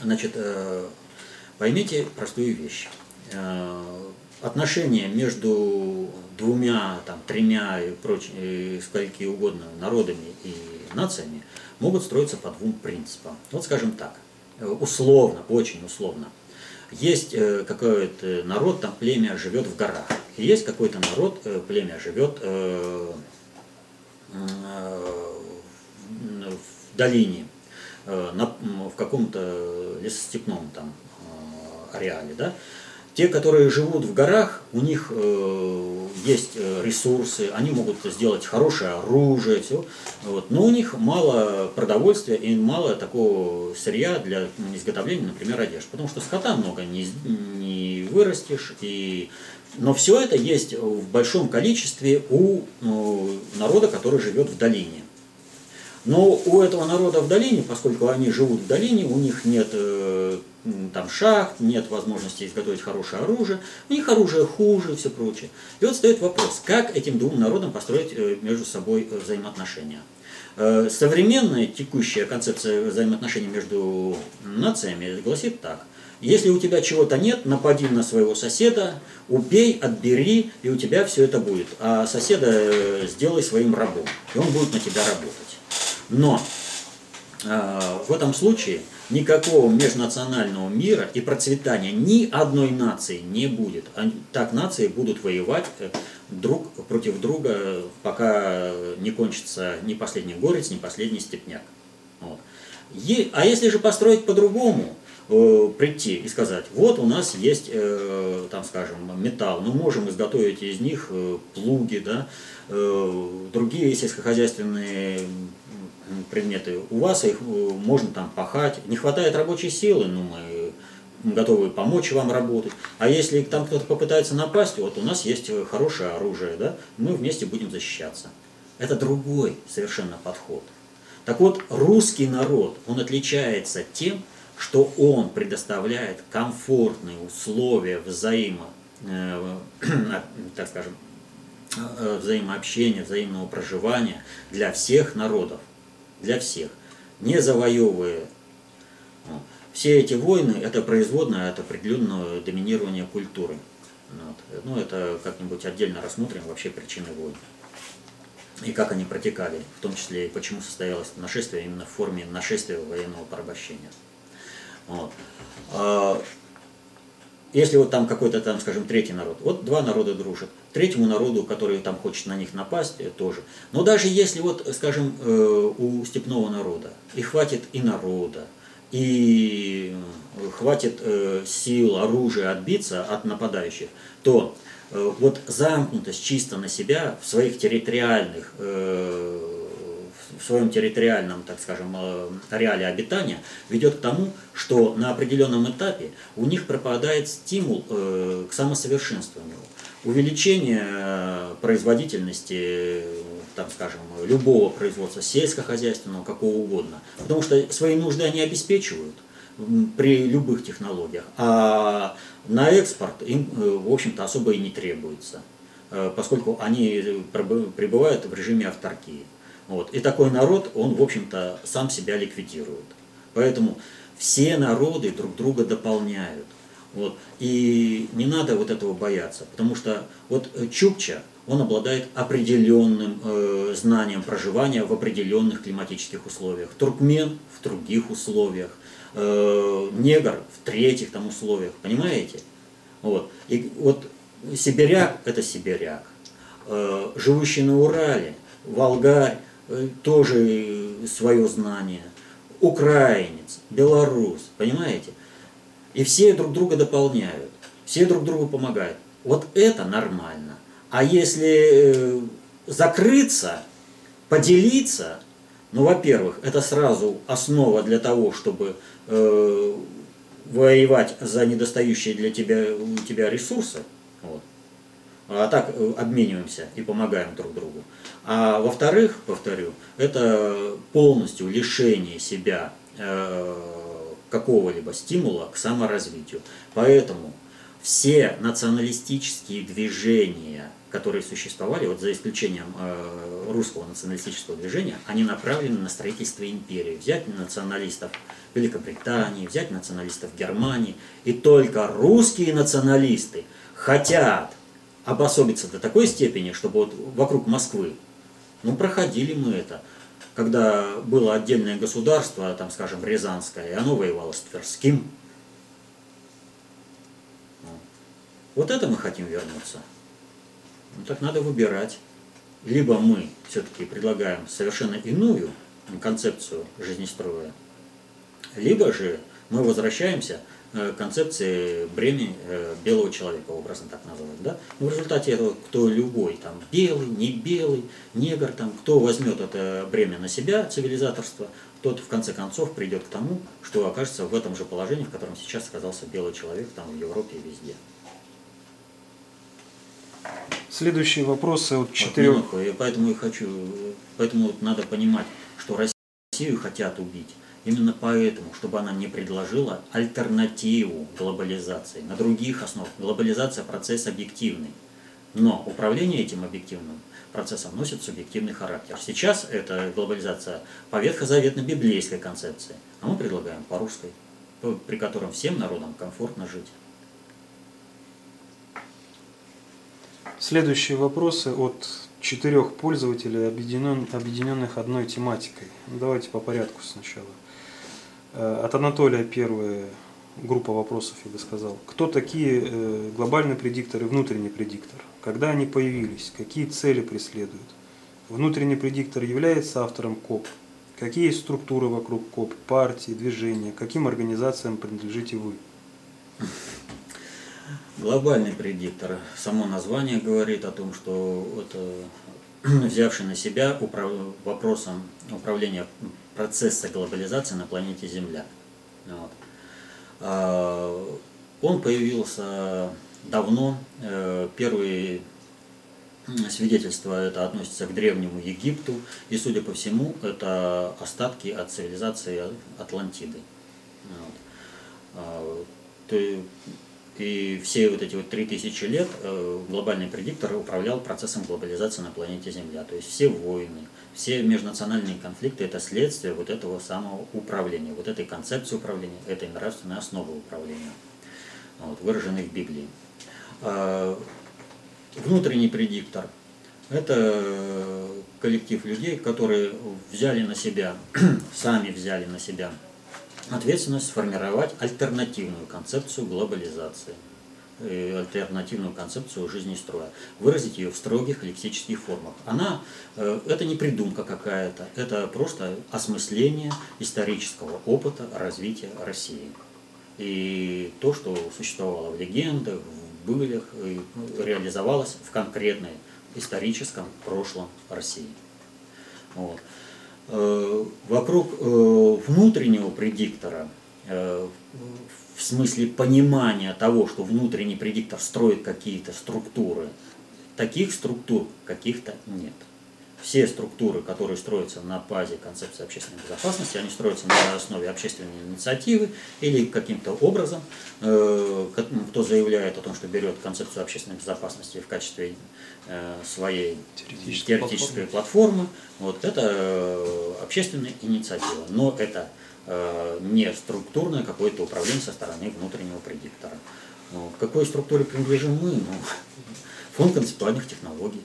Значит, 0.00 0.36
поймите 1.58 2.06
простую 2.16 2.56
вещь. 2.56 2.88
Отношения 4.42 5.06
между 5.06 6.10
двумя, 6.36 6.98
там, 7.06 7.20
тремя 7.26 7.80
и 7.80 7.92
прочими, 7.92 8.80
скольки 8.80 9.22
угодно 9.22 9.66
народами 9.80 10.34
и 10.42 10.54
нациями 10.94 11.42
могут 11.78 12.02
строиться 12.02 12.36
по 12.36 12.50
двум 12.50 12.72
принципам. 12.72 13.36
Вот 13.52 13.64
скажем 13.64 13.92
так, 13.92 14.14
условно, 14.60 15.42
очень 15.48 15.84
условно. 15.84 16.28
Есть 16.90 17.32
э, 17.34 17.64
какой-то 17.64 18.42
народ, 18.44 18.80
там 18.80 18.92
племя 18.98 19.36
живет 19.38 19.66
в 19.66 19.76
горах. 19.76 20.06
И 20.36 20.44
есть 20.44 20.64
какой-то 20.64 20.98
народ, 21.10 21.40
э, 21.44 21.60
племя 21.66 21.98
живет 21.98 22.38
э, 22.42 23.12
в 26.32 26.96
долине, 26.96 27.46
в 28.06 28.92
каком-то 28.96 29.98
лесостепном 30.02 30.70
там 30.74 30.92
ареале. 31.92 32.34
Да? 32.34 32.52
Те, 33.14 33.28
которые 33.28 33.68
живут 33.68 34.04
в 34.04 34.14
горах, 34.14 34.62
у 34.72 34.80
них 34.80 35.08
э, 35.10 36.06
есть 36.24 36.52
э, 36.54 36.82
ресурсы, 36.82 37.50
они 37.52 37.70
могут 37.70 37.96
сделать 38.04 38.46
хорошее 38.46 38.92
оружие, 38.92 39.60
все. 39.60 39.84
Вот. 40.24 40.50
Но 40.50 40.64
у 40.64 40.70
них 40.70 40.94
мало 40.96 41.70
продовольствия 41.74 42.36
и 42.36 42.56
мало 42.56 42.94
такого 42.94 43.74
сырья 43.74 44.18
для 44.18 44.48
изготовления, 44.74 45.26
например, 45.26 45.60
одежды. 45.60 45.88
Потому 45.90 46.08
что 46.08 46.20
скота 46.20 46.56
много 46.56 46.84
не, 46.84 47.06
не 47.24 48.08
вырастешь. 48.10 48.74
И... 48.80 49.28
Но 49.76 49.92
все 49.92 50.20
это 50.20 50.36
есть 50.36 50.74
в 50.74 51.06
большом 51.08 51.48
количестве 51.48 52.22
у 52.30 52.62
ну, 52.80 53.30
народа, 53.58 53.88
который 53.88 54.20
живет 54.20 54.48
в 54.48 54.56
долине. 54.56 55.02
Но 56.04 56.40
у 56.46 56.62
этого 56.62 56.84
народа 56.84 57.20
в 57.20 57.28
долине, 57.28 57.62
поскольку 57.62 58.08
они 58.08 58.30
живут 58.30 58.60
в 58.60 58.66
долине, 58.66 59.04
у 59.04 59.18
них 59.18 59.44
нет 59.44 59.68
э, 59.72 60.38
там 60.92 61.08
шахт, 61.08 61.58
нет 61.58 61.90
возможности 61.90 62.44
изготовить 62.44 62.80
хорошее 62.80 63.22
оружие, 63.22 63.58
у 63.88 63.92
них 63.92 64.08
оружие 64.08 64.46
хуже 64.46 64.92
и 64.92 64.96
все 64.96 65.10
прочее. 65.10 65.50
И 65.80 65.86
вот 65.86 65.96
стоит 65.96 66.20
вопрос, 66.20 66.62
как 66.64 66.96
этим 66.96 67.18
двум 67.18 67.40
народам 67.40 67.72
построить 67.72 68.12
э, 68.12 68.36
между 68.42 68.64
собой 68.64 69.08
э, 69.10 69.18
взаимоотношения. 69.18 70.00
Э, 70.56 70.88
современная 70.88 71.66
текущая 71.66 72.26
концепция 72.26 72.88
взаимоотношений 72.88 73.48
между 73.48 74.16
нациями 74.44 75.20
гласит 75.20 75.60
так. 75.60 75.84
Если 76.20 76.50
у 76.50 76.60
тебя 76.60 76.80
чего-то 76.80 77.18
нет, 77.18 77.44
напади 77.46 77.86
на 77.86 78.04
своего 78.04 78.36
соседа, 78.36 79.00
убей, 79.28 79.80
отбери, 79.82 80.52
и 80.62 80.70
у 80.70 80.76
тебя 80.76 81.04
все 81.04 81.24
это 81.24 81.40
будет. 81.40 81.66
А 81.80 82.06
соседа 82.06 83.04
сделай 83.08 83.42
своим 83.42 83.74
рабом, 83.74 84.04
и 84.32 84.38
он 84.38 84.46
будет 84.52 84.72
на 84.72 84.78
тебя 84.78 85.02
работать. 85.04 85.58
Но 86.10 86.40
в 88.06 88.12
этом 88.12 88.32
случае 88.34 88.82
никакого 89.12 89.70
межнационального 89.70 90.68
мира 90.68 91.08
и 91.14 91.20
процветания 91.20 91.92
ни 91.92 92.28
одной 92.30 92.70
нации 92.70 93.20
не 93.20 93.46
будет. 93.46 93.84
Так 94.32 94.52
нации 94.52 94.88
будут 94.88 95.22
воевать 95.22 95.66
э, 95.78 95.90
друг 96.30 96.72
против 96.86 97.20
друга, 97.20 97.82
пока 98.02 98.72
не 98.98 99.10
кончится 99.10 99.76
ни 99.84 99.94
последний 99.94 100.34
горец, 100.34 100.70
ни 100.70 100.76
последний 100.76 101.20
степняк. 101.20 101.62
Вот. 102.20 102.38
А 103.32 103.46
если 103.46 103.68
же 103.68 103.78
построить 103.78 104.24
по-другому, 104.24 104.96
э, 105.28 105.68
прийти 105.78 106.16
и 106.16 106.28
сказать, 106.28 106.64
вот 106.74 106.98
у 106.98 107.06
нас 107.06 107.34
есть, 107.34 107.68
э, 107.68 108.46
там, 108.50 108.64
скажем, 108.64 109.22
металл, 109.22 109.60
мы 109.60 109.72
можем 109.72 110.08
изготовить 110.08 110.62
из 110.62 110.80
них 110.80 111.10
плуги, 111.54 111.98
да, 111.98 112.28
другие 112.68 113.94
сельскохозяйственные 113.94 115.20
предметы. 116.30 116.80
У 116.90 116.98
вас 116.98 117.24
их 117.24 117.40
э, 117.40 117.44
можно 117.44 118.10
там 118.10 118.30
пахать. 118.34 118.78
Не 118.86 118.96
хватает 118.96 119.34
рабочей 119.36 119.70
силы, 119.70 120.06
ну 120.06 120.22
мы 120.22 120.72
готовы 121.24 121.70
помочь 121.70 122.12
вам 122.12 122.32
работать. 122.32 122.72
А 122.98 123.08
если 123.08 123.42
там 123.42 123.66
кто-то 123.66 123.86
попытается 123.86 124.34
напасть, 124.34 124.78
вот 124.78 124.98
у 124.98 125.02
нас 125.02 125.24
есть 125.24 125.50
хорошее 125.68 126.10
оружие, 126.10 126.56
да, 126.56 126.76
мы 126.98 127.14
вместе 127.14 127.46
будем 127.46 127.70
защищаться. 127.70 128.28
Это 128.78 128.96
другой 128.96 129.56
совершенно 129.68 130.18
подход. 130.24 130.62
Так 131.24 131.38
вот, 131.38 131.62
русский 131.68 132.26
народ, 132.26 132.76
он 132.86 132.98
отличается 132.98 133.84
тем, 133.92 134.22
что 134.58 134.92
он 134.98 135.28
предоставляет 135.28 136.22
комфортные 136.30 137.18
условия 137.18 137.98
взаимо, 137.98 138.66
э, 139.06 139.56
так 140.56 140.68
скажем, 140.68 140.96
э, 141.76 142.18
взаимообщения, 142.20 143.04
взаимного 143.04 143.46
проживания 143.46 144.22
для 144.50 144.72
всех 144.72 145.14
народов, 145.14 145.60
для 146.22 146.38
всех, 146.38 146.70
не 147.20 147.40
завоевывая. 147.40 148.26
Все 149.72 149.98
эти 150.00 150.14
войны– 150.14 150.58
это 150.62 150.82
производное 150.82 151.50
от 151.50 151.58
определенного 151.58 152.40
доминирования 152.40 153.06
культуры. 153.06 153.56
Вот. 154.10 154.64
Ну, 154.64 154.78
это 154.78 155.18
как-нибудь 155.24 155.64
отдельно 155.64 156.02
рассмотрим 156.02 156.42
вообще 156.46 156.70
причины 156.70 157.06
войн. 157.16 157.34
И 158.62 158.72
как 158.72 158.92
они 158.92 159.04
протекали, 159.04 159.60
в 159.78 159.80
том 159.80 159.94
числе 159.94 160.26
и 160.26 160.28
почему 160.28 160.60
состоялось 160.60 161.12
нашествие 161.16 161.64
именно 161.64 161.86
в 161.86 161.88
форме 161.88 162.26
нашествия 162.26 162.78
военного 162.78 163.24
порабощения. 163.24 163.90
Вот. 164.86 165.12
Если 167.52 167.76
вот 167.76 167.90
там 167.90 168.06
какой-то 168.06 168.40
там, 168.40 168.60
скажем, 168.60 168.84
третий 168.84 169.12
народ, 169.12 169.36
вот 169.40 169.64
два 169.64 169.82
народа 169.82 170.14
дружат, 170.14 170.48
третьему 170.72 171.06
народу, 171.06 171.42
который 171.42 171.78
там 171.78 171.96
хочет 171.96 172.26
на 172.26 172.36
них 172.36 172.54
напасть, 172.54 172.94
э, 172.98 173.10
тоже. 173.14 173.42
Но 173.72 173.82
даже 173.82 174.08
если 174.08 174.40
вот, 174.40 174.66
скажем, 174.74 175.14
э, 175.20 175.72
у 175.76 176.04
степного 176.04 176.48
народа 176.48 176.90
и 177.14 177.20
хватит 177.20 177.62
и 177.72 177.82
народа, 177.82 178.46
и 178.90 179.94
э, 180.36 180.50
хватит 180.50 181.00
сил, 181.46 181.96
оружия 181.98 182.52
отбиться 182.52 183.04
от 183.04 183.24
нападающих, 183.24 183.88
то 184.22 184.56
вот 184.90 185.40
замкнутость 185.46 186.22
чисто 186.22 186.58
на 186.58 186.68
себя 186.68 187.18
в 187.22 187.26
своих 187.26 187.58
территориальных 187.58 188.52
в 190.42 190.46
своем 190.46 190.70
территориальном, 190.70 191.42
так 191.44 191.60
скажем, 191.60 191.94
э, 191.96 192.28
ареале 192.50 192.86
обитания 192.86 193.38
ведет 193.68 193.96
к 193.96 194.00
тому, 194.00 194.30
что 194.52 194.94
на 194.94 195.10
определенном 195.10 195.70
этапе 195.70 196.10
у 196.36 196.46
них 196.46 196.66
пропадает 196.66 197.28
стимул 197.28 197.84
э, 197.88 198.46
к 198.50 198.52
самосовершенствованию. 198.52 199.56
Увеличение 200.04 200.84
э, 200.84 201.54
производительности, 201.60 203.04
там, 203.54 203.66
скажем, 203.70 204.00
любого 204.24 204.68
производства 204.70 205.22
сельскохозяйственного, 205.22 206.24
какого 206.24 206.56
угодно. 206.56 207.00
Потому 207.18 207.42
что 207.42 207.72
свои 207.72 207.94
нужды 207.94 208.24
они 208.24 208.40
обеспечивают 208.40 209.14
при 209.96 210.26
любых 210.26 210.64
технологиях, 210.64 211.24
а 211.36 212.16
на 212.48 212.68
экспорт 212.70 213.22
им, 213.22 213.48
в 213.54 213.92
общем-то, 213.92 214.24
особо 214.24 214.52
и 214.52 214.58
не 214.58 214.70
требуется, 214.70 215.42
поскольку 216.16 216.58
они 216.58 217.22
пребывают 217.32 218.24
в 218.24 218.32
режиме 218.32 218.66
авторкии. 218.68 219.24
Вот. 219.68 219.94
И 219.94 220.00
такой 220.00 220.30
народ, 220.30 220.70
он, 220.74 220.94
в 220.94 221.02
общем-то, 221.02 221.60
сам 221.64 221.90
себя 221.90 222.16
ликвидирует. 222.16 222.84
Поэтому 223.34 223.78
все 224.18 224.56
народы 224.58 225.10
друг 225.10 225.36
друга 225.36 225.64
дополняют. 225.64 226.46
Вот. 226.94 227.16
И 227.38 228.08
не 228.12 228.26
надо 228.26 228.56
вот 228.56 228.70
этого 228.70 228.92
бояться, 228.92 229.46
потому 229.50 229.74
что 229.74 230.04
вот 230.28 230.50
Чукча, 230.70 231.22
он 231.46 231.60
обладает 231.60 232.06
определенным 232.14 233.20
э, 233.24 233.74
знанием 233.74 234.22
проживания 234.22 234.84
в 234.84 234.92
определенных 234.92 235.62
климатических 235.62 236.26
условиях. 236.26 236.70
Туркмен 236.78 237.38
в 237.58 237.64
других 237.64 238.10
условиях, 238.10 238.70
э, 239.14 239.88
негр 239.92 240.42
в 240.52 240.66
третьих 240.66 241.10
там 241.10 241.28
условиях, 241.28 241.72
понимаете? 241.82 242.40
Вот. 243.00 243.32
И 243.48 243.72
вот 243.76 244.06
сибиряк– 244.54 245.18
это 245.24 245.42
сибиряк. 245.42 246.04
Э, 246.66 247.10
живущий 247.16 247.62
на 247.62 247.80
Урале, 247.80 248.34
волгарь, 248.66 249.38
Э, 249.38 249.51
тоже 250.02 250.96
свое 251.06 251.46
знание, 251.48 252.04
украинец, 252.60 253.60
белорус, 253.70 254.50
понимаете? 254.56 255.10
И 255.94 256.04
все 256.04 256.32
друг 256.32 256.52
друга 256.52 256.76
дополняют, 256.76 257.50
все 257.84 258.06
друг 258.06 258.24
другу 258.24 258.48
помогают. 258.48 258.96
Вот 259.24 259.46
это 259.54 259.84
нормально. 259.84 260.56
А 260.90 261.04
если 261.04 261.94
э, 261.94 262.20
закрыться, 262.66 263.62
поделиться, 264.28 265.20
ну, 265.72 265.84
во-первых, 265.84 266.38
это 266.42 266.60
сразу 266.60 267.18
основа 267.26 267.82
для 267.82 267.98
того, 267.98 268.32
чтобы 268.32 268.76
э, 269.08 269.76
воевать 270.46 271.16
за 271.20 271.46
недостающие 271.46 272.14
для 272.14 272.30
тебя, 272.30 272.74
у 272.74 272.96
тебя 272.96 273.30
ресурсы. 273.30 273.78
Вот. 274.22 274.42
А 275.34 275.48
так 275.48 275.70
э, 275.74 275.92
обмениваемся 275.96 276.68
и 276.76 276.82
помогаем 276.82 277.34
друг 277.34 277.54
другу. 277.54 277.82
А 278.24 278.60
во-вторых, 278.60 279.16
повторю, 279.26 279.72
это 279.96 280.76
полностью 280.92 281.48
лишение 281.48 282.18
себя 282.18 282.72
э, 282.98 283.56
какого-либо 284.30 284.92
стимула 284.92 285.48
к 285.52 285.56
саморазвитию. 285.56 286.40
Поэтому 286.74 287.32
все 287.82 288.36
националистические 288.40 289.62
движения, 289.62 290.70
которые 290.90 291.22
существовали, 291.22 291.86
вот 291.86 292.00
за 292.00 292.12
исключением 292.12 292.74
э, 292.78 293.46
русского 293.50 293.86
националистического 293.86 294.56
движения, 294.56 294.96
они 295.06 295.24
направлены 295.24 295.78
на 295.78 295.88
строительство 295.88 296.48
империи. 296.48 296.96
Взять 296.96 297.26
националистов 297.26 298.12
Великобритании, 298.54 299.46
взять 299.46 299.70
националистов 299.70 300.30
Германии. 300.36 300.94
И 301.24 301.32
только 301.32 301.88
русские 301.88 302.54
националисты 302.54 303.44
хотят 303.74 304.52
обособиться 305.04 305.68
до 305.68 305.78
такой 305.78 306.06
степени, 306.06 306.52
чтобы 306.52 306.80
вот 306.84 306.94
вокруг 307.16 307.46
Москвы, 307.46 307.94
ну, 308.62 308.76
проходили 308.76 309.34
мы 309.34 309.52
это, 309.52 309.82
когда 310.34 310.96
было 310.98 311.34
отдельное 311.34 311.78
государство, 311.78 312.54
там, 312.54 312.70
скажем, 312.70 313.04
Рязанское, 313.04 313.70
и 313.70 313.74
оно 313.74 313.96
воевало 313.96 314.32
с 314.32 314.40
Тверским. 314.40 315.10
Вот 318.54 318.70
это 318.70 318.86
мы 318.86 318.96
хотим 318.96 319.26
вернуться. 319.26 319.78
Ну, 320.96 321.04
так 321.06 321.20
надо 321.20 321.40
выбирать. 321.40 321.98
Либо 322.64 322.98
мы 322.98 323.28
все-таки 323.48 323.84
предлагаем 323.84 324.46
совершенно 324.46 324.94
иную 324.94 325.50
концепцию 326.00 326.64
жизнестроя, 326.78 327.52
либо 328.54 328.92
же 328.92 329.18
мы 329.50 329.64
возвращаемся 329.64 330.40
концепции 330.72 331.86
бремени 331.86 332.34
э, 332.46 332.74
белого 332.84 333.10
человека, 333.10 333.50
образно 333.50 333.88
так 333.90 334.00
называть. 334.04 334.42
Да? 334.42 334.58
Но 334.80 334.86
в 334.86 334.90
результате 334.90 335.32
этого 335.32 335.54
кто 335.68 335.88
любой, 335.88 336.38
там, 336.42 336.54
белый, 336.70 337.06
не 337.06 337.32
белый, 337.32 337.84
негр, 338.14 338.52
там, 338.52 338.70
кто 338.70 338.98
возьмет 338.98 339.40
это 339.40 339.86
бремя 339.90 340.18
на 340.18 340.28
себя, 340.28 340.64
цивилизаторство, 340.64 341.46
тот 341.82 342.00
в 342.00 342.06
конце 342.06 342.32
концов 342.32 342.72
придет 342.72 343.02
к 343.04 343.08
тому, 343.08 343.40
что 343.62 343.86
окажется 343.86 344.24
в 344.24 344.34
этом 344.34 344.56
же 344.56 344.64
положении, 344.64 345.04
в 345.04 345.10
котором 345.10 345.36
сейчас 345.36 345.68
оказался 345.68 346.06
белый 346.06 346.32
человек 346.32 346.68
там, 346.74 346.90
в 346.90 346.98
Европе 346.98 347.36
и 347.36 347.48
везде. 347.48 347.74
Следующие 350.70 351.26
вопросы 351.26 351.74
от 351.74 351.92
четырех. 351.92 352.52
Вот, 352.52 352.76
поэтому 352.78 353.10
и 353.10 353.14
хочу, 353.14 353.46
поэтому 354.16 354.46
вот 354.46 354.62
надо 354.62 354.84
понимать, 354.84 355.26
что 355.58 355.76
Россию 355.76 356.58
хотят 356.58 356.98
убить 356.98 357.28
Именно 357.64 357.94
поэтому, 357.98 358.52
чтобы 358.54 358.80
она 358.80 358.92
не 358.92 359.06
предложила 359.06 359.80
альтернативу 359.92 361.06
глобализации 361.16 362.00
на 362.00 362.16
других 362.16 362.62
основах. 362.62 362.90
Глобализация– 362.98 363.62
процесс 363.64 364.06
объективный. 364.06 364.70
Но 365.34 365.62
управление 365.66 366.22
этим 366.22 366.44
объективным 366.44 366.98
процессом 367.32 367.76
носит 367.76 368.02
субъективный 368.02 368.52
характер. 368.52 368.98
Сейчас 369.00 369.46
это 369.50 369.92
глобализация 369.94 370.60
по 370.90 371.00
ветхозаветно-библейской 371.00 372.18
концепции, 372.18 372.74
а 373.00 373.06
мы 373.06 373.16
предлагаем 373.16 373.62
по 373.64 373.78
русской, 373.78 374.10
при 374.86 374.96
котором 374.96 375.32
всем 375.32 375.58
народам 375.58 375.94
комфортно 375.94 376.46
жить. 376.46 376.66
Следующие 380.38 380.98
вопросы 380.98 381.52
от 381.52 381.86
четырех 382.20 382.74
пользователей, 382.74 383.46
объединенных 383.46 384.76
одной 384.76 385.06
тематикой. 385.06 385.68
Давайте 385.86 386.28
по 386.28 386.40
порядку 386.40 386.82
сначала. 386.82 387.26
Э, 388.34 388.62
от 388.64 388.74
Анатолия 388.74 389.24
первая 389.24 389.84
группа 390.38 390.72
вопросов, 390.72 391.16
я 391.24 391.30
бы 391.30 391.38
сказал. 391.38 391.78
Кто 391.86 392.06
такие 392.06 392.62
э, 392.64 393.10
глобальный 393.14 393.56
предиктор 393.56 394.02
и 394.02 394.06
внутренний 394.06 394.48
предиктор? 394.48 395.00
Когда 395.20 395.50
они 395.50 395.66
появились? 395.66 396.32
Какие 396.36 396.66
цели 396.66 397.00
преследуют? 397.00 397.62
Внутренний 398.28 398.76
предиктор 398.76 399.22
является 399.22 399.84
автором 399.84 400.14
КОП. 400.14 400.46
Какие 400.98 401.30
структуры 401.30 401.88
вокруг 401.88 402.28
КОП, 402.30 402.54
партии, 402.66 403.12
движения, 403.12 403.72
каким 403.72 404.06
организациям 404.06 404.76
принадлежите 404.76 405.36
вы? 405.36 405.54
Глобальный 407.98 408.52
предиктор. 408.52 409.18
Само 409.36 409.66
название 409.66 410.18
говорит 410.18 410.64
о 410.64 410.72
том, 410.72 410.94
что 410.94 411.46
это 411.60 412.68
взявший 412.86 413.26
на 413.26 413.34
себя 413.34 413.78
вопросом 414.44 415.02
управления 415.30 415.86
процесса 416.34 416.88
глобализации 416.88 417.54
на 417.54 417.66
планете 417.66 418.06
Земля. 418.06 418.44
Вот. 419.06 419.30
А, 420.20 421.18
он 421.60 421.80
появился 421.82 422.90
давно. 423.24 423.78
Э, 424.02 424.48
первые 424.56 425.20
свидетельство 426.50 427.26
это 427.26 427.44
относится 427.44 427.86
к 427.86 427.94
древнему 427.94 428.40
Египту, 428.40 428.94
и, 429.28 429.36
судя 429.36 429.60
по 429.60 429.74
всему, 429.74 430.14
это 430.22 430.94
остатки 431.00 431.48
от 431.48 431.70
цивилизации 431.70 432.44
Атлантиды. 432.78 433.38
Вот. 434.04 434.34
А, 435.14 435.64
и 437.18 437.60
все 437.62 437.90
вот 437.90 438.02
эти 438.02 438.14
вот 438.14 438.30
3000 438.30 438.84
лет 438.84 439.08
э, 439.22 439.60
глобальный 439.68 440.06
предиктор 440.06 440.56
управлял 440.56 440.98
процессом 441.00 441.42
глобализации 441.42 442.02
на 442.02 442.10
планете 442.10 442.50
Земля. 442.50 442.84
То 442.84 442.94
есть 442.96 443.08
все 443.08 443.28
войны, 443.28 443.86
все 444.14 444.42
межнациональные 444.42 445.16
конфликты– 445.16 445.64
это 445.66 445.80
следствие 445.80 446.34
вот 446.34 446.50
этого 446.50 446.78
самого 446.78 447.26
управления, 447.32 447.92
вот 447.92 448.08
этой 448.08 448.24
концепции 448.24 448.76
управления, 448.76 449.18
этой 449.26 449.48
нравственной 449.48 449.96
основы 449.96 450.36
управления, 450.36 450.92
вот, 451.80 452.00
выраженной 452.00 452.44
в 452.44 452.52
Библии. 452.52 452.86
А, 453.62 454.18
внутренний 455.16 455.68
предиктор– 455.68 456.26
это 456.90 458.06
коллектив 458.40 458.84
людей, 458.84 459.16
которые 459.16 459.72
взяли 460.10 460.42
на 460.42 460.54
себя, 460.54 460.96
сами 461.54 461.90
взяли 461.90 462.26
на 462.26 462.38
себя 462.38 462.72
ответственность 463.50 464.08
сформировать 464.08 464.74
альтернативную 464.78 465.66
концепцию 465.66 466.26
глобализации, 466.26 467.14
альтернативную 467.82 468.92
концепцию 468.92 469.48
жизни 469.48 469.74
строя, 469.74 470.08
выразить 470.40 470.78
ее 470.78 470.90
в 470.90 470.96
строгих 470.96 471.42
лексических 471.42 472.00
формах. 472.00 472.34
Она, 472.46 472.80
э, 473.16 473.40
это 473.46 473.64
не 473.64 473.76
придумка 473.76 474.24
какая-то, 474.24 474.88
это 474.96 475.26
просто 475.26 475.76
осмысление 475.90 476.72
исторического 476.98 477.80
опыта 477.86 478.28
развития 478.34 478.90
России. 479.04 479.50
И 480.18 480.92
то, 481.00 481.14
что 481.14 481.36
существовало 481.56 482.10
в 482.10 482.20
легендах, 482.20 482.80
в 483.24 483.30
былях, 483.30 483.64
реализовалось 484.38 485.16
в 485.24 485.30
конкретной 485.30 485.96
историческом 486.34 487.06
прошлом 487.24 487.68
России. 487.88 488.28
Вот. 489.34 489.60
Э, 490.28 490.84
вокруг 491.08 491.52
э, 491.58 491.64
внутреннего 492.26 492.90
предиктора, 492.90 493.68
э, 494.06 494.46
в 495.42 495.44
смысле 495.44 495.88
понимания 495.88 496.72
того, 496.72 497.08
что 497.08 497.24
внутренний 497.24 497.74
предиктор 497.74 498.20
строит 498.20 498.62
какие-то 498.62 499.12
структуры, 499.12 499.88
таких 500.56 500.92
структур 500.92 501.48
каких-то 501.64 502.14
нет. 502.26 502.52
Все 503.20 503.48
структуры, 503.48 504.02
которые 504.02 504.36
строятся 504.36 504.80
на 504.82 505.00
базе 505.00 505.36
концепции 505.36 505.82
общественной 505.82 506.20
безопасности, 506.22 506.76
они 506.76 506.90
строятся 506.90 507.26
на 507.26 507.56
основе 507.56 507.90
общественной 507.90 508.30
инициативы 508.48 509.10
или 509.40 509.64
каким-то 509.64 510.12
образом, 510.12 510.60
э, 511.00 511.68
кто 512.10 512.22
заявляет 512.22 512.78
о 512.78 512.80
том, 512.80 512.94
что 512.94 513.08
берет 513.08 513.34
концепцию 513.42 513.82
общественной 513.82 514.18
безопасности 514.18 514.78
в 514.78 514.86
качестве 514.86 515.34
э, 515.88 516.14
своей 516.24 516.78
теоретической, 516.94 517.58
теоретической 517.58 518.06
платформы, 518.06 518.68
вот 519.00 519.24
это 519.24 519.40
э, 519.42 520.34
общественная 520.40 520.92
инициатива, 521.02 521.66
но 521.68 521.96
это 521.98 522.28
не 522.66 523.52
структурное 523.52 524.22
какое-то 524.22 524.62
управление 524.62 525.02
со 525.02 525.12
стороны 525.12 525.52
внутреннего 525.58 525.98
предиктора. 525.98 526.56
К 527.10 527.40
какой 527.40 527.66
структуре 527.66 528.04
принадлежим 528.04 528.52
мы? 528.52 528.70
Ну, 528.70 528.82
фонд 529.96 530.14
концептуальных 530.14 530.66
технологий. 530.68 531.22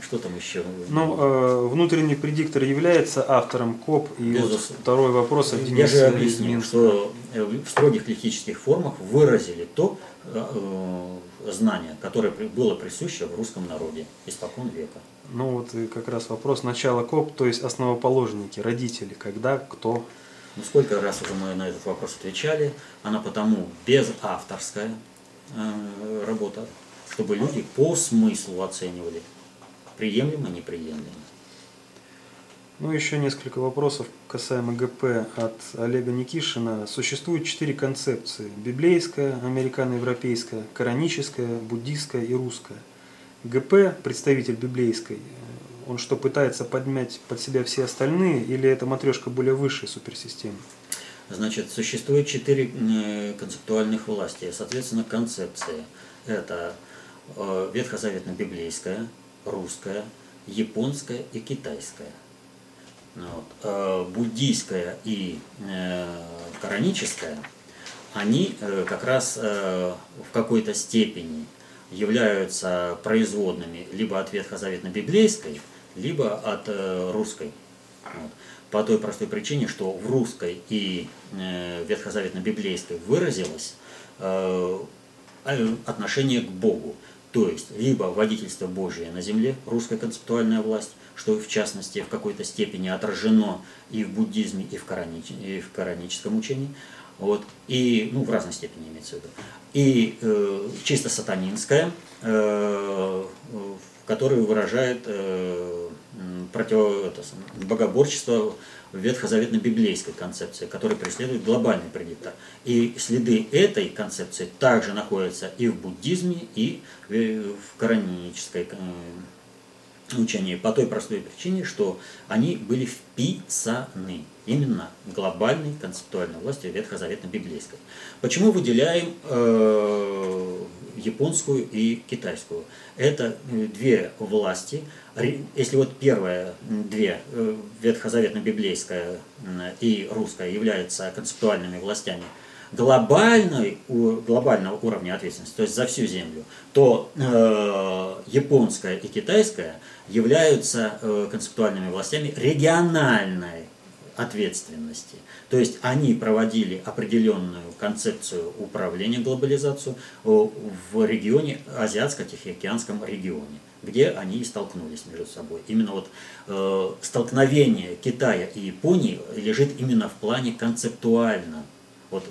Что 0.00 0.18
там 0.18 0.34
еще? 0.36 0.64
Ну, 0.88 1.16
э, 1.18 1.68
внутренний 1.68 2.14
предиктор 2.14 2.64
является 2.64 3.24
автором 3.28 3.74
КОП. 3.74 4.08
И 4.18 4.36
вот 4.36 4.58
второй 4.58 5.10
вопрос 5.10 5.52
от 5.52 5.64
Дениса 5.64 5.80
Я 5.80 5.86
же 5.86 6.06
объяснил, 6.06 6.62
что 6.62 7.12
э, 7.34 7.42
в 7.42 7.68
строгих 7.68 8.08
лексических 8.08 8.58
формах 8.58 8.98
выразили 8.98 9.66
то 9.74 9.98
э, 10.24 11.18
знание, 11.50 11.96
которое 12.00 12.30
было 12.30 12.74
присуще 12.74 13.26
в 13.26 13.34
русском 13.34 13.66
народе 13.68 14.06
испокон 14.26 14.68
века. 14.68 14.98
Ну 15.30 15.50
вот 15.50 15.74
и 15.74 15.86
как 15.86 16.08
раз 16.08 16.28
вопрос 16.28 16.62
начала 16.62 17.04
КОП, 17.04 17.34
то 17.34 17.46
есть 17.46 17.62
основоположники, 17.62 18.60
родители, 18.60 19.14
когда, 19.14 19.58
кто. 19.58 20.04
Ну 20.56 20.62
сколько 20.62 21.00
раз 21.00 21.22
уже 21.22 21.32
мы 21.34 21.54
на 21.54 21.68
этот 21.68 21.84
вопрос 21.86 22.16
отвечали, 22.18 22.74
она 23.02 23.20
потому 23.20 23.68
безавторская 23.86 24.94
э, 25.56 26.24
работа, 26.26 26.66
чтобы 27.10 27.36
люди 27.36 27.64
по 27.76 27.96
смыслу 27.96 28.62
оценивали 28.62 29.22
приемлемо, 29.96 30.48
неприемлемо. 30.48 31.22
Ну, 32.80 32.90
еще 32.90 33.18
несколько 33.18 33.60
вопросов 33.60 34.08
касаемо 34.26 34.72
ГП 34.72 35.04
от 35.36 35.60
Олега 35.78 36.10
Никишина. 36.10 36.88
Существует 36.88 37.44
четыре 37.44 37.74
концепции. 37.74 38.50
Библейская, 38.56 39.38
американо-европейская, 39.44 40.64
кораническая, 40.74 41.46
буддийская 41.46 42.24
и 42.24 42.34
русская. 42.34 42.78
ГП, 43.44 43.94
представитель 44.02 44.54
библейской, 44.54 45.18
он 45.86 45.98
что, 45.98 46.16
пытается 46.16 46.64
подмять 46.64 47.20
под 47.28 47.40
себя 47.40 47.64
все 47.64 47.84
остальные, 47.84 48.44
или 48.44 48.68
это 48.68 48.86
матрешка 48.86 49.30
более 49.30 49.54
высшей 49.54 49.88
суперсистемы? 49.88 50.56
Значит, 51.28 51.70
существует 51.70 52.26
четыре 52.26 52.70
э, 52.72 53.34
концептуальных 53.38 54.06
власти, 54.08 54.52
соответственно, 54.52 55.02
концепции. 55.02 55.84
Это 56.26 56.74
э, 57.36 57.70
ветхозаветно-библейская, 57.72 59.06
русская, 59.44 60.04
японская 60.46 61.22
и 61.32 61.40
китайская. 61.40 62.10
Вот. 63.14 63.44
Э, 63.62 64.04
буддийская 64.08 64.98
и 65.04 65.38
э, 65.60 66.22
кораническая, 66.60 67.38
они 68.14 68.56
э, 68.60 68.84
как 68.86 69.04
раз 69.04 69.36
в 69.36 69.96
какой-то 70.32 70.74
степени 70.74 71.46
являются 71.92 72.98
производными 73.02 73.86
либо 73.92 74.18
от 74.18 74.32
ветхозаветно-библейской, 74.32 75.60
либо 75.94 76.34
от 76.38 76.68
русской. 77.12 77.52
Вот. 78.04 78.30
По 78.70 78.82
той 78.82 78.98
простой 78.98 79.28
причине, 79.28 79.68
что 79.68 79.92
в 79.92 80.10
русской 80.10 80.62
и 80.70 81.08
ветхозаветно-библейской 81.32 82.98
выразилось 83.06 83.74
отношение 85.84 86.40
к 86.40 86.48
Богу. 86.48 86.96
То 87.32 87.48
есть, 87.48 87.70
либо 87.78 88.04
водительство 88.04 88.66
Божие 88.66 89.10
на 89.10 89.20
земле, 89.20 89.54
русская 89.66 89.98
концептуальная 89.98 90.60
власть, 90.60 90.92
что 91.14 91.38
в 91.38 91.48
частности 91.48 92.00
в 92.00 92.08
какой-то 92.08 92.44
степени 92.44 92.88
отражено 92.88 93.60
и 93.90 94.04
в 94.04 94.10
буддизме, 94.10 94.66
и 94.70 94.76
в, 94.76 94.84
коранич, 94.84 95.30
и 95.30 95.60
в 95.60 95.70
кораническом 95.72 96.38
учении, 96.38 96.68
вот, 97.18 97.44
и, 97.68 98.10
ну, 98.12 98.24
в 98.24 98.30
разной 98.30 98.52
степени 98.52 98.88
имеется 98.88 99.16
в 99.16 99.18
виду, 99.18 99.28
и 99.74 100.18
э, 100.20 100.68
чисто 100.84 101.08
сатанинская, 101.08 101.90
э, 102.22 103.24
которая 104.06 104.40
выражает 104.40 105.02
э, 105.06 105.88
против, 106.52 107.06
это, 107.06 107.22
богоборчество 107.66 108.54
ветхозаветно-библейской 108.92 110.12
концепции, 110.12 110.66
которая 110.66 110.98
преследует 110.98 111.44
глобальный 111.44 111.88
предиктор. 111.90 112.34
И 112.64 112.94
следы 112.98 113.48
этой 113.52 113.88
концепции 113.88 114.48
также 114.58 114.92
находятся 114.92 115.50
и 115.56 115.68
в 115.68 115.76
буддизме, 115.76 116.46
и 116.54 116.82
в 117.08 117.78
коранической 117.78 118.68
учении 120.20 120.56
по 120.56 120.72
той 120.72 120.86
простой 120.86 121.20
причине, 121.20 121.64
что 121.64 121.98
они 122.28 122.56
были 122.56 122.84
вписаны 122.86 124.24
именно 124.46 124.90
глобальной 125.14 125.74
концептуальной 125.80 126.38
власти 126.40 126.66
ветхозаветно-библейской. 126.66 127.76
Почему 128.20 128.50
выделяем 128.50 129.14
э, 129.24 130.58
японскую 130.96 131.68
и 131.70 132.02
китайскую? 132.06 132.64
Это 132.96 133.36
э, 133.50 133.66
две 133.66 134.12
власти, 134.18 134.82
если 135.54 135.76
вот 135.76 135.96
первые 135.96 136.54
две, 136.68 137.20
э, 137.32 137.56
ветхозаветно-библейская 137.80 139.18
и 139.80 140.08
русская, 140.10 140.50
являются 140.50 141.12
концептуальными 141.14 141.78
властями 141.78 142.24
глобальной, 142.72 143.78
глобального 143.88 144.78
уровня 144.80 145.14
ответственности, 145.14 145.56
то 145.56 145.62
есть 145.62 145.74
за 145.74 145.86
всю 145.86 146.06
Землю, 146.06 146.44
то 146.72 147.10
э, 147.14 148.22
японская 148.28 148.96
и 148.96 149.08
китайская 149.08 149.78
являются 150.08 150.98
э, 151.00 151.28
концептуальными 151.30 151.90
властями 151.90 152.32
региональной 152.36 153.66
ответственности. 154.16 155.16
То 155.48 155.58
есть 155.58 155.78
они 155.82 156.14
проводили 156.14 156.82
определенную 156.84 157.72
концепцию 157.78 158.52
управления 158.58 159.18
глобализацией 159.18 159.96
в 160.24 161.04
регионе, 161.04 161.58
Азиатско-Тихоокеанском 161.78 163.04
регионе 163.06 163.58
где 163.82 164.10
они 164.10 164.38
и 164.38 164.44
столкнулись 164.44 165.04
между 165.10 165.26
собой. 165.26 165.60
Именно 165.66 165.92
вот 165.92 166.08
э, 166.46 166.90
столкновение 167.02 167.96
Китая 167.96 168.46
и 168.46 168.60
Японии 168.60 169.20
лежит 169.34 169.80
именно 169.80 170.08
в 170.08 170.12
плане 170.12 170.52
концептуально 170.52 171.64
вот, 172.10 172.24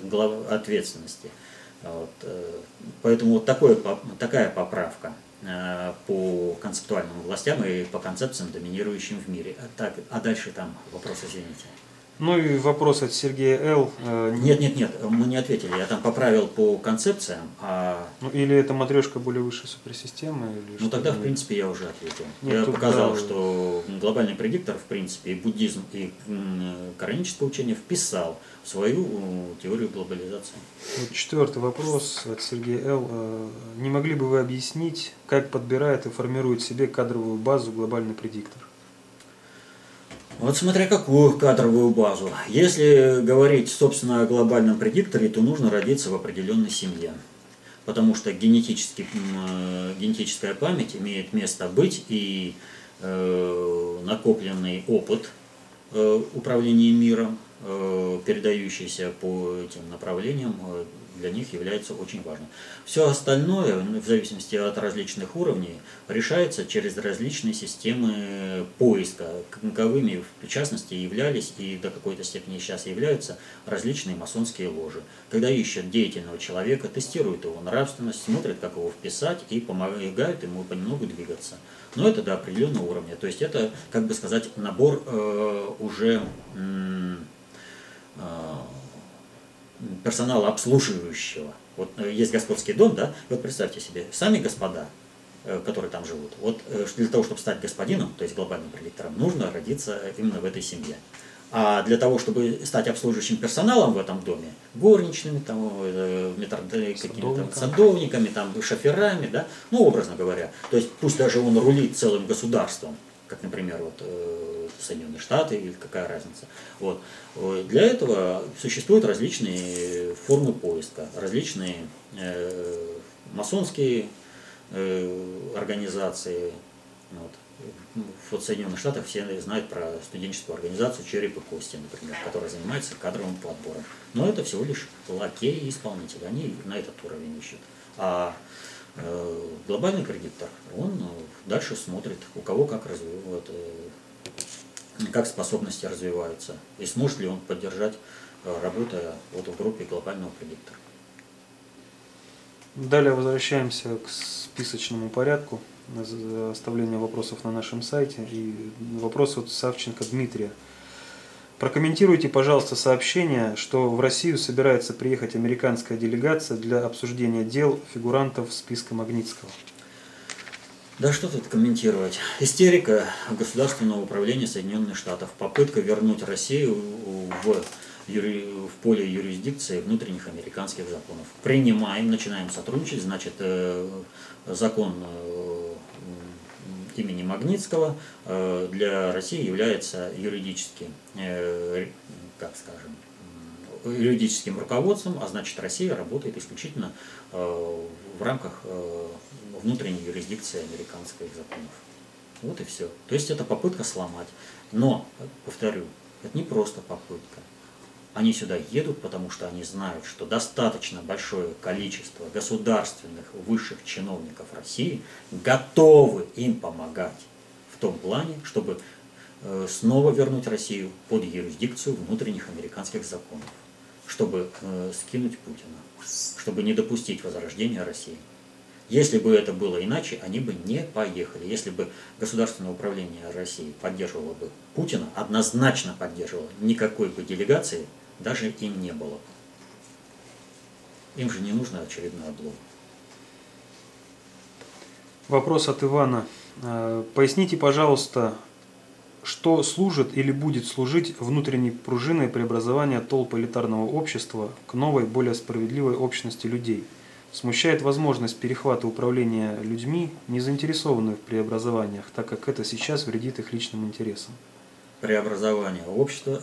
ответственности. 0.50 1.28
Вот, 1.82 2.10
э, 2.22 2.52
поэтому 3.02 3.34
вот 3.34 3.44
такое, 3.44 3.76
такая 4.18 4.48
поправка 4.48 5.08
э, 5.08 5.12
по 6.06 6.56
концептуальным 6.60 7.22
властям 7.22 7.64
и 7.64 7.84
по 7.84 7.98
концепциям, 7.98 8.52
доминирующим 8.52 9.18
в 9.18 9.28
мире. 9.28 9.56
А, 9.58 9.68
так, 9.76 9.94
а 10.10 10.20
дальше 10.20 10.52
там 10.52 10.74
вопрос, 10.92 11.18
извините. 11.28 11.64
Ну 12.18 12.38
и 12.38 12.56
вопрос 12.58 13.02
от 13.02 13.12
Сергея 13.12 13.58
Л. 13.58 13.90
Э, 14.04 14.32
нет, 14.38 14.60
нет, 14.60 14.76
нет, 14.76 14.92
мы 15.02 15.26
не 15.26 15.36
ответили. 15.36 15.76
Я 15.76 15.86
там 15.86 16.00
поправил 16.02 16.46
по 16.46 16.76
концепциям. 16.78 17.40
А... 17.60 18.06
Ну, 18.20 18.30
или 18.30 18.54
это 18.54 18.74
матрешка 18.74 19.18
более 19.18 19.42
высшей 19.42 19.68
суперсистемы? 19.68 20.52
Или 20.52 20.76
ну 20.78 20.88
тогда, 20.88 21.10
в 21.10 21.20
принципе, 21.20 21.56
я 21.56 21.68
уже 21.68 21.88
ответил. 21.88 22.24
Нет, 22.42 22.66
я 22.66 22.72
показал, 22.72 23.14
да... 23.14 23.18
что 23.18 23.82
глобальный 24.00 24.36
предиктор, 24.36 24.76
в 24.76 24.82
принципе, 24.82 25.32
и 25.32 25.34
буддизм, 25.34 25.82
и 25.92 26.12
кораническое 26.96 27.48
учение 27.48 27.74
вписал 27.74 28.38
свою 28.64 29.54
теорию 29.62 29.88
глобализации. 29.88 30.54
Вот 30.98 31.12
четвертый 31.12 31.58
вопрос 31.58 32.24
от 32.26 32.40
Сергея 32.40 32.86
Л. 32.86 33.08
Э, 33.10 33.48
не 33.78 33.90
могли 33.90 34.14
бы 34.14 34.28
вы 34.28 34.40
объяснить, 34.40 35.12
как 35.26 35.50
подбирает 35.50 36.06
и 36.06 36.10
формирует 36.10 36.62
себе 36.62 36.86
кадровую 36.86 37.36
базу 37.36 37.72
глобальный 37.72 38.14
предиктор? 38.14 38.62
Вот 40.38 40.56
смотря 40.56 40.86
какую 40.86 41.38
кадровую 41.38 41.90
базу. 41.90 42.30
Если 42.48 43.20
говорить, 43.22 43.70
собственно, 43.70 44.22
о 44.22 44.26
глобальном 44.26 44.78
предикторе, 44.78 45.28
то 45.28 45.40
нужно 45.40 45.70
родиться 45.70 46.10
в 46.10 46.14
определенной 46.14 46.70
семье. 46.70 47.12
Потому 47.84 48.14
что 48.14 48.32
генетически, 48.32 49.06
э, 49.12 49.92
генетическая 49.98 50.54
память 50.54 50.96
имеет 50.96 51.32
место 51.32 51.68
быть, 51.68 52.04
и 52.08 52.54
э, 53.00 53.98
накопленный 54.04 54.84
опыт 54.86 55.30
э, 55.92 56.22
управления 56.34 56.92
миром, 56.92 57.38
э, 57.62 58.20
передающийся 58.24 59.12
по 59.20 59.56
этим 59.56 59.88
направлениям, 59.90 60.56
э, 60.60 60.84
для 61.16 61.30
них 61.30 61.52
является 61.52 61.94
очень 61.94 62.22
важным. 62.22 62.48
Все 62.84 63.08
остальное, 63.08 63.82
ну, 63.82 64.00
в 64.00 64.06
зависимости 64.06 64.56
от 64.56 64.76
различных 64.78 65.36
уровней, 65.36 65.76
решается 66.08 66.66
через 66.66 66.96
различные 66.96 67.54
системы 67.54 68.66
поиска. 68.78 69.30
Каковыми, 69.50 70.24
в 70.42 70.48
частности, 70.48 70.94
являлись 70.94 71.52
и 71.58 71.78
до 71.80 71.90
какой-то 71.90 72.24
степени 72.24 72.58
сейчас 72.58 72.86
являются 72.86 73.38
различные 73.66 74.16
масонские 74.16 74.68
ложи. 74.68 75.02
Когда 75.30 75.50
ищут 75.50 75.90
деятельного 75.90 76.38
человека, 76.38 76.88
тестируют 76.88 77.44
его 77.44 77.60
нравственность, 77.60 78.22
смотрят, 78.22 78.56
как 78.60 78.76
его 78.76 78.90
вписать 78.90 79.40
и 79.48 79.60
помогают 79.60 80.42
ему 80.42 80.64
понемногу 80.64 81.06
двигаться. 81.06 81.56
Но 81.94 82.08
это 82.08 82.22
до 82.22 82.34
определенного 82.34 82.90
уровня. 82.90 83.16
То 83.16 83.26
есть 83.26 83.42
это, 83.42 83.70
как 83.90 84.06
бы 84.06 84.14
сказать, 84.14 84.56
набор 84.56 85.02
э, 85.06 85.68
уже... 85.78 86.22
Э, 86.56 87.16
персонала 90.04 90.48
обслуживающего. 90.48 91.52
Вот 91.76 91.90
э, 91.96 92.10
есть 92.12 92.32
господский 92.32 92.72
дом, 92.72 92.94
да, 92.94 93.14
вот 93.28 93.42
представьте 93.42 93.80
себе, 93.80 94.06
сами 94.12 94.38
господа, 94.38 94.86
э, 95.44 95.60
которые 95.64 95.90
там 95.90 96.04
живут, 96.04 96.32
вот 96.40 96.60
э, 96.68 96.86
для 96.96 97.08
того, 97.08 97.24
чтобы 97.24 97.40
стать 97.40 97.60
господином, 97.60 98.12
то 98.16 98.24
есть 98.24 98.36
глобальным 98.36 98.70
предиктором, 98.70 99.18
нужно 99.18 99.50
родиться 99.50 99.98
именно 100.18 100.40
в 100.40 100.44
этой 100.44 100.62
семье. 100.62 100.96
А 101.54 101.82
для 101.82 101.98
того, 101.98 102.18
чтобы 102.18 102.60
стать 102.64 102.88
обслуживающим 102.88 103.36
персоналом 103.36 103.92
в 103.92 103.98
этом 103.98 104.22
доме, 104.22 104.54
горничными, 104.74 105.38
там, 105.38 105.70
метр, 106.38 106.60
какими-то 106.70 107.48
садовниками, 107.54 108.28
там, 108.28 108.54
шоферами, 108.62 109.26
да, 109.26 109.46
ну, 109.70 109.84
образно 109.84 110.16
говоря, 110.16 110.50
то 110.70 110.78
есть 110.78 110.90
пусть 110.92 111.18
даже 111.18 111.40
он 111.40 111.58
рулит 111.58 111.94
целым 111.94 112.26
государством, 112.26 112.96
как, 113.26 113.42
например, 113.42 113.82
вот, 113.82 114.02
э, 114.82 114.86
Соединенные 114.86 115.20
Штаты, 115.20 115.56
или 115.56 115.72
какая 115.72 116.08
разница. 116.08 116.46
Вот. 116.80 117.00
Для 117.68 117.82
этого 117.82 118.44
существуют 118.60 119.04
различные 119.04 120.14
формы 120.14 120.52
поиска, 120.52 121.08
различные 121.16 121.76
э, 122.16 122.96
масонские 123.34 124.08
э, 124.70 125.52
организации. 125.56 126.52
Вот. 127.12 127.30
Вот 128.30 128.42
в 128.42 128.44
Соединенных 128.44 128.78
Штатах 128.78 129.06
все 129.06 129.40
знают 129.40 129.68
про 129.68 129.92
студенческую 130.02 130.56
организацию 130.56 131.04
«Череп 131.06 131.36
и 131.36 131.40
кости», 131.40 131.76
например, 131.76 132.16
которая 132.24 132.50
занимается 132.50 132.94
кадровым 133.00 133.36
подбором. 133.36 133.84
Но 134.14 134.28
это 134.28 134.42
всего 134.42 134.64
лишь 134.64 134.88
лакеи 135.08 135.58
и 135.58 135.68
исполнители, 135.68 136.24
они 136.24 136.56
на 136.64 136.76
этот 136.76 136.94
уровень 137.04 137.38
ищут. 137.38 137.60
А 137.98 138.34
Э, 138.96 139.48
глобальный 139.66 140.04
кредитор, 140.04 140.48
он 140.76 140.90
э, 141.00 141.22
дальше 141.46 141.74
смотрит, 141.74 142.18
у 142.34 142.40
кого 142.40 142.66
как, 142.66 142.84
развивает, 142.84 143.44
э, 143.48 143.88
как 145.10 145.26
способности 145.26 145.86
развиваются, 145.86 146.56
и 146.78 146.86
сможет 146.86 147.20
ли 147.20 147.26
он 147.26 147.40
поддержать, 147.40 147.94
работая 148.62 149.14
вот 149.32 149.48
в 149.48 149.56
группе 149.56 149.84
глобального 149.84 150.30
предиктора. 150.38 150.76
Далее 152.74 153.12
возвращаемся 153.12 153.96
к 153.96 154.08
списочному 154.08 155.10
порядку 155.10 155.60
оставления 156.50 156.96
вопросов 156.96 157.44
на 157.44 157.52
нашем 157.52 157.82
сайте. 157.82 158.26
И 158.30 158.54
вопрос 159.00 159.36
от 159.36 159.50
Савченко 159.50 160.04
Дмитрия. 160.04 160.50
Прокомментируйте, 161.58 162.28
пожалуйста, 162.28 162.74
сообщение, 162.74 163.54
что 163.56 163.90
в 163.90 164.00
Россию 164.00 164.38
собирается 164.38 164.92
приехать 164.92 165.36
американская 165.36 165.98
делегация 165.98 166.56
для 166.56 166.84
обсуждения 166.84 167.44
дел 167.44 167.78
фигурантов 167.92 168.52
списка 168.52 168.94
Магнитского. 168.94 169.50
Да 170.98 171.10
что 171.10 171.28
тут 171.28 171.48
комментировать. 171.48 172.18
Истерика 172.38 173.06
Государственного 173.30 174.02
управления 174.02 174.46
Соединенных 174.46 174.96
Штатов. 174.96 175.30
Попытка 175.38 175.80
вернуть 175.80 176.22
Россию 176.22 176.74
в, 176.74 177.64
юри... 178.08 178.44
в 178.66 178.72
поле 178.82 179.10
юрисдикции 179.10 179.80
внутренних 179.80 180.28
американских 180.28 180.84
законов. 180.84 181.26
Принимаем, 181.42 182.10
начинаем 182.10 182.50
сотрудничать, 182.50 183.02
значит, 183.02 183.32
э, 183.38 183.88
закон 184.46 184.94
э, 185.02 185.74
имени 186.96 187.22
Магнитского 187.22 187.96
э, 188.26 188.68
для 188.70 189.12
России 189.12 189.42
является 189.42 190.12
юридически, 190.16 190.88
как 192.38 192.52
скажем, 192.54 192.96
юридическим 193.98 194.58
руководством, 194.58 195.18
а 195.22 195.26
значит 195.26 195.58
Россия 195.58 195.96
работает 195.96 196.36
исключительно 196.36 196.92
в 197.32 198.20
рамках 198.20 198.62
внутренней 199.62 200.02
юрисдикции 200.02 200.60
американских 200.60 201.26
законов. 201.34 201.70
Вот 202.42 202.60
и 202.60 202.64
все. 202.64 202.88
То 203.06 203.14
есть 203.14 203.30
это 203.30 203.44
попытка 203.44 203.84
сломать. 203.84 204.26
Но, 204.72 205.06
повторю, 205.44 205.84
это 206.22 206.36
не 206.36 206.44
просто 206.44 206.80
попытка. 206.80 207.40
Они 208.14 208.32
сюда 208.34 208.56
едут, 208.70 209.00
потому 209.00 209.30
что 209.30 209.48
они 209.48 209.64
знают, 209.64 210.04
что 210.04 210.26
достаточно 210.26 211.00
большое 211.00 211.54
количество 211.62 212.28
государственных 212.34 213.32
высших 213.46 213.82
чиновников 213.84 214.46
России 214.52 215.00
готовы 215.30 216.26
им 216.36 216.60
помогать 216.60 217.18
в 217.74 217.78
том 217.78 217.98
плане, 217.98 218.38
чтобы 218.44 218.78
э, 219.42 219.66
снова 219.68 220.10
вернуть 220.10 220.46
Россию 220.46 220.90
под 221.08 221.24
юрисдикцию 221.24 221.96
внутренних 221.96 222.50
американских 222.50 223.04
законов, 223.04 223.48
чтобы 224.06 224.50
э, 224.60 224.92
скинуть 224.92 225.38
Путина, 225.38 225.78
чтобы 226.36 226.62
не 226.62 226.74
допустить 226.74 227.24
возрождения 227.24 227.82
России. 227.82 228.18
Если 228.92 229.18
бы 229.18 229.34
это 229.34 229.54
было 229.54 229.82
иначе, 229.82 230.20
они 230.22 230.38
бы 230.38 230.54
не 230.66 230.80
поехали. 230.82 231.46
Если 231.46 231.70
бы 231.70 231.88
государственное 232.20 232.72
управление 232.72 233.30
России 233.34 233.72
поддерживало 233.80 234.34
бы 234.34 234.50
Путина, 234.74 235.08
однозначно 235.14 235.96
поддерживало, 235.98 236.46
никакой 236.60 237.08
бы 237.08 237.22
делегации 237.22 237.86
даже 238.18 238.50
и 238.50 238.66
не 238.66 238.92
было. 238.92 239.16
Им 241.16 241.30
же 241.30 241.40
не 241.40 241.52
нужно 241.52 241.80
очередной 241.80 242.28
облом. 242.28 242.52
Вопрос 245.28 245.70
от 245.70 245.82
Ивана. 245.82 246.26
Э, 246.62 247.02
поясните, 247.14 247.56
пожалуйста, 247.56 248.34
что 249.22 249.62
служит 249.62 250.18
или 250.18 250.32
будет 250.32 250.66
служить 250.66 251.18
внутренней 251.18 251.70
пружиной 251.70 252.28
преобразования 252.28 253.00
толпы 253.00 253.38
элитарного 253.38 253.86
общества 253.86 254.52
к 254.66 254.74
новой, 254.74 255.04
более 255.04 255.34
справедливой 255.34 255.96
общности 255.96 256.46
людей? 256.46 256.84
Смущает 257.32 257.80
возможность 257.80 258.38
перехвата 258.38 258.86
управления 258.86 259.58
людьми, 259.62 260.10
не 260.28 260.38
заинтересованных 260.38 261.16
в 261.16 261.20
преобразованиях, 261.20 262.04
так 262.14 262.26
как 262.28 262.48
это 262.48 262.62
сейчас 262.62 263.06
вредит 263.06 263.38
их 263.38 263.54
личным 263.54 263.86
интересам. 263.86 264.34
Преобразование 265.00 265.84
общества 265.84 266.42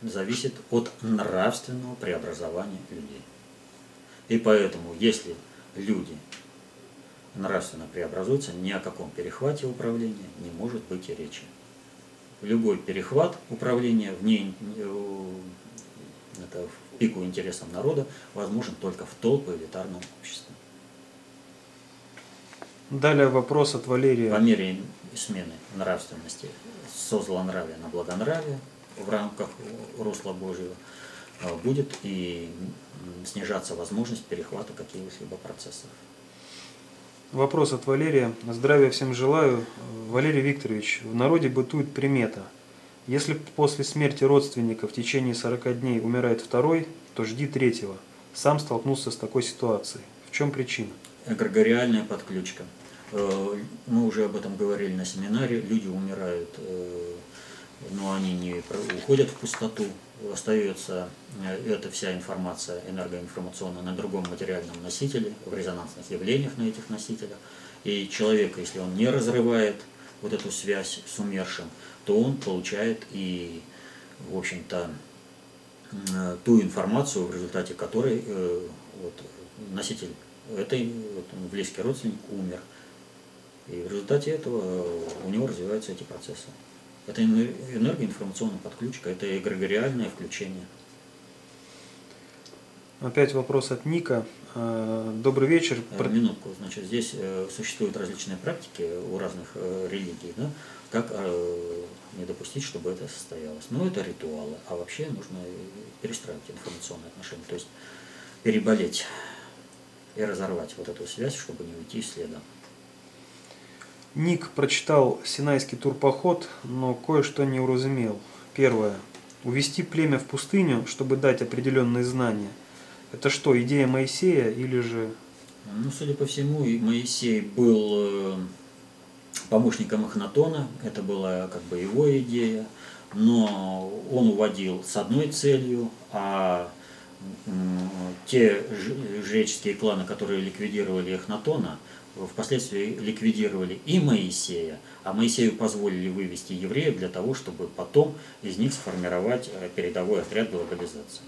зависит 0.00 0.54
от 0.70 0.90
нравственного 1.02 1.94
преобразования 1.96 2.78
людей. 2.90 3.20
И 4.28 4.38
поэтому, 4.38 4.94
если 4.98 5.36
люди 5.76 6.16
нравственно 7.34 7.86
преобразуются, 7.92 8.52
ни 8.52 8.70
о 8.70 8.80
каком 8.80 9.10
перехвате 9.10 9.66
управления 9.66 10.16
не 10.42 10.50
может 10.58 10.82
быть 10.84 11.08
и 11.08 11.14
речи. 11.14 11.42
Любой 12.40 12.76
перехват 12.76 13.38
управления 13.50 14.12
вне, 14.12 14.52
э, 14.76 15.24
это 16.42 16.66
в 16.66 16.81
пику 17.02 17.24
интересам 17.24 17.66
народа 17.72 18.06
возможен 18.32 18.76
только 18.80 19.04
в 19.04 19.14
толпе 19.20 19.56
элитарного 19.56 20.04
общества. 20.20 20.54
Далее 22.90 23.26
вопрос 23.26 23.74
от 23.74 23.88
Валерия. 23.88 24.30
По 24.30 24.38
мере 24.38 24.80
смены 25.16 25.54
нравственности 25.74 26.48
со 26.94 27.20
злонравия 27.20 27.76
на 27.82 27.88
благонравие 27.88 28.60
в 28.96 29.10
рамках 29.10 29.48
русла 29.98 30.32
Божьего, 30.32 30.74
а, 31.42 31.56
будет 31.56 31.90
и 32.04 32.48
снижаться 33.24 33.74
возможность 33.74 34.24
перехвата 34.26 34.72
каких-либо 34.72 35.36
процессов. 35.38 35.90
Вопрос 37.32 37.72
от 37.72 37.84
Валерия. 37.86 38.32
Здравия 38.48 38.90
всем 38.90 39.12
желаю. 39.12 39.64
Валерий 40.08 40.42
Викторович, 40.42 41.00
в 41.02 41.16
народе 41.16 41.48
бытует 41.48 41.92
примета. 41.92 42.44
Если 43.08 43.34
после 43.56 43.84
смерти 43.84 44.22
родственника 44.22 44.86
в 44.86 44.92
течение 44.92 45.34
40 45.34 45.80
дней 45.80 46.00
умирает 46.00 46.40
второй, 46.40 46.86
то 47.14 47.24
жди 47.24 47.46
третьего. 47.46 47.96
Сам 48.32 48.60
столкнулся 48.60 49.10
с 49.10 49.16
такой 49.16 49.42
ситуацией. 49.42 50.04
В 50.30 50.30
чем 50.30 50.52
причина? 50.52 50.90
Эгрегориальная 51.26 52.04
подключка. 52.04 52.62
Э, 53.10 53.56
мы 53.86 54.06
уже 54.06 54.24
об 54.24 54.36
этом 54.36 54.56
говорили 54.56 54.94
на 54.94 55.04
семинаре. 55.04 55.60
Люди 55.60 55.88
умирают, 55.88 56.48
э, 56.58 57.14
но 57.90 58.14
они 58.14 58.34
не 58.34 58.62
уходят 58.96 59.28
в 59.30 59.34
пустоту. 59.34 59.84
Остается 60.32 61.08
э, 61.44 61.72
эта 61.72 61.90
вся 61.90 62.14
информация 62.14 62.80
энергоинформационная 62.88 63.82
на 63.82 63.94
другом 63.94 64.24
материальном 64.30 64.80
носителе, 64.82 65.32
в 65.44 65.54
резонансных 65.54 66.08
явлениях 66.08 66.56
на 66.56 66.68
этих 66.68 66.88
носителях. 66.88 67.36
И 67.82 68.08
человек, 68.08 68.58
если 68.58 68.78
он 68.78 68.94
не 68.94 69.08
разрывает 69.08 69.76
вот 70.22 70.32
эту 70.32 70.52
связь 70.52 71.00
с 71.04 71.18
умершим, 71.18 71.66
то 72.04 72.20
он 72.20 72.36
получает 72.36 73.06
и, 73.12 73.60
в 74.30 74.36
общем-то, 74.36 74.90
ту 76.44 76.60
информацию, 76.60 77.26
в 77.26 77.34
результате 77.34 77.74
которой 77.74 78.24
вот, 79.02 79.12
носитель 79.72 80.08
этой 80.56 80.90
вот, 81.14 81.26
близкий 81.50 81.82
родственник 81.82 82.16
умер. 82.30 82.60
И 83.68 83.82
в 83.82 83.92
результате 83.92 84.30
этого 84.30 84.86
у 85.24 85.28
него 85.28 85.46
развиваются 85.46 85.92
эти 85.92 86.02
процессы. 86.02 86.46
Это 87.06 87.22
энергоинформационная 87.22 88.58
подключка, 88.58 89.10
это 89.10 89.38
эгрегориальное 89.38 90.08
включение. 90.08 90.66
Опять 93.00 93.34
вопрос 93.34 93.72
от 93.72 93.84
Ника. 93.84 94.24
Э, 94.54 95.12
добрый 95.22 95.48
вечер. 95.48 95.78
Э, 95.98 96.08
минутку. 96.08 96.50
Значит, 96.58 96.84
здесь 96.84 97.12
э, 97.14 97.48
существуют 97.54 97.96
различные 97.96 98.36
практики 98.36 98.88
у 99.10 99.18
разных 99.18 99.56
религий, 99.90 100.32
да, 100.36 100.48
как 100.92 101.10
не 102.18 102.24
допустить, 102.26 102.62
чтобы 102.62 102.90
это 102.90 103.08
состоялось. 103.08 103.64
Но 103.70 103.86
это 103.86 104.02
ритуалы, 104.02 104.54
а 104.68 104.76
вообще 104.76 105.06
нужно 105.06 105.38
перестраивать 106.02 106.42
информационные 106.48 107.08
отношения, 107.08 107.44
то 107.48 107.54
есть 107.54 107.66
переболеть 108.42 109.06
и 110.16 110.24
разорвать 110.24 110.74
вот 110.76 110.88
эту 110.88 111.06
связь, 111.06 111.34
чтобы 111.34 111.64
не 111.64 111.74
уйти 111.74 112.02
следом. 112.02 112.40
Ник 114.14 114.50
прочитал 114.50 115.18
Синайский 115.24 115.78
турпоход, 115.78 116.46
но 116.64 116.92
кое-что 116.94 117.44
не 117.44 117.60
уразумел. 117.60 118.20
Первое. 118.52 118.94
Увести 119.42 119.82
племя 119.82 120.18
в 120.18 120.24
пустыню, 120.24 120.86
чтобы 120.86 121.16
дать 121.16 121.40
определенные 121.40 122.04
знания. 122.04 122.50
Это 123.12 123.30
что, 123.30 123.58
идея 123.60 123.86
Моисея 123.86 124.50
или 124.50 124.80
же... 124.80 125.14
Ну, 125.64 125.90
судя 125.90 126.12
по 126.14 126.26
всему, 126.26 126.58
Моисей 126.58 127.40
был 127.40 127.92
э, 127.94 128.36
помощником 129.48 130.04
Ахнатона, 130.04 130.68
это 130.82 131.02
была 131.02 131.48
как 131.48 131.62
бы 131.62 131.78
его 131.78 132.16
идея, 132.18 132.66
но 133.14 133.92
он 134.10 134.28
уводил 134.28 134.82
с 134.84 134.96
одной 134.96 135.28
целью, 135.28 135.90
а 136.12 136.70
те 138.26 138.64
жреческие 139.24 139.74
кланы, 139.74 140.04
которые 140.04 140.40
ликвидировали 140.40 141.14
Эхнатона, 141.14 141.78
впоследствии 142.16 142.96
ликвидировали 143.00 143.80
и 143.86 143.98
Моисея, 143.98 144.78
а 145.02 145.12
Моисею 145.12 145.56
позволили 145.56 146.08
вывести 146.08 146.52
евреев 146.52 146.98
для 146.98 147.08
того, 147.08 147.34
чтобы 147.34 147.68
потом 147.68 148.14
из 148.42 148.58
них 148.58 148.72
сформировать 148.74 149.50
э, 149.54 149.70
передовой 149.74 150.20
отряд 150.20 150.50
глобализации. 150.50 151.22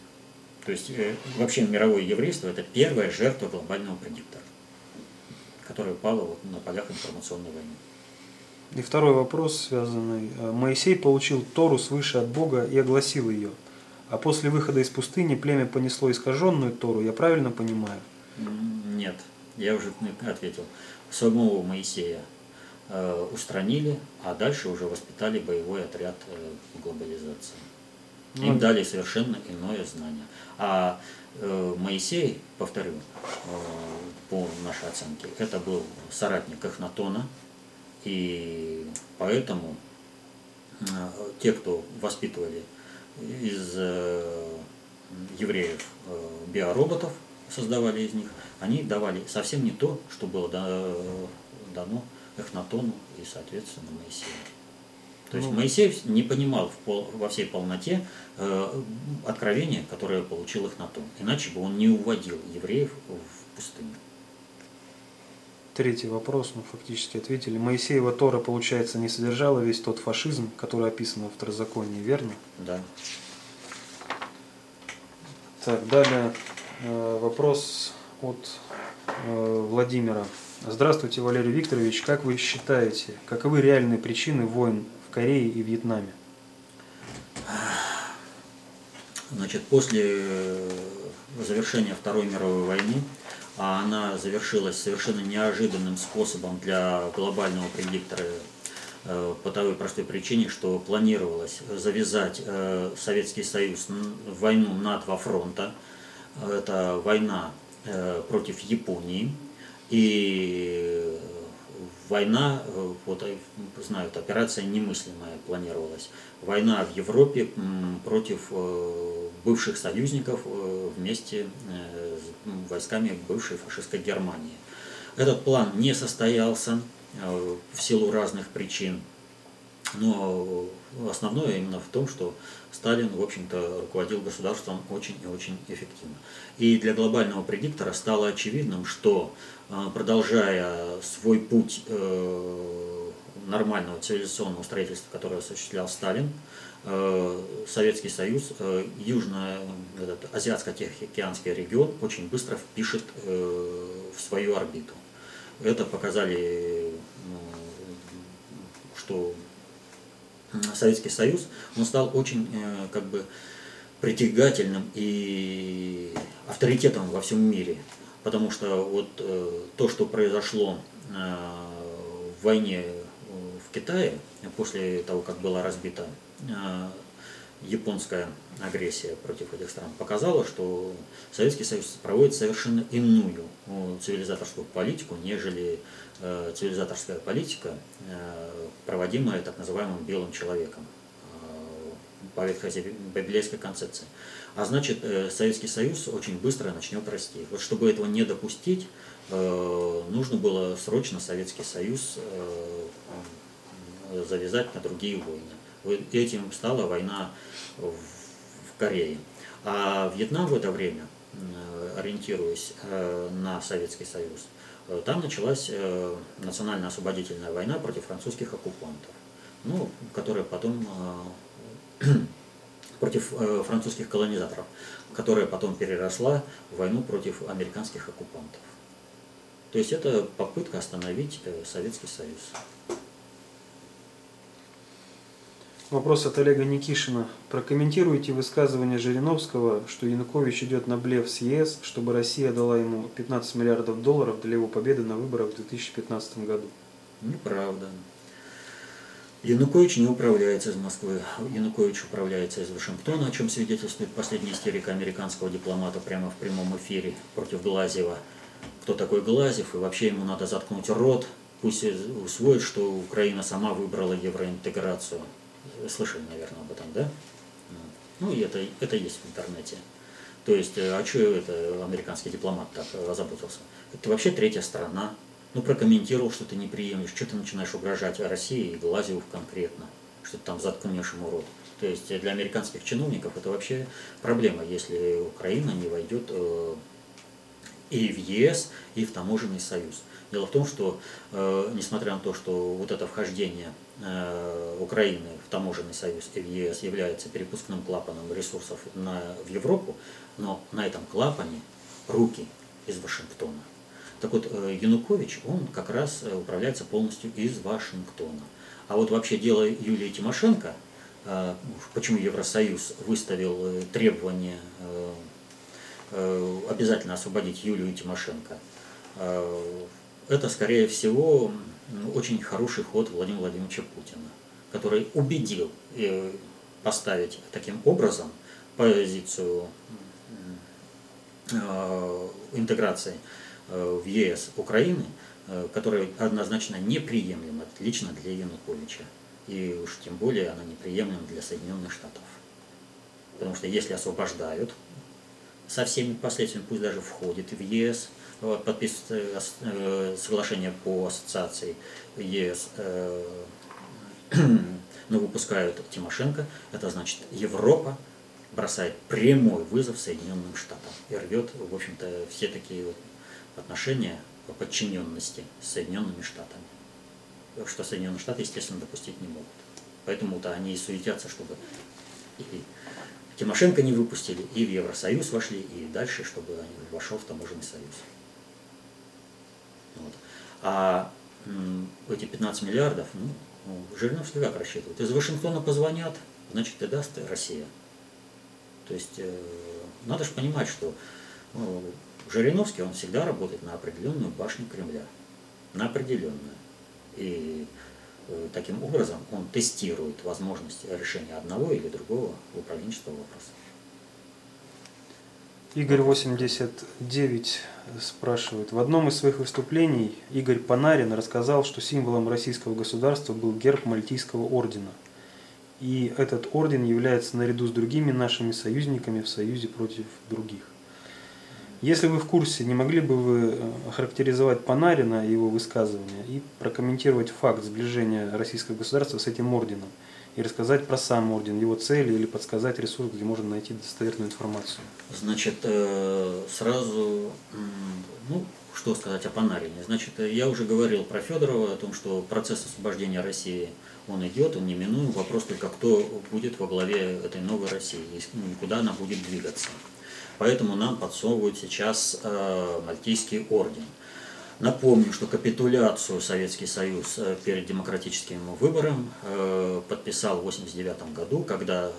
То 0.66 0.72
есть 0.72 0.90
э, 0.90 1.14
вообще 1.38 1.62
мировое 1.62 2.02
еврейство– 2.02 2.48
это 2.48 2.62
первая 2.62 3.11
жертва 3.11 3.48
глобального 3.48 3.96
предиктора, 3.96 4.42
которая 5.66 5.94
упала 5.94 6.20
вот 6.20 6.44
на 6.44 6.59
полях 6.59 6.90
информационной 6.90 7.50
войны. 7.50 7.74
И 8.75 8.83
второй 8.83 9.14
вопрос 9.14 9.68
связанный. 9.68 10.31
Э, 10.39 10.53
Моисей 10.53 10.97
получил 10.97 11.45
Тору 11.55 11.79
свыше 11.79 12.18
от 12.18 12.29
Бога 12.29 12.64
и 12.64 12.79
огласил 12.79 13.31
ее– 13.31 13.51
а 14.14 14.16
после 14.18 14.49
выхода 14.49 14.79
из 14.79 14.91
пустыни 14.91 15.35
племя 15.35 15.66
понесло 15.66 16.09
искаженную 16.11 16.72
Тору, 16.72 17.01
я 17.01 17.12
правильно 17.12 17.51
понимаю? 17.51 18.01
Нет, 18.39 19.16
я 19.57 19.75
уже 19.75 19.93
ответил. 20.25 20.64
Самого 21.11 21.62
Моисея 21.62 22.20
э, 22.91 23.29
устранили, 23.33 23.99
а 24.22 24.35
дальше 24.35 24.68
уже 24.68 24.87
воспитали 24.87 25.39
боевой 25.39 25.85
отряд 25.85 26.14
э, 26.29 26.81
глобализации. 26.83 27.57
Ну, 28.37 28.47
Им 28.47 28.59
дали 28.59 28.83
совершенно 28.83 29.39
иное 29.49 29.85
знание. 29.85 30.27
А 30.59 31.01
э, 31.41 31.75
Моисей, 31.79 32.41
повторю, 32.59 32.93
э, 32.93 33.59
по 34.31 34.47
нашей 34.64 34.89
оценке, 34.89 35.29
это 35.39 35.59
был 35.59 35.83
соратник 36.11 36.64
Эхнатона, 36.64 37.27
и 38.05 38.86
поэтому 39.18 39.76
э, 40.80 40.84
те, 41.40 41.52
кто 41.52 41.84
воспитывали 42.00 42.62
из 43.20 43.72
э, 43.76 44.59
евреев 45.38 45.84
э, 46.07 46.28
биороботов, 46.48 47.12
создавали 47.48 48.02
из 48.02 48.14
них, 48.14 48.28
они 48.61 48.82
давали 48.82 49.22
совсем 49.26 49.64
не 49.64 49.70
то, 49.70 50.00
что 50.11 50.26
было 50.26 50.48
дано 50.48 52.02
Эхнатону 52.36 52.92
и, 53.18 53.24
соответственно, 53.24 53.90
Моисею. 54.02 54.32
То 55.30 55.38
есть 55.38 55.50
ну, 55.50 55.57
Моисей 55.57 55.98
не 56.05 56.22
понимал 56.22 56.68
в 56.68 56.76
пол, 56.84 57.11
во 57.14 57.28
всей 57.28 57.46
полноте 57.46 58.07
э, 58.36 58.82
откровения, 59.26 59.84
которое 59.90 60.22
получил 60.22 60.66
Эхнатон. 60.66 61.02
Иначе 61.18 61.50
бы 61.50 61.62
он 61.62 61.76
не 61.78 61.88
уводил 61.88 62.38
евреев 62.55 62.92
в 63.09 63.57
пустыню. 63.57 63.94
Третий 65.75 66.07
вопрос, 66.07 66.53
мы 66.55 66.62
фактически 66.70 67.16
ответили. 67.16 67.59
Моисеева 67.59 68.12
Тора, 68.12 68.39
получается, 68.39 68.97
не 68.97 69.09
содержала 69.09 69.59
весь 69.59 69.81
тот 69.81 69.99
фашизм, 69.99 70.49
который 70.57 70.87
описан 70.87 71.25
во 71.25 71.31
второзаконии, 71.31 72.01
верно? 72.01 72.33
Да. 72.59 72.81
Так, 75.64 75.85
далее 75.89 76.33
э, 76.83 77.18
вопрос 77.20 77.93
от 78.22 78.37
э, 79.27 79.66
Владимира. 79.68 80.25
Здравствуйте, 80.64 81.22
Валерий 81.22 81.51
Викторович. 81.51 82.03
Как 82.03 82.25
вы 82.25 82.37
считаете, 82.37 83.14
каковы 83.27 83.61
реальные 83.61 83.99
причины 83.99 84.47
войн 84.47 84.85
в 85.09 85.12
Корее 85.12 85.49
и 85.49 85.61
Вьетнаме? 85.61 86.12
Значит, 89.33 89.64
после 89.64 90.03
э, 90.05 90.70
завершения 91.45 91.97
Второй 92.01 92.27
мировой 92.27 92.62
войны 92.62 93.03
а 93.57 93.82
она 93.84 94.18
завершилась 94.18 94.80
совершенно 94.80 95.20
неожиданным 95.20 95.96
способом 95.96 96.59
для 96.61 97.09
глобального 97.14 97.68
предиктора 97.68 98.24
э, 99.05 99.34
по 99.42 99.50
той 99.50 99.74
простой 99.74 100.05
причине, 100.05 100.48
что 100.48 100.78
планировалось 100.78 101.61
завязать 101.70 102.42
э, 102.44 102.90
Советский 102.96 103.44
Союз 103.44 103.86
войну 104.26 104.74
на 104.74 104.98
два 104.98 105.16
фронта. 105.16 105.72
Это 106.42 107.00
война 107.05 107.52
э, 107.84 108.22
против 108.28 108.59
Японии 108.61 109.32
и 109.90 111.16
война, 112.15 112.62
вот 113.07 113.25
знают, 113.87 114.17
операция 114.17 114.65
немыслимая 114.65 115.37
планировалась. 115.47 116.11
Война 116.43 116.85
в 116.85 116.97
Европе 116.97 117.49
против 118.05 118.53
бывших 119.45 119.77
союзников 119.77 120.41
вместе 120.97 121.47
войсками 122.71 123.19
бывшей 123.29 123.57
фашистской 123.57 123.99
Германии. 123.99 124.55
Этот 125.17 125.43
план 125.45 125.73
не 125.75 125.95
состоялся 125.95 126.81
э, 127.23 127.57
в 127.73 127.83
силу 127.83 128.11
разных 128.11 128.49
причин, 128.49 129.01
но 129.95 130.66
основное 131.09 131.59
именно 131.59 131.78
в 131.78 131.86
том, 131.93 132.09
что 132.09 132.35
Сталин, 132.73 133.09
в 133.09 133.23
общем-то, 133.23 133.82
руководил 133.82 134.20
государством 134.20 134.81
очень 134.91 135.15
и 135.23 135.27
очень 135.27 135.57
эффективно. 135.69 136.16
И 136.59 136.78
для 136.78 136.95
глобального 136.95 137.43
предиктора 137.45 137.93
стало 137.93 138.28
очевидным, 138.28 138.85
что 138.85 139.32
э, 139.32 139.53
продолжая 139.69 141.01
свой 141.03 141.39
путь 141.39 141.82
э, 141.86 143.11
нормального 143.47 144.01
цивилизационного 144.01 144.62
строительства, 144.62 145.11
которое 145.12 145.39
осуществлял 145.39 145.89
Сталин, 145.89 146.31
Э, 146.86 147.41
Советский 147.66 148.11
Союз, 148.11 148.53
э, 148.59 148.85
Южно-Азиатско-Тихоокеанский 148.99 151.55
регион 151.55 151.95
очень 152.03 152.28
быстро 152.28 152.57
впишет 152.57 153.03
в 153.24 154.20
свою 154.20 154.57
орбиту. 154.57 154.93
Это 155.62 155.86
показали, 155.86 156.93
ну, 157.27 157.39
что 158.97 159.32
Советский 160.74 161.09
Союз, 161.09 161.47
он 161.77 161.86
стал 161.86 162.11
очень 162.12 162.47
как 162.93 163.07
бы 163.07 163.24
притягательным 164.03 164.91
и 164.95 166.12
авторитетом 166.49 167.09
во 167.09 167.23
всем 167.23 167.41
мире. 167.41 167.78
Потому 168.24 168.51
что 168.51 168.84
вот 168.84 169.09
то, 169.76 169.88
что 169.88 170.06
произошло 170.06 170.78
в 171.10 172.44
войне 172.44 172.84
в 173.28 173.72
Китае, 173.72 174.18
после 174.56 175.02
того, 175.02 175.20
как 175.20 175.38
была 175.38 175.62
разбита 175.62 176.06
Э, 176.48 176.88
японская 177.62 178.28
агрессия 178.60 179.16
против 179.22 179.55
этих 179.55 179.70
стран 179.70 179.90
показала, 179.98 180.44
что 180.44 180.92
Советский 181.32 181.64
Союз 181.64 181.98
проводит 182.02 182.34
совершенно 182.34 182.84
иную 182.90 183.44
э, 183.66 183.96
цивилизаторскую 184.02 184.66
политику, 184.66 185.16
нежели 185.22 185.78
э, 186.20 186.52
цивилизаторская 186.55 187.18
политика, 187.18 187.72
проводимая 188.84 189.40
так 189.40 189.56
называемым 189.56 190.05
белым 190.05 190.32
человеком 190.32 190.86
по 192.34 192.46
библейской 192.46 193.56
концепции. 193.56 194.05
А 194.56 194.64
значит, 194.64 194.98
Советский 195.32 195.66
Союз 195.66 196.09
очень 196.09 196.39
быстро 196.39 196.72
начнет 196.72 197.09
расти. 197.09 197.47
Вот 197.51 197.60
чтобы 197.60 197.90
этого 197.90 198.06
не 198.06 198.24
допустить, 198.24 198.86
нужно 199.31 200.36
было 200.36 200.76
срочно 200.76 201.18
Советский 201.18 201.64
Союз 201.64 202.18
завязать 204.28 204.72
на 204.74 204.81
другие 204.81 205.22
войны. 205.22 205.98
Этим 206.12 206.52
стала 206.52 206.86
война 206.86 207.32
в 207.78 208.78
Корее. 208.78 209.18
А 209.64 210.12
Вьетнам 210.14 210.47
в 210.47 210.55
это 210.55 210.70
время, 210.70 211.06
ориентируясь 211.97 212.74
на 213.43 213.60
Советский 213.60 214.05
Союз, 214.05 214.47
там 215.05 215.20
началась 215.20 215.68
национально-освободительная 216.39 217.52
война 217.52 217.74
против 217.81 218.05
французских 218.05 218.55
оккупантов 218.55 219.10
ну, 219.64 219.90
которая 220.12 220.44
потом 220.44 220.86
э, 222.01 222.05
против 223.05 223.35
э, 223.39 223.62
французских 223.66 224.09
колонизаторов, 224.09 224.64
которая 225.12 225.44
потом 225.44 225.74
переросла 225.74 226.43
в 226.70 226.78
войну 226.78 227.02
против 227.02 227.47
американских 227.47 228.09
оккупантов. 228.09 228.60
То 229.72 229.78
есть 229.78 229.93
это 229.93 230.26
попытка 230.39 230.78
остановить 230.78 231.40
э, 231.44 231.64
Советский 231.66 232.06
Союз. 232.06 232.39
Вопрос 235.90 236.24
от 236.24 236.39
Олега 236.39 236.64
Никишина. 236.64 237.28
Прокомментируйте 237.51 238.32
высказывание 238.32 238.98
Жириновского, 238.98 239.82
что 239.86 240.06
Янукович 240.06 240.62
идет 240.62 240.86
на 240.86 240.97
блеф 240.97 241.28
с 241.28 241.43
ЕС, 241.43 241.81
чтобы 241.82 242.14
Россия 242.14 242.52
дала 242.52 242.78
ему 242.78 243.10
15 243.16 243.55
миллиардов 243.56 244.02
долларов 244.02 244.40
для 244.40 244.55
его 244.55 244.66
победы 244.66 245.02
на 245.02 245.16
выборах 245.16 245.51
в 245.52 245.56
2015 245.56 246.39
году. 246.47 246.68
Неправда. 247.20 247.86
Янукович 249.45 249.99
не 249.99 250.07
управляется 250.07 250.71
из 250.71 250.77
Москвы, 250.77 251.21
Янукович 251.53 252.05
управляется 252.05 252.62
из 252.62 252.71
Вашингтона, 252.71 253.27
о 253.27 253.31
чем 253.31 253.51
свидетельствует 253.51 254.11
последняя 254.12 254.53
истерика 254.53 254.91
американского 254.91 255.51
дипломата 255.51 256.01
прямо 256.01 256.31
в 256.31 256.35
прямом 256.37 256.75
эфире 256.79 257.15
против 257.35 257.62
Глазева. 257.62 258.19
Кто 258.83 258.95
такой 258.95 259.21
Глазев, 259.21 259.75
и 259.75 259.77
вообще 259.77 260.07
ему 260.07 260.25
надо 260.25 260.47
заткнуть 260.47 260.89
рот, 260.89 261.27
пусть 261.61 261.85
усвоит, 261.85 262.62
что 262.62 262.91
Украина 262.91 263.43
сама 263.43 263.75
выбрала 263.75 264.15
евроинтеграцию. 264.15 265.21
Слышали, 265.91 266.23
наверное, 266.31 266.62
об 266.62 266.73
этом, 266.73 266.87
да? 266.95 267.09
Ну, 268.21 268.33
и 268.33 268.41
это, 268.41 268.65
это 268.81 268.97
есть 268.97 269.19
в 269.23 269.29
интернете. 269.29 269.77
То 270.47 270.55
есть, 270.55 270.79
а 270.79 271.05
что 271.05 271.19
это 271.19 271.85
американский 271.85 272.31
дипломат 272.31 272.69
так 272.73 272.87
озаботился? 273.11 273.59
Это 273.93 274.09
вообще 274.09 274.31
третья 274.31 274.62
страна, 274.62 275.15
ну, 275.55 275.62
прокомментировал, 275.62 276.31
что 276.31 276.44
ты 276.44 276.56
не 276.56 276.66
приемлешь, 276.66 277.10
что 277.14 277.26
ты 277.26 277.36
начинаешь 277.36 277.74
угрожать 277.74 278.20
России 278.20 278.72
и 278.72 278.76
Глазеву 278.76 279.22
конкретно, 279.31 279.86
что 280.24 280.36
ты 280.36 280.44
там 280.44 280.60
заткнешь 280.60 281.14
ему 281.14 281.31
рот. 281.31 281.44
То 281.81 281.86
есть 281.86 282.09
для 282.09 282.32
американских 282.32 282.85
чиновников 282.85 283.36
это 283.36 283.51
вообще 283.51 283.86
проблема, 284.22 284.64
если 284.64 285.20
Украина 285.20 285.70
не 285.70 285.89
войдет 285.89 286.24
э, 286.28 286.74
и 287.90 288.09
в 288.09 288.18
ЕС, 288.18 288.70
и 288.94 289.05
в 289.05 289.12
таможенный 289.12 289.60
союз. 289.60 290.02
Дело 290.32 290.47
в 290.47 290.51
том, 290.51 290.66
что 290.66 291.01
э, 291.32 291.70
несмотря 291.74 292.14
на 292.14 292.20
то, 292.20 292.35
что 292.35 292.74
вот 292.74 292.90
это 292.90 293.06
вхождение 293.06 293.72
э, 294.02 294.76
Украины 294.81 295.28
в 295.47 295.51
таможенный 295.51 295.94
союз 295.94 296.28
и 296.35 296.40
в 296.40 296.48
ЕС 296.48 296.82
является 296.82 297.28
перепускным 297.28 297.82
клапаном 297.82 298.32
ресурсов 298.32 298.81
на, 298.94 299.22
в 299.47 299.51
Европу, 299.51 299.94
но 300.39 300.60
на 300.72 300.86
этом 300.86 301.05
клапане 301.06 301.60
руки 302.09 302.47
из 302.86 302.98
Вашингтона. 302.98 303.60
Так 304.24 304.32
вот, 304.32 304.48
э, 304.51 304.78
Янукович, 304.80 305.40
он 305.46 305.66
как 305.66 305.90
раз 305.90 306.20
э, 306.22 306.34
управляется 306.34 306.86
полностью 306.86 307.30
из 307.36 307.59
Вашингтона. 307.59 308.40
А 308.88 308.96
вот 308.96 309.10
вообще 309.10 309.36
дело 309.36 309.64
Юлии 309.68 310.09
Тимошенко, 310.09 310.72
э, 311.26 311.55
почему 311.92 312.16
Евросоюз 312.16 312.94
выставил 313.06 313.82
требование 313.92 314.56
обязательно 316.70 317.14
освободить 317.14 317.64
Юлию 317.64 317.92
Тимошенко, 317.92 318.56
это, 320.28 320.48
скорее 320.48 320.86
всего, 320.86 321.51
очень 322.14 322.40
хороший 322.40 322.84
ход 322.84 323.10
Владимира 323.10 323.40
Владимировича 323.40 323.82
Путина, 323.94 324.28
который 324.70 325.09
убедил 325.12 325.70
поставить 326.82 327.40
таким 327.51 327.80
образом 327.84 328.30
позицию 328.76 329.66
интеграции 332.52 333.14
в 333.69 334.05
ЕС 334.07 334.51
Украины, 334.57 335.05
э, 335.49 335.69
которая 335.73 336.09
однозначно 336.19 336.77
неприемлема 336.77 337.65
лично 337.81 338.12
для 338.12 338.32
Януковича. 338.32 339.05
И 339.47 339.78
уж 339.82 339.99
тем 340.05 340.16
более 340.16 340.51
она 340.51 340.65
неприемлема 340.65 341.27
для 341.28 341.43
Соединенных 341.43 341.93
Штатов. 341.93 342.23
Потому 343.39 343.55
что 343.55 343.66
если 343.66 343.95
освобождают, 343.95 344.73
со 345.66 345.85
всеми 345.86 346.15
последствиями, 346.15 346.66
пусть 346.69 346.82
даже 346.82 347.01
входит 347.01 347.53
в 347.53 347.61
ЕС, 347.61 348.11
подписывает 348.41 349.43
э, 349.61 350.16
соглашение 350.20 350.73
по 350.85 351.07
ассоциации 351.07 351.74
ЕС, 352.19 352.69
но 355.09 355.19
выпускают 355.19 355.81
Тимошенко, 355.91 356.45
это 356.73 356.91
значит 356.91 357.20
Европа 357.31 357.97
бросает 358.55 358.95
прямой 359.09 359.65
вызов 359.65 359.99
Соединенным 359.99 360.55
Штатам 360.55 360.93
и 361.09 361.16
рвет, 361.16 361.51
в 361.55 361.74
общем-то, 361.74 362.27
все 362.31 362.49
такие 362.49 362.85
вот 362.85 362.97
отношения 363.56 364.20
по 364.47 364.52
подчиненности 364.52 365.44
с 365.60 365.68
Соединенными 365.68 366.22
Штатами. 366.22 366.64
Что 367.66 367.85
Соединенные 367.85 368.18
Штаты, 368.18 368.43
естественно, 368.43 368.81
допустить 368.81 369.20
не 369.20 369.28
могут. 369.28 369.47
Поэтому-то 370.06 370.52
они 370.52 370.74
и 370.74 370.76
суетятся, 370.76 371.28
чтобы 371.28 371.56
и 372.39 372.62
Тимошенко 373.36 373.82
не 373.82 373.93
выпустили, 373.93 374.47
и 374.55 374.64
в 374.64 374.70
Евросоюз 374.70 375.31
вошли, 375.31 375.60
и 375.60 375.89
дальше, 375.93 376.24
чтобы 376.24 376.56
вошел 376.93 377.18
в 377.18 377.24
таможенный 377.24 377.62
союз. 377.62 377.94
Вот. 379.97 380.12
А 380.62 381.12
эти 382.09 382.26
15 382.26 382.62
миллиардов, 382.62 383.09
ну, 383.14 383.85
Жириновский 383.98 384.40
как 384.40 384.56
рассчитывает? 384.56 385.01
Из 385.01 385.10
Вашингтона 385.10 385.60
позвонят, 385.60 386.14
значит 386.52 386.81
и 386.82 386.86
даст 386.86 387.10
Россия. 387.28 387.64
То 388.86 388.94
есть 388.94 389.18
э, 389.18 389.40
надо 390.06 390.24
же 390.24 390.31
понимать, 390.31 390.68
что 390.68 390.94
ну, 391.55 391.82
Жириновский, 392.30 392.82
он 392.82 392.92
всегда 392.92 393.24
работает 393.24 393.62
на 393.62 393.74
определенную 393.74 394.30
башню 394.30 394.66
Кремля, 394.66 395.02
на 395.72 395.86
определенную. 395.86 396.55
И 397.16 397.66
э, 398.28 398.48
таким 398.52 398.82
образом 398.82 399.18
он 399.30 399.46
тестирует 399.52 400.22
возможность 400.24 400.84
решения 400.90 401.36
одного 401.36 401.72
или 401.72 401.88
другого 401.88 402.32
управленческого 402.55 403.12
вопроса. 403.12 403.51
Игорь 405.74 406.02
89 406.02 407.60
спрашивает. 408.01 408.70
В 408.70 408.78
одном 408.78 409.09
из 409.09 409.16
своих 409.16 409.40
выступлений 409.40 410.16
Игорь 410.30 410.60
Панарин 410.60 411.12
рассказал, 411.12 411.64
что 411.64 411.80
символом 411.80 412.28
российского 412.28 412.76
государства 412.76 413.32
был 413.32 413.52
герб 413.52 413.84
Мальтийского 413.84 414.44
ордена. 414.44 414.92
И 415.80 416.14
этот 416.16 416.48
орден 416.52 416.84
является 416.84 417.36
наряду 417.36 417.66
с 417.66 417.72
другими 417.72 418.12
нашими 418.12 418.52
союзниками 418.52 419.20
в 419.20 419.28
союзе 419.28 419.66
против 419.66 420.06
других. 420.30 420.62
Если 421.82 422.06
вы 422.06 422.18
в 422.18 422.26
курсе, 422.26 422.64
не 422.64 422.74
могли 422.74 423.01
бы 423.01 423.16
вы 423.16 423.52
э, 423.52 423.72
охарактеризовать 423.88 424.64
Панарина 424.64 425.26
и 425.26 425.32
его 425.32 425.48
высказывания 425.48 426.24
и 426.28 426.40
прокомментировать 426.59 427.30
факт 427.30 427.62
сближения 427.62 428.30
российского 428.36 428.76
государства 428.76 429.18
с 429.18 429.26
этим 429.26 429.52
орденом? 429.52 429.88
И 430.36 430.42
рассказать 430.42 430.86
про 430.86 430.96
сам 430.98 431.30
орден, 431.30 431.60
его 431.60 431.74
цели 431.76 432.12
или 432.12 432.26
подсказать 432.26 432.78
ресурс, 432.78 433.10
где 433.12 433.24
можно 433.24 433.48
найти 433.51 433.74
достоверную 433.74 434.30
информацию? 434.30 434.80
Значит, 435.20 435.55
э, 435.62 436.42
сразу, 436.48 437.30
ну, 438.28 438.44
что 438.74 438.94
сказать 438.94 439.24
о 439.26 439.30
Панарине? 439.30 439.84
Значит, 439.84 440.18
э, 440.18 440.32
я 440.32 440.48
уже 440.48 440.64
говорил 440.64 441.05
про 441.05 441.20
Федорова, 441.20 441.74
о 441.74 441.76
том, 441.76 441.92
что 441.92 442.22
процесс 442.22 442.66
освобождения 442.66 443.20
России, 443.20 443.68
он 444.09 444.26
идет, 444.26 444.56
он 444.56 444.66
неминуем. 444.66 445.12
Вопрос 445.12 445.44
только, 445.44 445.68
кто 445.68 446.22
будет 446.30 446.59
во 446.59 446.66
главе 446.66 447.20
этой 447.24 447.40
новой 447.40 447.68
России, 447.68 448.01
ну, 448.32 448.42
куда 448.60 448.78
она 448.78 448.92
будет 448.92 449.22
двигаться. 449.22 449.68
Поэтому 450.39 450.77
нам 450.77 450.97
подсовывают 450.97 451.56
сейчас 451.59 452.20
э, 452.23 452.81
Мальтийский 452.86 453.47
орден. 453.51 453.85
Напомню, 454.61 455.12
что 455.12 455.27
капитуляцию 455.27 456.20
Советский 456.20 456.66
Союз 456.66 457.19
э, 457.19 457.36
перед 457.44 457.66
демократическим 457.66 458.40
выбором 458.61 459.11
э, 459.23 459.81
подписал 459.89 460.36
в 460.36 460.48
1989 460.48 461.15
году, 461.15 461.43
когда 461.43 461.93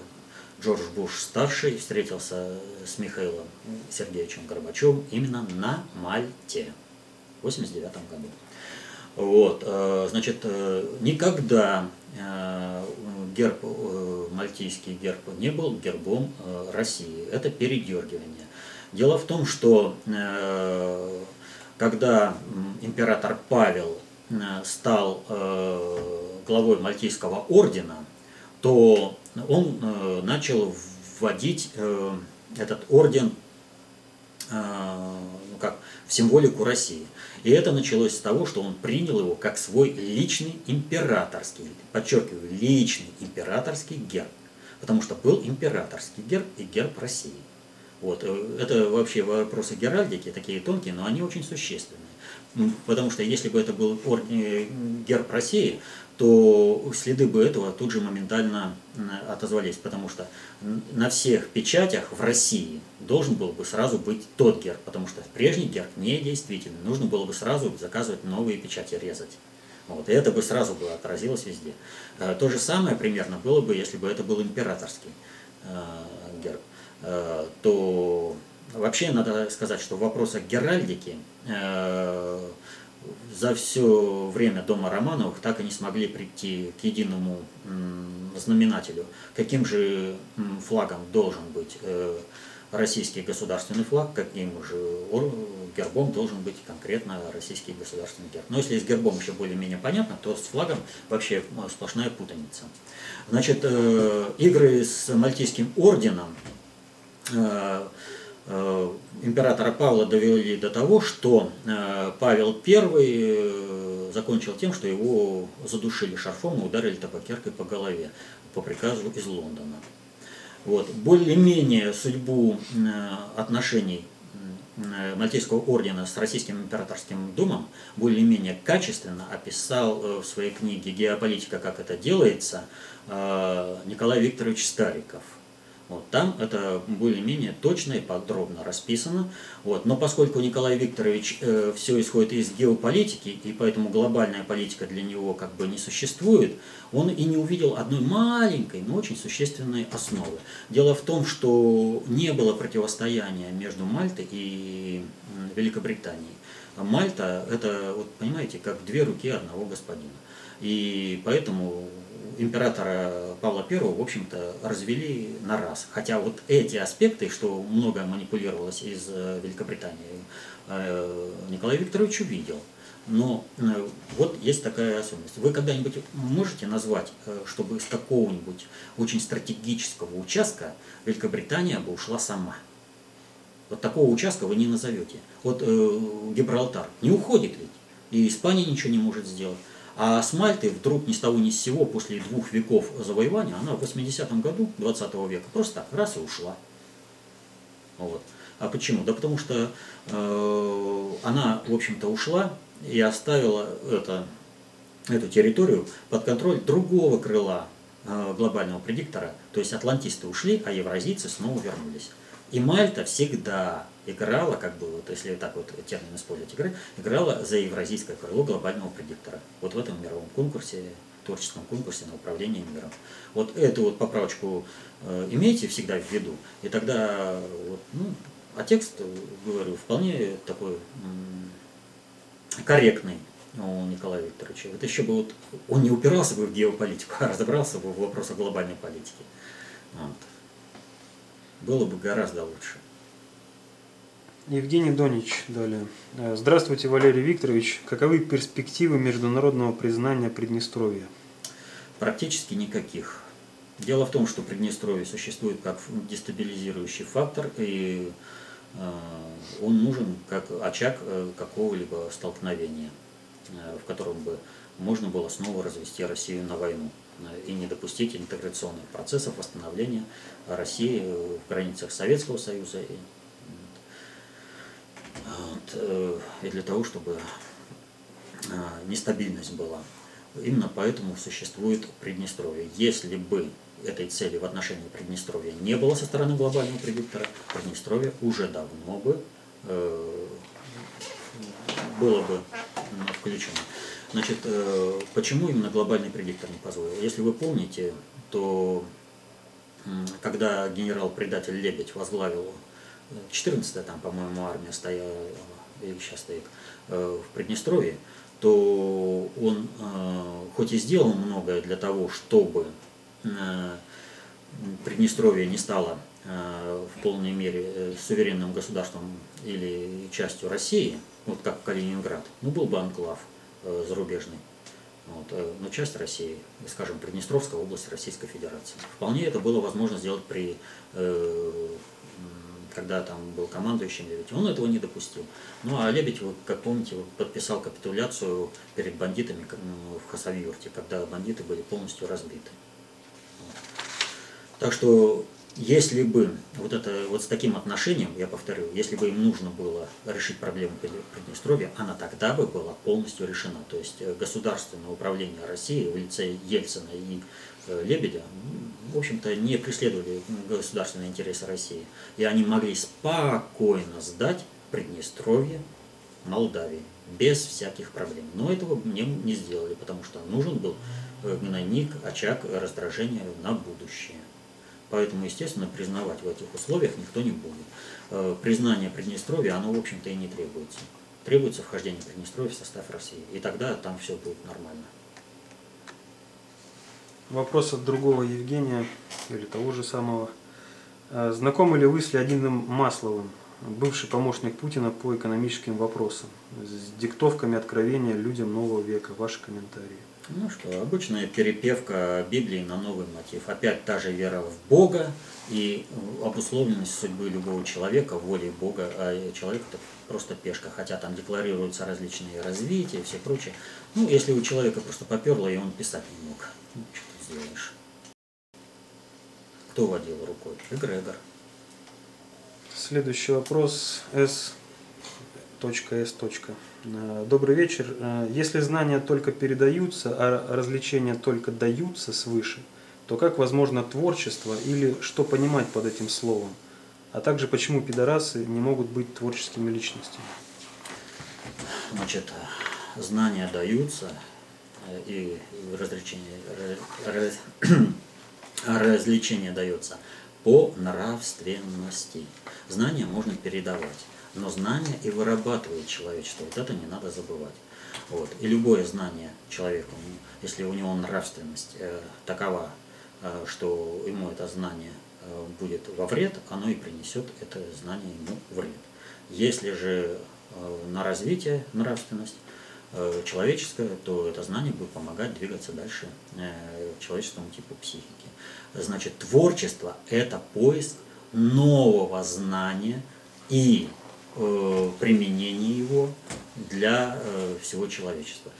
Джордж 0.62 0.82
Буш 0.96 1.20
старший 1.20 1.78
встретился 1.78 2.58
с 2.86 2.98
Михаилом 2.98 3.46
Сергеевичем 3.90 4.48
Горбачевым 4.48 5.04
именно 5.12 5.46
на 5.56 5.84
Мальте 5.96 6.74
в 7.42 7.48
1989 7.48 8.10
году. 8.10 8.28
Вот, 9.16 9.64
э, 9.66 10.08
значит, 10.10 10.38
э, 10.44 10.86
никогда 11.02 11.88
э, 11.88 12.05
герб, 13.36 13.64
мальтийский 14.32 14.94
герб 14.94 15.20
не 15.38 15.50
был 15.50 15.76
гербом 15.76 16.32
России. 16.74 17.28
Это 17.32 17.50
передергивание. 17.50 18.48
Дело 18.94 19.18
в 19.18 19.26
том, 19.26 19.46
что 19.46 19.96
когда 21.78 22.38
император 22.82 23.38
Павел 23.50 23.98
стал 24.64 25.24
главой 26.48 26.80
Мальтийского 26.80 27.46
ордена, 27.50 28.06
то 28.62 29.18
он 29.50 29.80
начал 30.24 30.74
вводить 31.20 31.72
этот 32.58 32.86
орден 32.90 33.32
ну 34.52 35.58
как, 35.60 35.78
в 36.08 36.14
символику 36.14 36.64
России. 36.64 37.06
И 37.46 37.52
это 37.52 37.72
началось 37.72 38.16
с 38.18 38.22
того, 38.22 38.48
что 38.48 38.64
он 38.64 38.74
принял 38.74 39.20
его 39.20 39.36
как 39.36 39.60
свой 39.60 39.92
личный 39.92 40.56
императорский, 40.66 41.66
подчеркиваю, 41.92 42.50
личный 42.60 43.06
императорский 43.20 43.98
герб. 43.98 44.32
Потому 44.82 45.04
что 45.04 45.14
был 45.14 45.44
императорский 45.46 46.24
герб 46.28 46.48
и 46.58 46.64
герб 46.64 46.98
России. 46.98 47.38
Вот. 48.02 48.24
Э, 48.24 48.58
это 48.60 48.90
вообще 48.90 49.22
вопросы 49.22 49.76
геральдики, 49.76 50.32
такие 50.32 50.60
тонкие, 50.60 50.96
но 50.96 51.06
они 51.06 51.22
очень 51.22 51.44
существенные. 51.44 52.02
Потому 52.88 53.12
что 53.12 53.22
если 53.22 53.50
бы 53.50 53.62
это 53.62 53.74
был 53.74 54.00
э, 54.32 54.66
герб 55.08 55.32
России, 55.32 55.80
то 56.18 56.92
следы 56.96 57.28
бы 57.28 57.44
этого 57.44 57.72
тут 57.72 57.92
же 57.92 58.00
моментально 58.00 58.76
отозвались, 59.28 59.76
потому 59.76 60.08
что 60.08 60.28
на 60.94 61.10
всех 61.10 61.50
печатях 61.50 62.12
в 62.12 62.22
России 62.22 62.80
должен 63.02 63.36
был 63.36 63.50
бы 63.50 63.66
сразу 63.66 63.98
быть 63.98 64.26
тот 64.38 64.64
герб, 64.64 64.80
потому 64.86 65.08
что 65.08 65.22
прежний 65.34 65.66
герб 65.66 65.90
не 65.98 66.20
действительный, 66.20 66.80
нужно 66.84 67.06
было 67.06 67.26
бы 67.26 67.34
сразу 67.34 67.74
заказывать 67.80 68.24
новые 68.24 68.58
печати 68.58 68.96
резать. 68.96 69.38
Вот, 69.88 70.10
и 70.10 70.14
это 70.14 70.32
бы 70.32 70.42
сразу 70.42 70.74
бы 70.74 70.90
отразилось 70.90 71.46
везде. 71.46 71.74
Э, 72.18 72.36
то 72.40 72.50
же 72.50 72.58
самое 72.58 72.96
примерно 72.96 73.38
было 73.38 73.62
бы, 73.62 73.76
если 73.76 73.98
бы 73.98 74.10
это 74.10 74.24
был 74.24 74.42
императорский 74.42 75.12
э, 75.64 75.76
герб. 76.44 76.62
Э, 77.04 77.46
то 77.62 78.36
вообще 78.74 79.12
надо 79.12 79.50
сказать, 79.52 79.80
что 79.82 79.96
в 79.96 80.00
вопросах 80.00 80.44
геральдики 80.50 81.18
за 83.34 83.54
все 83.56 84.32
время 84.34 84.62
дома 84.62 84.90
Романовых 84.90 85.40
так 85.40 85.60
и 85.60 85.64
не 85.64 85.72
смогли 85.72 86.08
прийти 86.08 86.72
к 86.80 86.84
единому 86.84 87.42
знаменателю. 88.38 89.06
Каким 89.36 89.66
же 89.66 90.16
флагом 90.68 91.02
должен 91.12 91.44
быть 91.54 91.78
российский 92.72 93.22
государственный 93.22 93.84
флаг, 93.84 94.14
каким 94.14 94.52
же 94.64 94.76
гербом 95.76 96.12
должен 96.12 96.42
быть 96.42 96.56
конкретно 96.66 97.20
российский 97.34 97.74
государственный 97.74 98.30
герб. 98.34 98.46
Но 98.50 98.58
если 98.58 98.80
с 98.80 98.84
гербом 98.84 99.18
еще 99.20 99.34
более-менее 99.34 99.78
понятно, 99.78 100.18
то 100.22 100.36
с 100.36 100.42
флагом 100.42 100.80
вообще 101.10 101.44
сплошная 101.70 102.10
путаница. 102.10 102.64
Значит, 103.30 103.60
э, 103.64 104.32
игры 104.38 104.84
с 104.84 105.10
Мальтийским 105.10 105.72
орденом 105.76 106.36
э, 107.32 107.36
э, 107.36 107.88
императора 108.48 109.72
Павла 109.72 110.06
довели 110.06 110.58
до 110.58 110.70
того, 110.70 111.02
что 111.02 111.52
Павел 112.20 112.62
I 112.66 114.12
закончил 114.14 114.54
тем, 114.54 114.72
что 114.72 114.88
его 114.88 115.48
задушили 115.68 116.16
шарфом 116.16 116.62
и 116.62 116.66
ударили 116.66 116.96
табакеркой 116.96 117.52
по 117.52 117.64
голове 117.64 118.12
по 118.54 118.62
приказу 118.62 119.12
из 119.16 119.26
Лондона. 119.26 119.76
Вот. 120.66 120.90
Более-менее 120.90 121.94
судьбу 121.94 122.60
отношений 123.36 124.06
Мальтийского 125.16 125.60
ордена 125.60 126.06
с 126.06 126.18
Российским 126.18 126.62
императорским 126.62 127.34
домом 127.34 127.70
более-менее 127.96 128.60
качественно 128.66 129.26
описал 129.32 130.04
э, 130.04 130.20
в 130.20 130.26
своей 130.26 130.52
книге 130.52 130.92
«Геополитика. 130.92 131.60
Как 131.60 131.80
это 131.80 131.96
делается» 131.96 132.66
э, 133.08 133.78
Николай 133.86 134.20
Викторович 134.20 134.66
Стариков. 134.68 135.24
Вот, 135.88 136.10
там 136.10 136.36
это 136.40 136.82
более-менее 136.88 137.54
точно 137.62 137.94
и 137.94 138.00
подробно 138.00 138.64
расписано. 138.64 139.30
Вот, 139.64 139.86
но 139.86 139.96
поскольку 139.96 140.40
Николай 140.40 140.80
Викторович 140.80 141.38
э, 141.42 141.74
все 141.76 142.02
исходит 142.02 142.34
из 142.34 142.52
геополитики, 142.54 143.38
и 143.44 143.54
поэтому 143.54 143.90
глобальная 143.90 144.44
политика 144.44 144.88
для 144.88 145.04
него 145.04 145.36
как 145.36 145.54
бы 145.56 145.68
не 145.68 145.78
существует, 145.78 146.56
он 146.92 147.10
и 147.10 147.24
не 147.24 147.38
увидел 147.38 147.76
одной 147.76 148.02
маленькой, 148.02 148.82
но 148.82 148.96
очень 148.96 149.16
существенной 149.16 149.86
основы. 149.92 150.40
Дело 150.70 150.96
в 150.96 151.02
том, 151.02 151.24
что 151.24 152.02
не 152.08 152.34
было 152.34 152.54
противостояния 152.54 153.52
между 153.52 153.86
Мальтой 153.86 154.28
и 154.32 155.06
Великобританией. 155.56 156.36
Мальта– 156.78 157.48
это, 157.52 157.94
вот, 157.96 158.12
понимаете, 158.16 158.58
как 158.58 158.84
две 158.86 159.04
руки 159.04 159.30
одного 159.30 159.66
господина. 159.66 160.10
И 160.62 161.22
поэтому 161.24 161.88
императора 162.38 163.36
Павла 163.42 163.66
I, 163.70 163.80
в 163.80 164.02
общем-то, 164.02 164.56
развели 164.64 165.36
на 165.46 165.60
раз. 165.60 165.88
Хотя 165.92 166.20
вот 166.20 166.42
эти 166.48 166.78
аспекты, 166.78 167.30
что 167.30 167.62
много 167.62 168.06
манипулировалось 168.06 168.84
из 168.84 169.08
э, 169.10 169.40
Великобритании, 169.44 169.98
э, 170.68 171.32
Николай 171.50 171.78
Викторович 171.78 172.22
увидел. 172.22 172.60
Но 173.08 173.46
э, 173.58 173.88
вот 174.18 174.38
есть 174.42 174.64
такая 174.64 175.00
особенность. 175.00 175.38
Вы 175.38 175.52
когда-нибудь 175.52 175.94
можете 176.14 176.68
назвать, 176.68 177.12
чтобы 177.46 177.80
с 177.80 177.86
какого-нибудь 177.86 178.66
очень 178.98 179.20
стратегического 179.20 180.20
участка 180.20 180.74
Великобритания 181.06 181.80
бы 181.80 181.94
ушла 181.94 182.18
сама? 182.18 182.56
Вот 183.70 183.82
такого 183.82 184.10
участка 184.10 184.46
вы 184.46 184.56
не 184.56 184.68
назовете. 184.68 185.18
Вот 185.44 185.62
э, 185.62 186.00
Гибралтар 186.36 186.88
не 187.02 187.12
уходит 187.12 187.54
ведь, 187.60 187.70
и 188.12 188.28
Испания 188.28 188.66
ничего 188.66 188.92
не 188.92 189.00
может 189.00 189.26
сделать. 189.26 189.58
А 189.98 190.22
с 190.22 190.34
Мальты 190.34 190.70
вдруг 190.70 191.08
ни 191.08 191.14
с 191.14 191.20
того 191.20 191.38
ни 191.38 191.50
с 191.50 191.62
сего, 191.62 191.86
после 191.86 192.20
двух 192.20 192.52
веков 192.52 192.92
завоевания, 193.00 193.56
она 193.56 193.74
в 193.76 193.84
80-м 193.84 194.42
году 194.42 194.70
20 194.78 195.14
века 195.30 195.46
просто 195.54 195.76
так 195.76 195.88
раз 195.92 196.18
и 196.18 196.20
ушла. 196.20 196.56
Вот. 197.98 198.22
А 198.60 198.68
почему? 198.68 199.04
Да 199.04 199.14
потому 199.14 199.38
что 199.38 199.72
э, 200.08 201.12
она, 201.24 201.62
в 201.66 201.74
общем-то, 201.74 202.08
ушла 202.08 202.54
и 202.86 203.00
оставила 203.00 203.70
это, 203.90 204.26
эту 205.08 205.30
территорию 205.30 205.88
под 206.10 206.26
контроль 206.26 206.60
другого 206.60 207.18
крыла 207.18 207.68
э, 208.06 208.34
глобального 208.38 208.80
предиктора. 208.80 209.34
То 209.54 209.62
есть 209.62 209.72
атлантисты 209.72 210.28
ушли, 210.28 210.62
а 210.66 210.72
евразийцы 210.72 211.30
снова 211.30 211.60
вернулись. 211.62 212.10
И 212.52 212.60
Мальта 212.60 213.06
всегда 213.06 213.86
играла, 214.06 214.56
как 214.56 214.78
бы, 214.78 214.88
вот 214.88 215.10
если 215.10 215.36
так 215.36 215.56
вот 215.56 215.72
термин 215.86 216.16
использовать, 216.16 216.54
игры, 216.54 216.76
играла 216.98 217.44
за 217.44 217.58
евразийское 217.58 218.16
крыло 218.16 218.44
глобального 218.44 218.90
предиктора. 218.90 219.40
Вот 219.62 219.74
в 219.74 219.80
этом 219.80 220.02
мировом 220.02 220.28
конкурсе, 220.36 220.84
творческом 221.26 221.64
конкурсе 221.64 222.06
на 222.06 222.16
управление 222.16 222.64
миром. 222.64 222.92
Вот 223.34 223.58
эту 223.58 223.84
вот 223.84 223.98
поправочку 223.98 224.66
э, 225.02 225.28
имейте 225.32 225.68
всегда 225.68 226.00
в 226.00 226.12
виду, 226.12 226.36
и 226.62 226.70
тогда, 226.70 227.40
вот, 227.68 227.80
ну, 227.94 228.06
а 228.56 228.64
текст, 228.64 229.02
говорю, 229.46 229.76
вполне 229.76 230.38
такой 230.46 230.78
корректный 232.64 233.18
у 233.58 233.86
Николая 233.86 234.22
Викторовича. 234.22 234.70
Это 234.70 234.86
еще 234.86 235.04
бы 235.04 235.16
вот, 235.16 235.34
он 235.68 235.84
не 235.84 235.92
упирался 235.92 236.36
бы 236.36 236.46
в 236.46 236.54
геополитику, 236.54 237.16
а 237.20 237.28
разобрался 237.28 237.80
бы 237.80 237.92
в 237.92 238.00
вопросах 238.00 238.38
глобальной 238.38 238.76
политики. 238.76 239.24
Вот. 239.94 240.16
Было 241.62 241.86
бы 241.86 241.98
гораздо 241.98 242.44
лучше. 242.44 242.78
Евгений 244.48 244.92
Донич 244.92 245.44
далее. 245.48 245.88
Э, 246.20 246.36
здравствуйте, 246.36 246.88
Валерий 246.88 247.22
Викторович. 247.22 247.82
Каковы 247.88 248.20
перспективы 248.20 249.00
международного 249.00 249.72
признания 249.72 250.30
Приднестровья? 250.30 251.08
Практически 251.98 252.54
никаких. 252.54 253.24
Дело 253.80 254.06
в 254.06 254.12
том, 254.12 254.28
что 254.28 254.44
Приднестровье 254.44 255.04
существует 255.04 255.62
как 255.64 255.80
дестабилизирующий 256.08 257.06
фактор, 257.06 257.50
и 257.58 258.12
э, 258.76 258.92
он 259.64 259.84
нужен 259.84 260.16
как 260.30 260.46
очаг 260.62 261.00
э, 261.02 261.32
какого-либо 261.36 262.12
столкновения, 262.12 262.92
в 263.82 263.86
котором 263.88 264.20
бы 264.20 264.38
можно 264.78 265.10
было 265.10 265.28
снова 265.28 265.64
развести 265.64 266.06
Россию 266.06 266.44
на 266.44 266.56
войну 266.56 266.92
и 267.48 267.54
не 267.54 267.66
допустить 267.66 268.16
интеграционных 268.16 268.84
процессов 268.92 269.38
восстановления 269.38 270.04
России 270.48 271.00
в 271.00 271.50
границах 271.50 271.92
Советского 271.92 272.38
Союза 272.38 272.80
вот, 275.24 275.72
э, 275.74 276.20
и 276.44 276.50
для 276.50 276.62
того, 276.62 276.84
чтобы 276.84 277.18
а, 278.52 278.80
нестабильность 278.88 279.54
была. 279.54 279.80
Именно 280.44 280.70
поэтому 280.74 281.16
существует 281.16 281.88
Приднестровье. 282.02 282.70
Если 282.76 283.16
бы 283.16 283.50
этой 283.84 284.08
цели 284.08 284.38
в 284.38 284.46
отношении 284.46 284.88
Приднестровья 284.90 285.54
не 285.62 285.76
было 285.76 285.96
со 285.96 286.06
стороны 286.06 286.36
глобального 286.36 286.78
предиктора, 286.78 287.26
Приднестровье 287.54 288.12
уже 288.22 288.48
давно 288.48 288.98
бы 288.98 289.22
э, 289.64 290.28
было 292.00 292.22
бы 292.24 292.42
включено. 293.20 293.58
Значит, 294.12 294.40
э, 294.44 295.02
почему 295.14 295.50
именно 295.50 295.70
глобальный 295.70 296.10
предиктор 296.10 296.50
не 296.50 296.58
позволил? 296.58 296.94
Если 297.02 297.22
вы 297.22 297.34
помните, 297.34 297.94
то 298.32 298.84
когда 300.22 300.68
генерал-предатель 300.70 301.56
Лебедь 301.56 301.96
возглавил 301.96 302.52
14-я 303.32 303.84
там, 303.84 304.00
по-моему, 304.00 304.46
армия 304.46 304.72
стояла, 304.72 305.28
или 305.82 305.98
сейчас 306.00 306.22
стоит, 306.22 306.44
э, 306.90 307.22
в 307.24 307.34
Приднестровье, 307.34 307.98
то 308.40 309.30
он 309.42 309.68
э, 309.80 310.46
хоть 310.56 310.74
и 310.74 310.78
сделал 310.78 311.14
многое 311.14 311.62
для 311.62 311.76
того, 311.76 312.10
чтобы 312.10 312.68
э, 313.24 313.76
Приднестровье 314.84 315.46
не 315.46 315.58
стало 315.58 315.98
в 316.24 317.04
полной 317.04 317.32
мере 317.32 317.96
суверенным 318.00 318.52
государством 318.52 319.16
или 319.44 320.10
частью 320.12 320.50
России, 320.50 320.98
вот 321.28 321.38
как 321.44 321.62
Калининград, 321.62 322.26
ну 322.42 322.50
был 322.50 322.66
бы 322.66 322.80
анклав 322.80 323.20
зарубежный. 323.64 324.40
Вот, 325.08 325.26
э, 325.32 325.54
но 325.60 325.70
часть 325.70 325.96
России, 325.98 326.38
скажем, 326.68 326.98
Приднестровская 327.00 327.60
область 327.60 327.90
Российской 327.90 328.28
Федерации. 328.28 328.76
Вполне 328.96 329.26
это 329.26 329.40
было 329.40 329.62
возможно 329.62 329.98
сделать 329.98 330.24
при 330.24 330.58
э, 330.94 331.68
когда 332.76 333.02
там 333.02 333.32
был 333.32 333.48
командующим 333.48 334.10
Лебедев, 334.10 334.34
он 334.34 334.48
этого 334.48 334.68
не 334.68 334.78
допустил. 334.80 335.26
Ну 335.64 335.80
а 335.80 335.90
Лебедев, 335.90 336.34
как 336.46 336.62
помните, 336.62 336.98
подписал 337.18 337.62
капитуляцию 337.62 338.52
перед 338.76 338.96
бандитами 338.96 339.48
ну, 339.50 340.00
в 340.00 340.12
Хасавюрте, 340.12 340.70
когда 340.76 341.06
бандиты 341.06 341.44
были 341.44 341.62
полностью 341.62 342.08
разбиты. 342.08 342.52
Так 344.60 344.74
что 344.74 345.26
если 345.58 346.04
бы 346.04 346.36
вот 346.56 346.74
это 346.74 347.06
вот 347.10 347.24
с 347.24 347.28
таким 347.28 347.56
отношением, 347.56 348.14
я 348.18 348.28
повторю, 348.28 348.70
если 348.74 348.98
бы 348.98 349.08
им 349.08 349.24
нужно 349.24 349.50
было 349.50 349.88
решить 350.06 350.38
проблему 350.38 350.74
Приднестровья, 351.14 351.72
она 351.78 351.94
тогда 351.94 352.34
бы 352.34 352.46
была 352.46 352.74
полностью 352.84 353.26
решена. 353.26 353.60
То 353.70 353.78
есть 353.78 353.96
э, 354.02 354.14
государственное 354.20 354.90
управление 354.90 355.46
России 355.48 355.90
в 355.90 355.96
лице 355.96 356.36
Ельцина 356.46 356.90
и 356.92 357.22
Лебедя, 357.68 358.22
в 358.94 358.98
общем-то, 358.98 359.36
не 359.36 359.58
преследовали 359.58 360.22
государственные 360.48 361.10
интересы 361.10 361.46
России. 361.46 361.86
И 362.18 362.24
они 362.24 362.44
могли 362.44 362.74
спокойно 362.76 364.00
сдать 364.00 364.44
Приднестровье 364.72 365.62
Молдавии 366.26 366.82
без 367.20 367.46
всяких 367.46 367.92
проблем. 367.92 368.26
Но 368.34 368.52
этого 368.52 368.76
мне 368.84 369.04
не 369.04 369.36
сделали, 369.36 369.76
потому 369.76 370.04
что 370.04 370.20
нужен 370.30 370.58
был 370.58 370.76
э, 371.24 371.38
гнойник, 371.38 371.92
очаг 372.04 372.46
раздражения 372.46 373.22
на 373.44 373.52
будущее. 373.52 374.18
Поэтому, 374.90 375.26
естественно, 375.26 375.68
признавать 375.68 376.22
в 376.22 376.28
этих 376.28 376.54
условиях 376.54 376.98
никто 376.98 377.22
не 377.22 377.32
будет. 377.32 377.66
Э, 378.12 378.36
признание 378.42 378.90
Приднестровья, 378.90 379.56
оно, 379.56 379.72
в 379.72 379.80
общем-то, 379.80 380.10
и 380.10 380.16
не 380.16 380.28
требуется. 380.28 380.80
Требуется 381.26 381.62
вхождение 381.62 382.02
Приднестровья 382.02 382.52
в 382.52 382.56
состав 382.56 382.90
России. 382.90 383.24
И 383.34 383.40
тогда 383.40 383.74
там 383.76 383.98
все 384.00 384.16
будет 384.16 384.44
нормально. 384.46 384.84
Вопрос 387.32 387.74
от 387.74 387.84
другого 387.84 388.22
Евгения, 388.22 388.86
или 389.30 389.46
того 389.46 389.72
же 389.72 389.84
самого. 389.84 390.30
Э, 391.10 391.32
знакомы 391.32 391.80
ли 391.80 391.88
вы 391.88 392.02
с 392.02 392.14
Леонидом 392.14 392.54
Масловым, 392.68 393.32
бывший 393.62 394.08
помощник 394.08 394.56
Путина 394.58 394.92
по 394.92 395.16
экономическим 395.16 395.76
вопросам, 395.76 396.30
с 396.64 397.00
диктовками 397.02 397.58
откровения 397.58 398.14
людям 398.14 398.54
нового 398.54 398.80
века? 398.80 399.14
Ваши 399.18 399.42
комментарии. 399.42 399.98
Ну 400.30 400.50
что, 400.50 400.82
обычная 400.82 401.26
перепевка 401.26 402.26
Библии 402.30 402.64
на 402.64 402.78
новый 402.78 403.08
мотив. 403.16 403.48
Опять 403.48 403.86
та 403.86 404.00
же 404.00 404.12
вера 404.12 404.42
в 404.42 404.70
Бога 404.70 405.12
и 405.50 405.86
обусловленность 406.24 407.00
судьбы 407.00 407.30
любого 407.30 407.64
человека, 407.64 408.18
волей 408.18 408.52
Бога, 408.60 408.92
а 408.98 409.32
человек 409.34 409.64
это 409.70 409.80
просто 410.08 410.36
пешка, 410.36 410.70
хотя 410.76 410.98
там 410.98 411.16
декларируются 411.16 411.86
различные 411.86 412.42
развития 412.42 413.00
и 413.00 413.04
все 413.04 413.18
прочее. 413.18 413.54
Ну, 413.96 414.08
если 414.08 414.32
у 414.32 414.42
человека 414.42 414.82
просто 414.82 415.06
поперло, 415.06 415.48
и 415.48 415.58
он 415.58 415.72
писать 415.72 416.04
не 416.22 416.30
мог, 416.30 416.50
ну, 416.74 416.82
сделаешь? 417.30 417.74
Кто 419.72 419.88
водил 419.88 420.26
рукой? 420.26 420.54
Эгрегор. 420.72 421.16
Следующий 422.76 423.32
вопрос. 423.32 424.04
S. 424.14 424.54
S. 425.62 426.16
Э, 426.86 427.26
добрый 427.28 427.56
вечер. 427.56 427.96
Э, 428.00 428.28
если 428.30 428.60
знания 428.60 429.00
только 429.00 429.32
передаются, 429.32 430.16
а 430.18 430.56
развлечения 430.56 431.16
только 431.16 431.52
даются 431.52 432.14
свыше, 432.14 432.62
то 433.08 433.18
как 433.18 433.38
возможно 433.38 433.84
творчество 433.84 434.56
или 434.66 434.96
что 435.02 435.24
понимать 435.24 435.68
под 435.68 435.86
этим 435.86 436.10
словом? 436.10 436.54
А 437.12 437.22
также 437.22 437.48
почему 437.48 437.82
пидорасы 437.82 438.46
не 438.46 438.60
могут 438.60 438.88
быть 438.88 439.14
творческими 439.16 439.72
личностями? 439.72 440.26
Значит, 441.94 442.32
знания 442.98 443.50
даются 443.52 444.10
и 445.06 445.38
развлечения, 445.78 446.40
развлечения 448.66 449.52
дается 449.52 449.98
по 450.44 450.74
нравственности. 450.78 452.26
Знания 452.70 453.06
можно 453.06 453.36
передавать 453.36 454.06
но 454.36 454.50
знание 454.50 455.00
и 455.04 455.10
вырабатывает 455.10 455.88
человечество. 455.88 456.46
Вот 456.46 456.58
это 456.58 456.74
не 456.74 456.86
надо 456.86 457.10
забывать. 457.10 457.54
Вот. 458.10 458.30
И 458.42 458.48
любое 458.48 458.84
знание 458.84 459.32
человека, 459.50 459.90
если 460.42 460.64
у 460.64 460.74
него 460.74 460.94
нравственность 460.96 461.76
э, 461.80 462.02
такова, 462.26 462.70
э, 463.22 463.46
что 463.48 464.04
ему 464.06 464.30
это 464.30 464.48
знание 464.48 464.92
э, 465.22 465.46
будет 465.60 465.88
во 465.98 466.06
вред, 466.06 466.38
оно 466.50 466.70
и 466.70 466.76
принесет 466.76 467.26
это 467.42 467.62
знание 467.82 468.14
ему 468.14 468.38
вред. 468.52 468.72
Если 469.30 469.72
же 469.72 470.18
э, 470.52 470.80
на 470.90 471.04
развитие 471.04 471.66
нравственность 471.74 472.36
человеческое, 473.26 473.90
то 474.04 474.28
это 474.28 474.44
знание 474.44 474.74
будет 474.74 474.90
помогать 474.90 475.34
двигаться 475.38 475.72
дальше 475.72 476.08
э, 476.38 476.54
человеческому 477.00 477.50
типу 477.50 477.76
психики. 477.76 478.04
Значит, 478.74 479.18
творчество– 479.18 479.98
это 480.10 480.42
поиск 480.54 480.96
нового 481.32 482.24
знания 482.24 483.02
и 483.50 483.90
Э, 484.38 484.92
применение 485.00 485.78
его 485.78 486.10
для 486.70 487.18
э, 487.24 487.56
всего 487.62 487.88
человечества. 487.88 488.52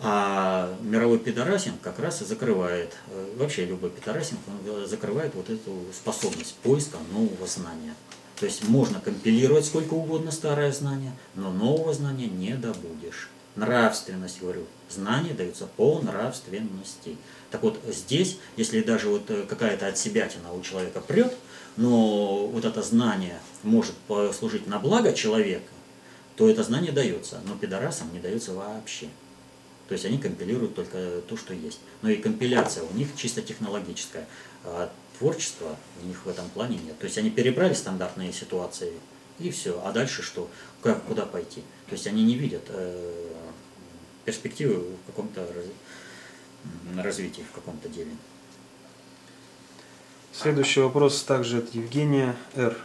А 0.00 0.74
мировой 0.80 1.18
пидорасинг 1.18 1.82
как 1.82 1.98
раз 1.98 2.22
и 2.22 2.24
закрывает, 2.24 2.96
э, 3.08 3.34
вообще 3.36 3.66
любой 3.66 3.90
пидорасинг, 3.90 4.40
он 4.48 4.86
закрывает 4.86 5.34
вот 5.34 5.50
эту 5.50 5.70
способность 5.92 6.54
поиска 6.62 6.96
нового 7.12 7.46
знания. 7.46 7.94
То 8.36 8.46
есть 8.46 8.66
можно 8.66 9.00
компилировать 9.00 9.66
сколько 9.66 9.92
угодно 9.92 10.30
старое 10.30 10.72
знание, 10.72 11.12
но 11.34 11.52
нового 11.52 11.92
знания 11.92 12.26
не 12.26 12.54
добудешь. 12.54 13.28
Нравственность, 13.54 14.40
говорю, 14.40 14.64
знание 14.88 15.34
дается 15.34 15.66
по 15.66 16.00
нравственности. 16.00 17.16
Так 17.50 17.62
вот 17.62 17.78
здесь, 17.86 18.38
если 18.56 18.80
даже 18.80 19.08
вот 19.08 19.30
какая-то 19.48 19.88
от 19.88 19.98
себя 19.98 20.28
у 20.54 20.62
человека 20.62 21.00
прет, 21.00 21.34
но 21.76 22.46
вот 22.46 22.64
это 22.64 22.82
знание 22.82 23.38
может 23.62 23.94
послужить 24.08 24.66
на 24.66 24.78
благо 24.78 25.12
человека, 25.12 25.68
то 26.36 26.48
это 26.48 26.62
знание 26.62 26.92
дается, 26.92 27.40
но 27.46 27.54
пидорасам 27.54 28.12
не 28.12 28.20
дается 28.20 28.54
вообще. 28.54 29.08
То 29.88 29.94
есть 29.94 30.06
они 30.06 30.16
компилируют 30.16 30.74
только 30.74 31.20
то, 31.28 31.36
что 31.36 31.52
есть. 31.52 31.80
Но 32.00 32.08
и 32.08 32.16
компиляция 32.16 32.84
у 32.84 32.94
них 32.94 33.08
чисто 33.16 33.42
технологическая, 33.42 34.26
а 34.64 34.90
творчества 35.18 35.76
у 36.02 36.06
них 36.06 36.24
в 36.24 36.28
этом 36.28 36.48
плане 36.50 36.78
нет. 36.78 36.98
То 36.98 37.04
есть 37.04 37.18
они 37.18 37.30
перебрали 37.30 37.74
стандартные 37.74 38.32
ситуации 38.32 38.92
и 39.38 39.50
все. 39.50 39.82
А 39.84 39.92
дальше 39.92 40.22
что? 40.22 40.48
Как, 40.82 41.02
куда 41.04 41.26
пойти? 41.26 41.62
То 41.88 41.92
есть 41.92 42.06
они 42.06 42.24
не 42.24 42.36
видят 42.36 42.62
э, 42.68 43.32
перспективы 44.24 44.74
в 44.74 45.06
каком-то 45.06 45.46
развитии, 46.96 47.44
в 47.50 47.54
каком-то 47.54 47.88
деле. 47.88 48.10
Следующий 50.32 50.80
вопрос 50.80 51.22
также 51.22 51.58
от 51.58 51.74
Евгения 51.74 52.36
Р. 52.54 52.76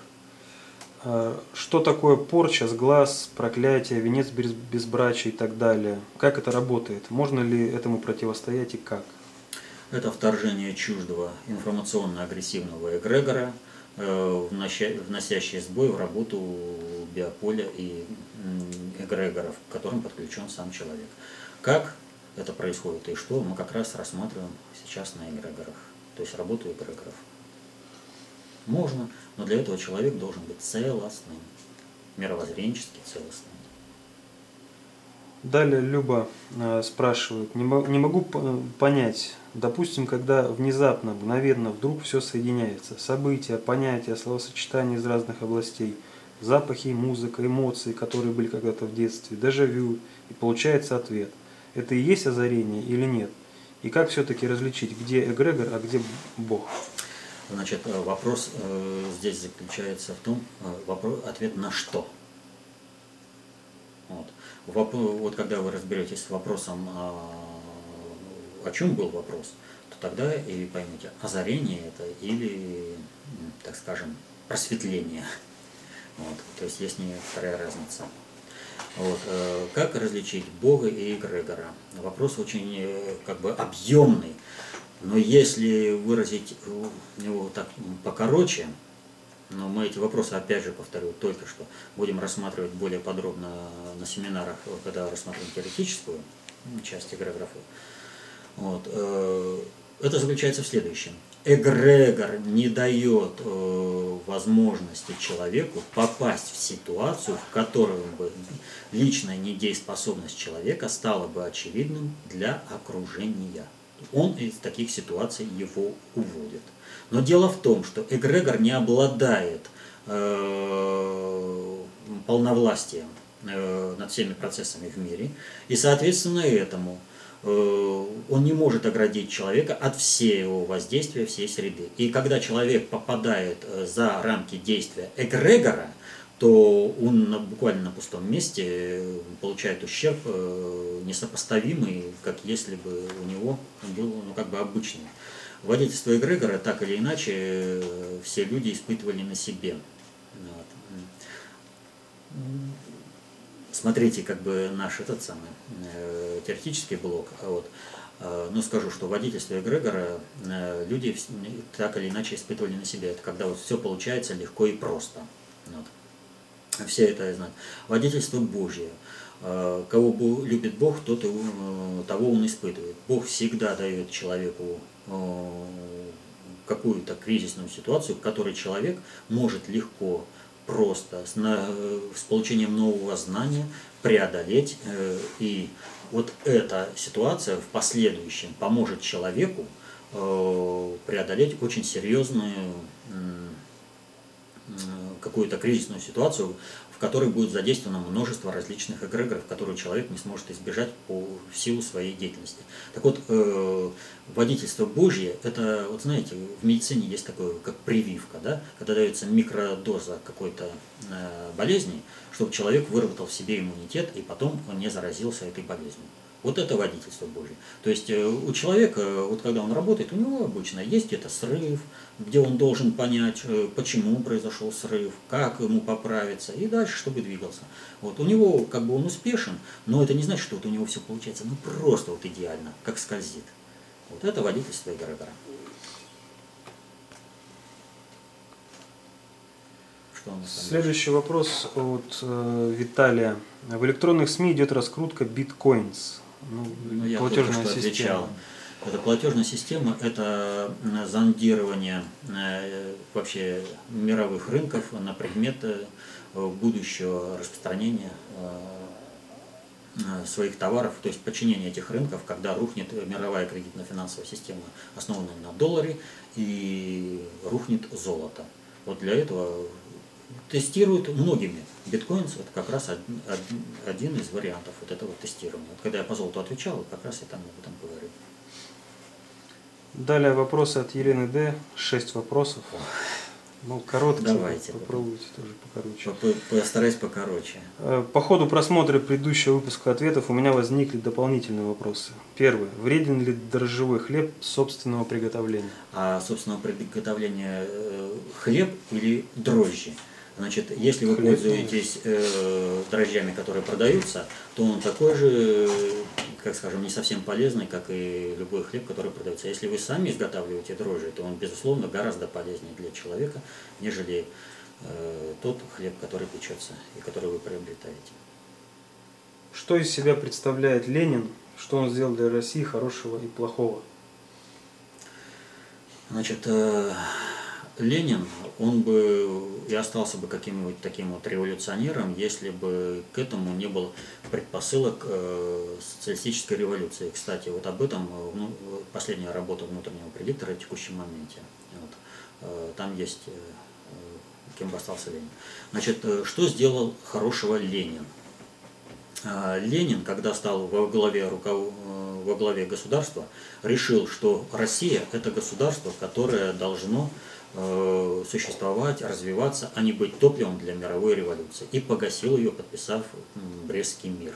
А, 1.04 1.42
что 1.54 1.80
такое 1.80 2.18
порча, 2.18 2.68
сглаз, 2.68 3.30
проклятие, 3.36 4.00
венец 4.02 4.28
безбрачия 4.30 5.32
и 5.32 5.36
так 5.36 5.58
далее? 5.58 6.00
Как 6.18 6.38
это 6.38 6.52
работает? 6.52 7.10
Можно 7.10 7.40
ли 7.40 7.68
этому 7.70 8.00
противостоять 8.00 8.74
и 8.74 8.78
как? 8.78 9.04
Это 9.92 10.12
вторжение 10.12 10.76
чуждого 10.76 11.32
информационно-агрессивного 11.48 12.98
эгрегора, 12.98 13.54
э, 13.98 14.48
вносящий 14.52 15.60
сбой 15.60 15.90
в 15.90 15.98
работу 15.98 16.40
биополя 17.14 17.66
и 17.76 18.06
эгрегоров, 19.00 19.56
к 19.70 19.74
которым 19.74 20.02
подключен 20.02 20.50
сам 20.50 20.72
человек. 20.72 21.08
Как 21.62 21.96
это 22.36 22.54
происходит 22.54 23.10
и 23.10 23.16
что, 23.16 23.42
мы 23.42 23.56
как 23.56 23.72
раз 23.72 23.96
рассматриваем 23.96 24.52
сейчас 24.84 25.16
на 25.16 25.30
эгрегорах, 25.30 25.76
то 26.16 26.22
есть 26.22 26.36
работу 26.36 26.70
эгрегоров. 26.70 27.16
Можно, 28.68 29.10
но 29.38 29.46
для 29.46 29.62
этого 29.62 29.78
человек 29.78 30.18
должен 30.18 30.44
быть 30.44 30.60
целостным, 30.60 31.38
мировоззренчески 32.18 33.00
целостным. 33.06 33.52
Далее 35.44 35.80
Люба 35.80 36.28
э, 36.58 36.82
спрашивает, 36.84 37.56
не 37.56 37.64
могу 37.64 38.22
понять, 38.80 39.36
допустим, 39.54 40.06
когда 40.08 40.48
внезапно, 40.48 41.14
мгновенно, 41.14 41.72
вдруг 41.72 42.04
все 42.04 42.22
соединяется, 42.22 42.96
события, 42.98 43.58
понятия, 43.58 44.16
словосочетания 44.16 44.98
из 44.98 45.06
разных 45.06 45.42
областей, 45.42 45.96
запахи, 46.42 46.90
музыка, 46.90 47.46
эмоции, 47.46 47.92
которые 47.92 48.32
были 48.32 48.48
когда-то 48.48 48.86
в 48.86 48.94
детстве, 48.94 49.38
дежавю, 49.38 50.00
и 50.30 50.34
получается 50.34 50.96
ответ. 50.96 51.32
Это 51.74 51.96
и 51.96 52.00
есть 52.00 52.28
озарение 52.28 52.84
или 52.84 53.06
нет? 53.06 53.30
И 53.84 53.90
как 53.90 54.10
все-таки 54.10 54.48
различить, 54.48 54.98
где 55.00 55.24
эгрегор, 55.26 55.68
а 55.74 55.80
где 55.80 56.02
Бог? 56.38 56.68
Значит, 57.50 57.82
э, 57.86 58.02
вопрос 58.02 58.52
э, 58.56 59.04
здесь 59.20 59.42
заключается 59.42 60.14
в 60.14 60.18
том, 60.18 60.44
э, 60.62 60.74
вопрос, 60.86 61.24
ответ 61.26 61.56
на 61.56 61.72
что. 61.72 62.08
Вот. 64.10 64.28
Вопрос, 64.66 65.20
вот 65.20 65.36
когда 65.36 65.62
вы 65.62 65.72
разберетесь 65.72 66.24
с 66.24 66.30
вопросом, 66.30 66.90
а, 66.90 67.14
о 68.68 68.72
чем 68.72 68.96
был 68.96 69.10
вопрос, 69.10 69.54
то 69.90 69.96
тогда 70.00 70.34
и 70.34 70.66
поймете, 70.66 71.12
озарение 71.22 71.88
это 71.88 72.04
или, 72.22 72.96
так 73.64 73.76
скажем, 73.76 74.16
просветление. 74.48 75.26
Вот. 76.20 76.36
То 76.58 76.66
есть 76.66 76.80
есть 76.80 76.98
некоторая 76.98 77.60
разница. 77.60 78.02
Вот. 78.96 79.20
Э, 79.28 79.68
как 79.76 79.94
различить 79.94 80.46
Бога 80.60 80.88
и 80.88 81.14
эгрегора? 81.14 81.72
Вопрос 81.98 82.40
очень 82.40 82.76
э, 82.76 83.16
как 83.24 83.40
бы 83.40 83.52
объемный, 83.52 84.34
но 85.02 85.16
если 85.16 85.92
выразить 85.92 86.56
его 87.18 87.52
так 87.54 87.68
покороче, 88.04 88.66
но 89.50 89.70
мы 89.70 89.86
эти 89.86 89.98
вопросы, 89.98 90.34
опять 90.34 90.64
же, 90.64 90.72
повторю, 90.72 91.14
только 91.14 91.46
что 91.46 91.66
будем 91.96 92.20
рассматривать 92.20 92.72
более 92.72 93.00
подробно 93.00 93.50
на 94.00 94.06
семинарах, 94.06 94.58
когда 94.84 95.10
рассматриваем 95.10 95.52
теоретическую 95.54 96.20
часть 96.84 97.14
эгреграфа. 97.14 97.60
Вот. 98.58 98.84
Э, 98.88 99.60
это 100.02 100.20
заключается 100.20 100.64
в 100.64 100.68
следующем. 100.68 101.14
Эгрегор 101.46 102.40
не 102.40 102.68
дает 102.68 103.40
э, 103.40 104.18
возможности 104.26 105.16
человеку 105.20 105.82
попасть 105.96 106.52
в 106.52 106.58
ситуацию, 106.58 107.38
в 107.38 107.54
которой 107.54 108.02
бы 108.18 108.32
личная 108.92 109.38
недееспособность 109.38 110.38
человека 110.38 110.90
стала 110.90 111.28
бы 111.28 111.46
очевидным 111.46 112.14
для 112.30 112.62
окружения. 112.70 113.66
Он 114.12 114.34
из 114.34 114.56
таких 114.56 114.92
ситуаций 114.92 115.48
его 115.58 115.94
уводит. 116.16 116.62
Но 117.12 117.22
дело 117.22 117.48
в 117.48 117.62
том, 117.62 117.84
что 117.84 118.06
эгрегор 118.10 118.60
не 118.60 118.72
обладает 118.72 119.70
э, 120.08 121.78
полновластием 122.26 123.08
э, 123.46 123.96
над 123.98 124.12
всеми 124.12 124.34
процессами 124.34 124.90
в 124.90 124.98
мире, 124.98 125.32
и 125.70 125.76
соответственно 125.76 126.42
этому 126.42 127.00
он 127.44 128.44
не 128.44 128.54
может 128.54 128.86
оградить 128.86 129.30
человека 129.30 129.74
от 129.74 129.96
всего 129.96 130.66
воздействия 130.66 131.26
всей 131.26 131.48
среды. 131.48 131.90
И 131.98 132.10
когда 132.10 132.40
человек 132.40 132.88
попадает 132.88 133.58
э, 133.64 133.86
за 133.86 134.22
рамки 134.22 134.58
действия 134.58 135.10
эгрегора, 135.16 135.88
то 136.40 136.96
он 137.02 137.30
на, 137.32 137.40
буквально 137.40 137.84
на 137.84 137.92
пустом 137.92 138.30
месте 138.30 138.64
э, 138.66 139.20
получает 139.42 139.84
ущерб 139.84 140.18
э, 140.26 141.02
несопоставимый, 141.06 142.06
как 142.24 142.38
если 142.44 142.76
бы 142.76 143.08
у 143.24 143.30
него 143.30 143.60
был 143.96 144.24
ну, 144.26 144.34
как 144.36 144.50
бы 144.50 144.60
обычный 144.60 145.08
водительство 145.64 146.16
эгрегора 146.16 146.58
так 146.58 146.84
или 146.84 146.98
иначе 146.98 147.34
э, 147.36 148.20
все 148.24 148.44
люди 148.44 148.72
испытывали 148.72 149.24
на 149.24 149.36
себе. 149.36 149.78
Вот. 150.36 150.66
Смотрите, 153.80 154.24
как 154.24 154.42
бы 154.42 154.72
наш 154.76 155.00
этот 155.00 155.22
самый 155.22 155.50
э, 155.94 156.40
теоретический 156.46 156.96
блок. 156.96 157.28
Вот. 157.44 157.70
Э, 158.20 158.50
ну, 158.52 158.62
скажу, 158.62 158.90
что 158.90 159.08
водительство 159.08 159.60
эгрегора 159.60 160.20
э, 160.46 160.86
люди 160.90 161.16
так 161.76 161.96
или 161.98 162.10
иначе 162.10 162.36
испытывали 162.36 162.74
на 162.74 162.86
себе. 162.86 163.12
Это 163.12 163.22
когда 163.22 163.46
вот 163.46 163.60
все 163.60 163.78
получается 163.78 164.34
легко 164.34 164.66
и 164.66 164.74
просто. 164.74 165.20
Вот. 165.68 166.88
Все 166.88 167.06
это 167.06 167.34
знают. 167.36 167.54
Водительство 167.88 168.40
Божье. 168.40 168.90
Э, 169.42 169.84
кого 169.90 170.44
любит 170.44 170.76
Бог, 170.80 171.00
тот 171.02 171.24
и, 171.24 171.28
э, 171.28 172.04
того 172.08 172.32
он 172.32 172.46
испытывает. 172.46 172.96
Бог 173.08 173.26
всегда 173.26 173.76
дает 173.76 174.10
человеку 174.10 174.80
Э, 175.08 175.64
какую-то 176.66 177.16
кризисную 177.16 177.70
ситуацию, 177.70 178.18
в 178.18 178.20
которой 178.20 178.54
человек 178.54 179.00
может 179.30 179.70
легко, 179.70 180.26
просто, 180.68 181.26
с, 181.26 181.36
на, 181.36 181.66
с 182.14 182.22
получением 182.24 182.78
нового 182.78 183.16
знания 183.18 183.66
преодолеть. 184.04 184.78
Э, 184.86 185.18
и 185.40 185.70
вот 186.12 186.32
эта 186.46 186.90
ситуация 186.96 187.58
в 187.58 187.66
последующем 187.72 188.54
поможет 188.60 189.02
человеку 189.02 189.66
э, 190.14 190.98
преодолеть 191.08 191.62
очень 191.62 191.84
серьезную 191.84 192.74
какую-то 195.22 195.58
кризисную 195.58 196.02
ситуацию, 196.02 196.56
в 196.98 197.00
которой 197.00 197.30
будет 197.30 197.52
задействовано 197.52 198.00
множество 198.00 198.52
различных 198.52 199.04
эгрегоров, 199.04 199.46
которые 199.48 199.78
человек 199.78 200.10
не 200.10 200.18
сможет 200.18 200.50
избежать 200.50 200.90
по 201.08 201.28
силу 201.54 201.84
своей 201.84 202.14
деятельности. 202.16 202.64
Так 202.96 203.04
вот, 203.04 203.20
э, 203.28 203.92
водительство 204.34 204.88
Божье, 204.88 205.36
это, 205.44 205.86
вот 205.92 206.02
знаете, 206.02 206.36
в 206.60 206.66
медицине 206.66 207.06
есть 207.06 207.28
такое, 207.28 207.54
как 207.60 207.76
прививка, 207.76 208.40
да, 208.44 208.64
когда 208.80 208.96
дается 208.96 209.28
микродоза 209.28 210.18
какой-то 210.24 210.72
э, 211.12 211.52
болезни, 211.56 212.02
чтобы 212.32 212.52
человек 212.52 212.90
выработал 212.90 213.28
в 213.28 213.32
себе 213.32 213.60
иммунитет 213.60 214.10
и 214.16 214.24
потом 214.24 214.60
он 214.68 214.80
не 214.80 214.90
заразился 214.90 215.46
этой 215.46 215.64
болезнью. 215.64 216.08
Вот 216.44 216.60
это 216.60 216.78
водительство 216.78 217.26
Божье. 217.26 217.56
То 217.84 217.90
есть 217.90 218.10
э, 218.10 218.26
у 218.26 218.54
человека, 218.54 219.24
вот 219.24 219.42
когда 219.42 219.62
он 219.62 219.74
работает, 219.74 220.14
у 220.14 220.16
него 220.16 220.46
обычно 220.46 220.80
есть 220.80 221.08
где-то 221.08 221.30
срыв, 221.30 221.82
где 222.20 222.40
он 222.40 222.58
должен 222.58 222.92
понять, 222.92 223.42
э, 223.46 223.68
почему 223.76 224.22
произошел 224.22 224.72
срыв, 224.72 225.14
как 225.30 225.60
ему 225.60 225.82
поправиться, 225.82 226.54
и 226.54 226.68
дальше, 226.68 226.98
чтобы 226.98 227.22
двигался. 227.22 227.62
Вот 228.02 228.20
у 228.20 228.24
него, 228.24 228.66
как 228.66 228.86
бы 228.86 228.96
он 228.96 229.06
успешен, 229.06 229.58
но 229.88 230.04
это 230.04 230.14
не 230.14 230.24
значит, 230.24 230.44
что 230.44 230.56
вот 230.58 230.66
у 230.66 230.70
него 230.70 230.86
все 230.86 231.00
получается, 231.00 231.44
ну 231.46 231.56
просто 231.56 232.12
вот 232.12 232.24
идеально, 232.24 232.72
как 232.84 233.00
скользит. 233.00 233.46
Вот 234.10 234.24
это 234.24 234.42
водительство 234.42 234.92
эгрегора. 234.92 235.32
Следующий 240.46 241.10
вопрос 241.10 241.72
от 241.76 242.20
э, 242.22 242.74
Виталия. 242.78 243.38
В 243.70 243.86
электронных 243.86 244.30
СМИ 244.30 244.52
идет 244.52 244.72
раскрутка 244.72 245.26
биткоинс. 245.26 246.22
Ну, 246.50 246.66
ну, 246.92 247.06
я 247.06 247.20
платежная 247.20 247.64
система. 247.66 247.80
Отвечал. 247.80 248.30
Это 248.86 249.00
платежная 249.00 249.44
система, 249.44 249.98
это 250.02 250.72
зондирование 251.08 252.04
э, 252.30 252.94
вообще 253.14 253.64
мировых 253.90 254.50
рынков 254.50 254.94
на 254.94 255.14
предмет 255.14 255.56
э, 255.64 255.84
будущего 256.34 257.38
распространения 257.38 258.12
э, 258.38 260.26
своих 260.26 260.58
товаров, 260.58 260.94
то 261.02 261.08
есть 261.10 261.20
подчинение 261.22 261.70
этих 261.70 261.90
рынков, 261.90 262.22
когда 262.26 262.54
рухнет 262.54 262.94
мировая 263.08 263.48
кредитно-финансовая 263.48 264.28
система, 264.28 264.62
основанная 264.96 265.36
на 265.44 265.52
долларе, 265.54 265.98
и 266.36 267.28
рухнет 267.44 267.92
золото. 267.92 268.46
Вот 268.86 269.00
для 269.00 269.16
этого 269.16 269.66
тестируют 270.50 271.08
многими. 271.10 271.64
Биткоин 271.86 272.24
это 272.24 272.44
как 272.54 272.70
раз 272.70 272.90
один, 273.86 274.16
из 274.16 274.30
вариантов 274.32 274.74
вот 274.82 274.92
этого 274.92 275.12
тестирования. 275.22 275.68
Вот 275.70 275.80
когда 275.82 276.00
я 276.00 276.04
по 276.04 276.16
золоту 276.16 276.40
отвечал, 276.40 276.86
как 276.90 277.04
раз 277.06 277.20
я 277.22 277.28
там 277.28 277.40
об 277.40 277.64
этом 277.64 277.74
говорю. 277.82 278.08
Далее 279.94 280.34
вопросы 280.34 280.78
от 280.78 280.94
Елены 280.96 281.28
Д. 281.28 281.56
Шесть 281.76 282.14
вопросов. 282.14 282.64
Ну, 283.64 283.80
короткие. 283.80 284.34
Давайте. 284.34 284.72
Попробуйте 284.72 285.26
тоже 285.36 285.54
покороче. 285.64 286.36
Постараюсь 286.50 286.96
покороче. 286.96 287.60
Э, 287.80 288.04
по 288.14 288.22
ходу 288.22 288.48
просмотра 288.48 289.00
предыдущего 289.00 289.56
выпуска 289.56 289.92
ответов 289.92 290.30
у 290.30 290.34
меня 290.34 290.54
возникли 290.54 290.98
дополнительные 290.98 291.66
вопросы. 291.66 292.12
Первый. 292.36 292.70
Вреден 292.82 293.22
ли 293.22 293.34
дрожжевой 293.34 294.00
хлеб 294.00 294.32
собственного 294.40 295.04
приготовления? 295.04 295.70
А 295.94 296.22
собственного 296.22 296.60
приготовления 296.60 297.66
э, 297.68 298.12
хлеб 298.40 298.70
или 298.92 299.26
дрожжи? 299.36 299.94
Значит, 300.38 300.72
если 300.78 301.06
вы 301.06 301.16
пользуетесь 301.16 302.00
э, 302.04 302.84
дрожжами, 302.92 303.32
которые 303.32 303.64
продаются, 303.64 304.28
то 304.56 304.64
он 304.64 304.80
такой 304.82 305.16
же, 305.16 305.68
как 306.44 306.56
скажем, 306.56 306.84
не 306.84 306.92
совсем 306.92 307.22
полезный, 307.22 307.66
как 307.66 307.86
и 307.90 308.36
любой 308.38 308.64
хлеб, 308.64 308.86
который 308.86 309.10
продается. 309.10 309.48
Если 309.48 309.68
вы 309.68 309.80
сами 309.80 310.12
изготавливаете 310.12 310.76
дрожжи, 310.76 311.12
то 311.12 311.24
он, 311.24 311.36
безусловно, 311.36 311.88
гораздо 311.88 312.28
полезнее 312.28 312.72
для 312.78 312.92
человека, 312.92 313.42
нежели 313.82 314.26
э, 314.82 315.34
тот 315.42 315.60
хлеб, 315.76 315.94
который 316.02 316.28
печется 316.28 316.74
и 316.96 317.02
который 317.02 317.30
вы 317.30 317.40
приобретаете. 317.40 318.12
Что 319.54 319.76
из 319.76 319.90
себя 319.90 320.14
представляет 320.14 320.88
Ленин? 320.88 321.30
Что 321.58 321.78
он 321.78 321.90
сделал 321.90 322.14
для 322.14 322.30
России 322.30 322.62
хорошего 322.62 323.18
и 323.18 323.26
плохого? 323.26 323.82
Значит, 326.12 326.46
э, 326.46 326.94
Ленин, 327.80 328.28
он 328.58 328.82
бы 328.82 329.58
и 329.68 329.76
остался 329.76 330.18
бы 330.18 330.28
каким-нибудь 330.28 330.80
таким 330.82 331.14
вот 331.14 331.28
революционером, 331.28 332.16
если 332.16 332.50
бы 332.50 333.04
к 333.14 333.20
этому 333.20 333.54
не 333.54 333.68
было 333.68 333.92
предпосылок 334.32 335.04
э, 335.06 335.76
социалистической 335.80 336.58
революции. 336.58 337.12
Кстати, 337.14 337.50
вот 337.50 337.68
об 337.68 337.82
этом 337.82 338.08
э, 338.10 338.32
ну, 338.34 338.52
последняя 338.94 339.32
работа 339.32 339.66
внутреннего 339.66 340.10
предиктора 340.10 340.54
в 340.54 340.60
текущем 340.60 340.96
моменте. 340.96 341.40
Вот. 341.80 341.90
Э, 342.42 342.72
там 342.76 342.96
есть, 342.96 343.20
кем 344.58 344.70
бы 344.70 344.78
остался 344.78 345.12
Ленин. 345.12 345.30
Значит, 345.72 346.04
что 346.24 346.48
сделал 346.48 346.96
хорошего 347.04 347.58
Ленин? 347.58 348.06
Ленин, 349.24 350.04
когда 350.04 350.34
стал 350.34 350.68
во 350.68 350.88
главе, 350.88 351.28
руков... 351.28 351.74
Во 352.24 352.36
главе 352.36 352.66
государства, 352.66 353.26
решил, 353.64 354.06
что 354.06 354.46
Россия– 354.52 355.06
это 355.14 355.32
государство, 355.32 355.94
которое 355.98 356.52
должно 356.52 357.10
существовать, 358.30 359.02
развиваться, 359.02 359.72
а 359.74 359.82
не 359.82 359.92
быть 359.92 360.20
топливом 360.20 360.60
для 360.60 360.74
мировой 360.74 361.16
революции. 361.16 361.68
И 361.72 361.80
погасил 361.80 362.38
ее, 362.38 362.52
подписав 362.52 363.04
Брестский 363.66 364.10
мир. 364.10 364.34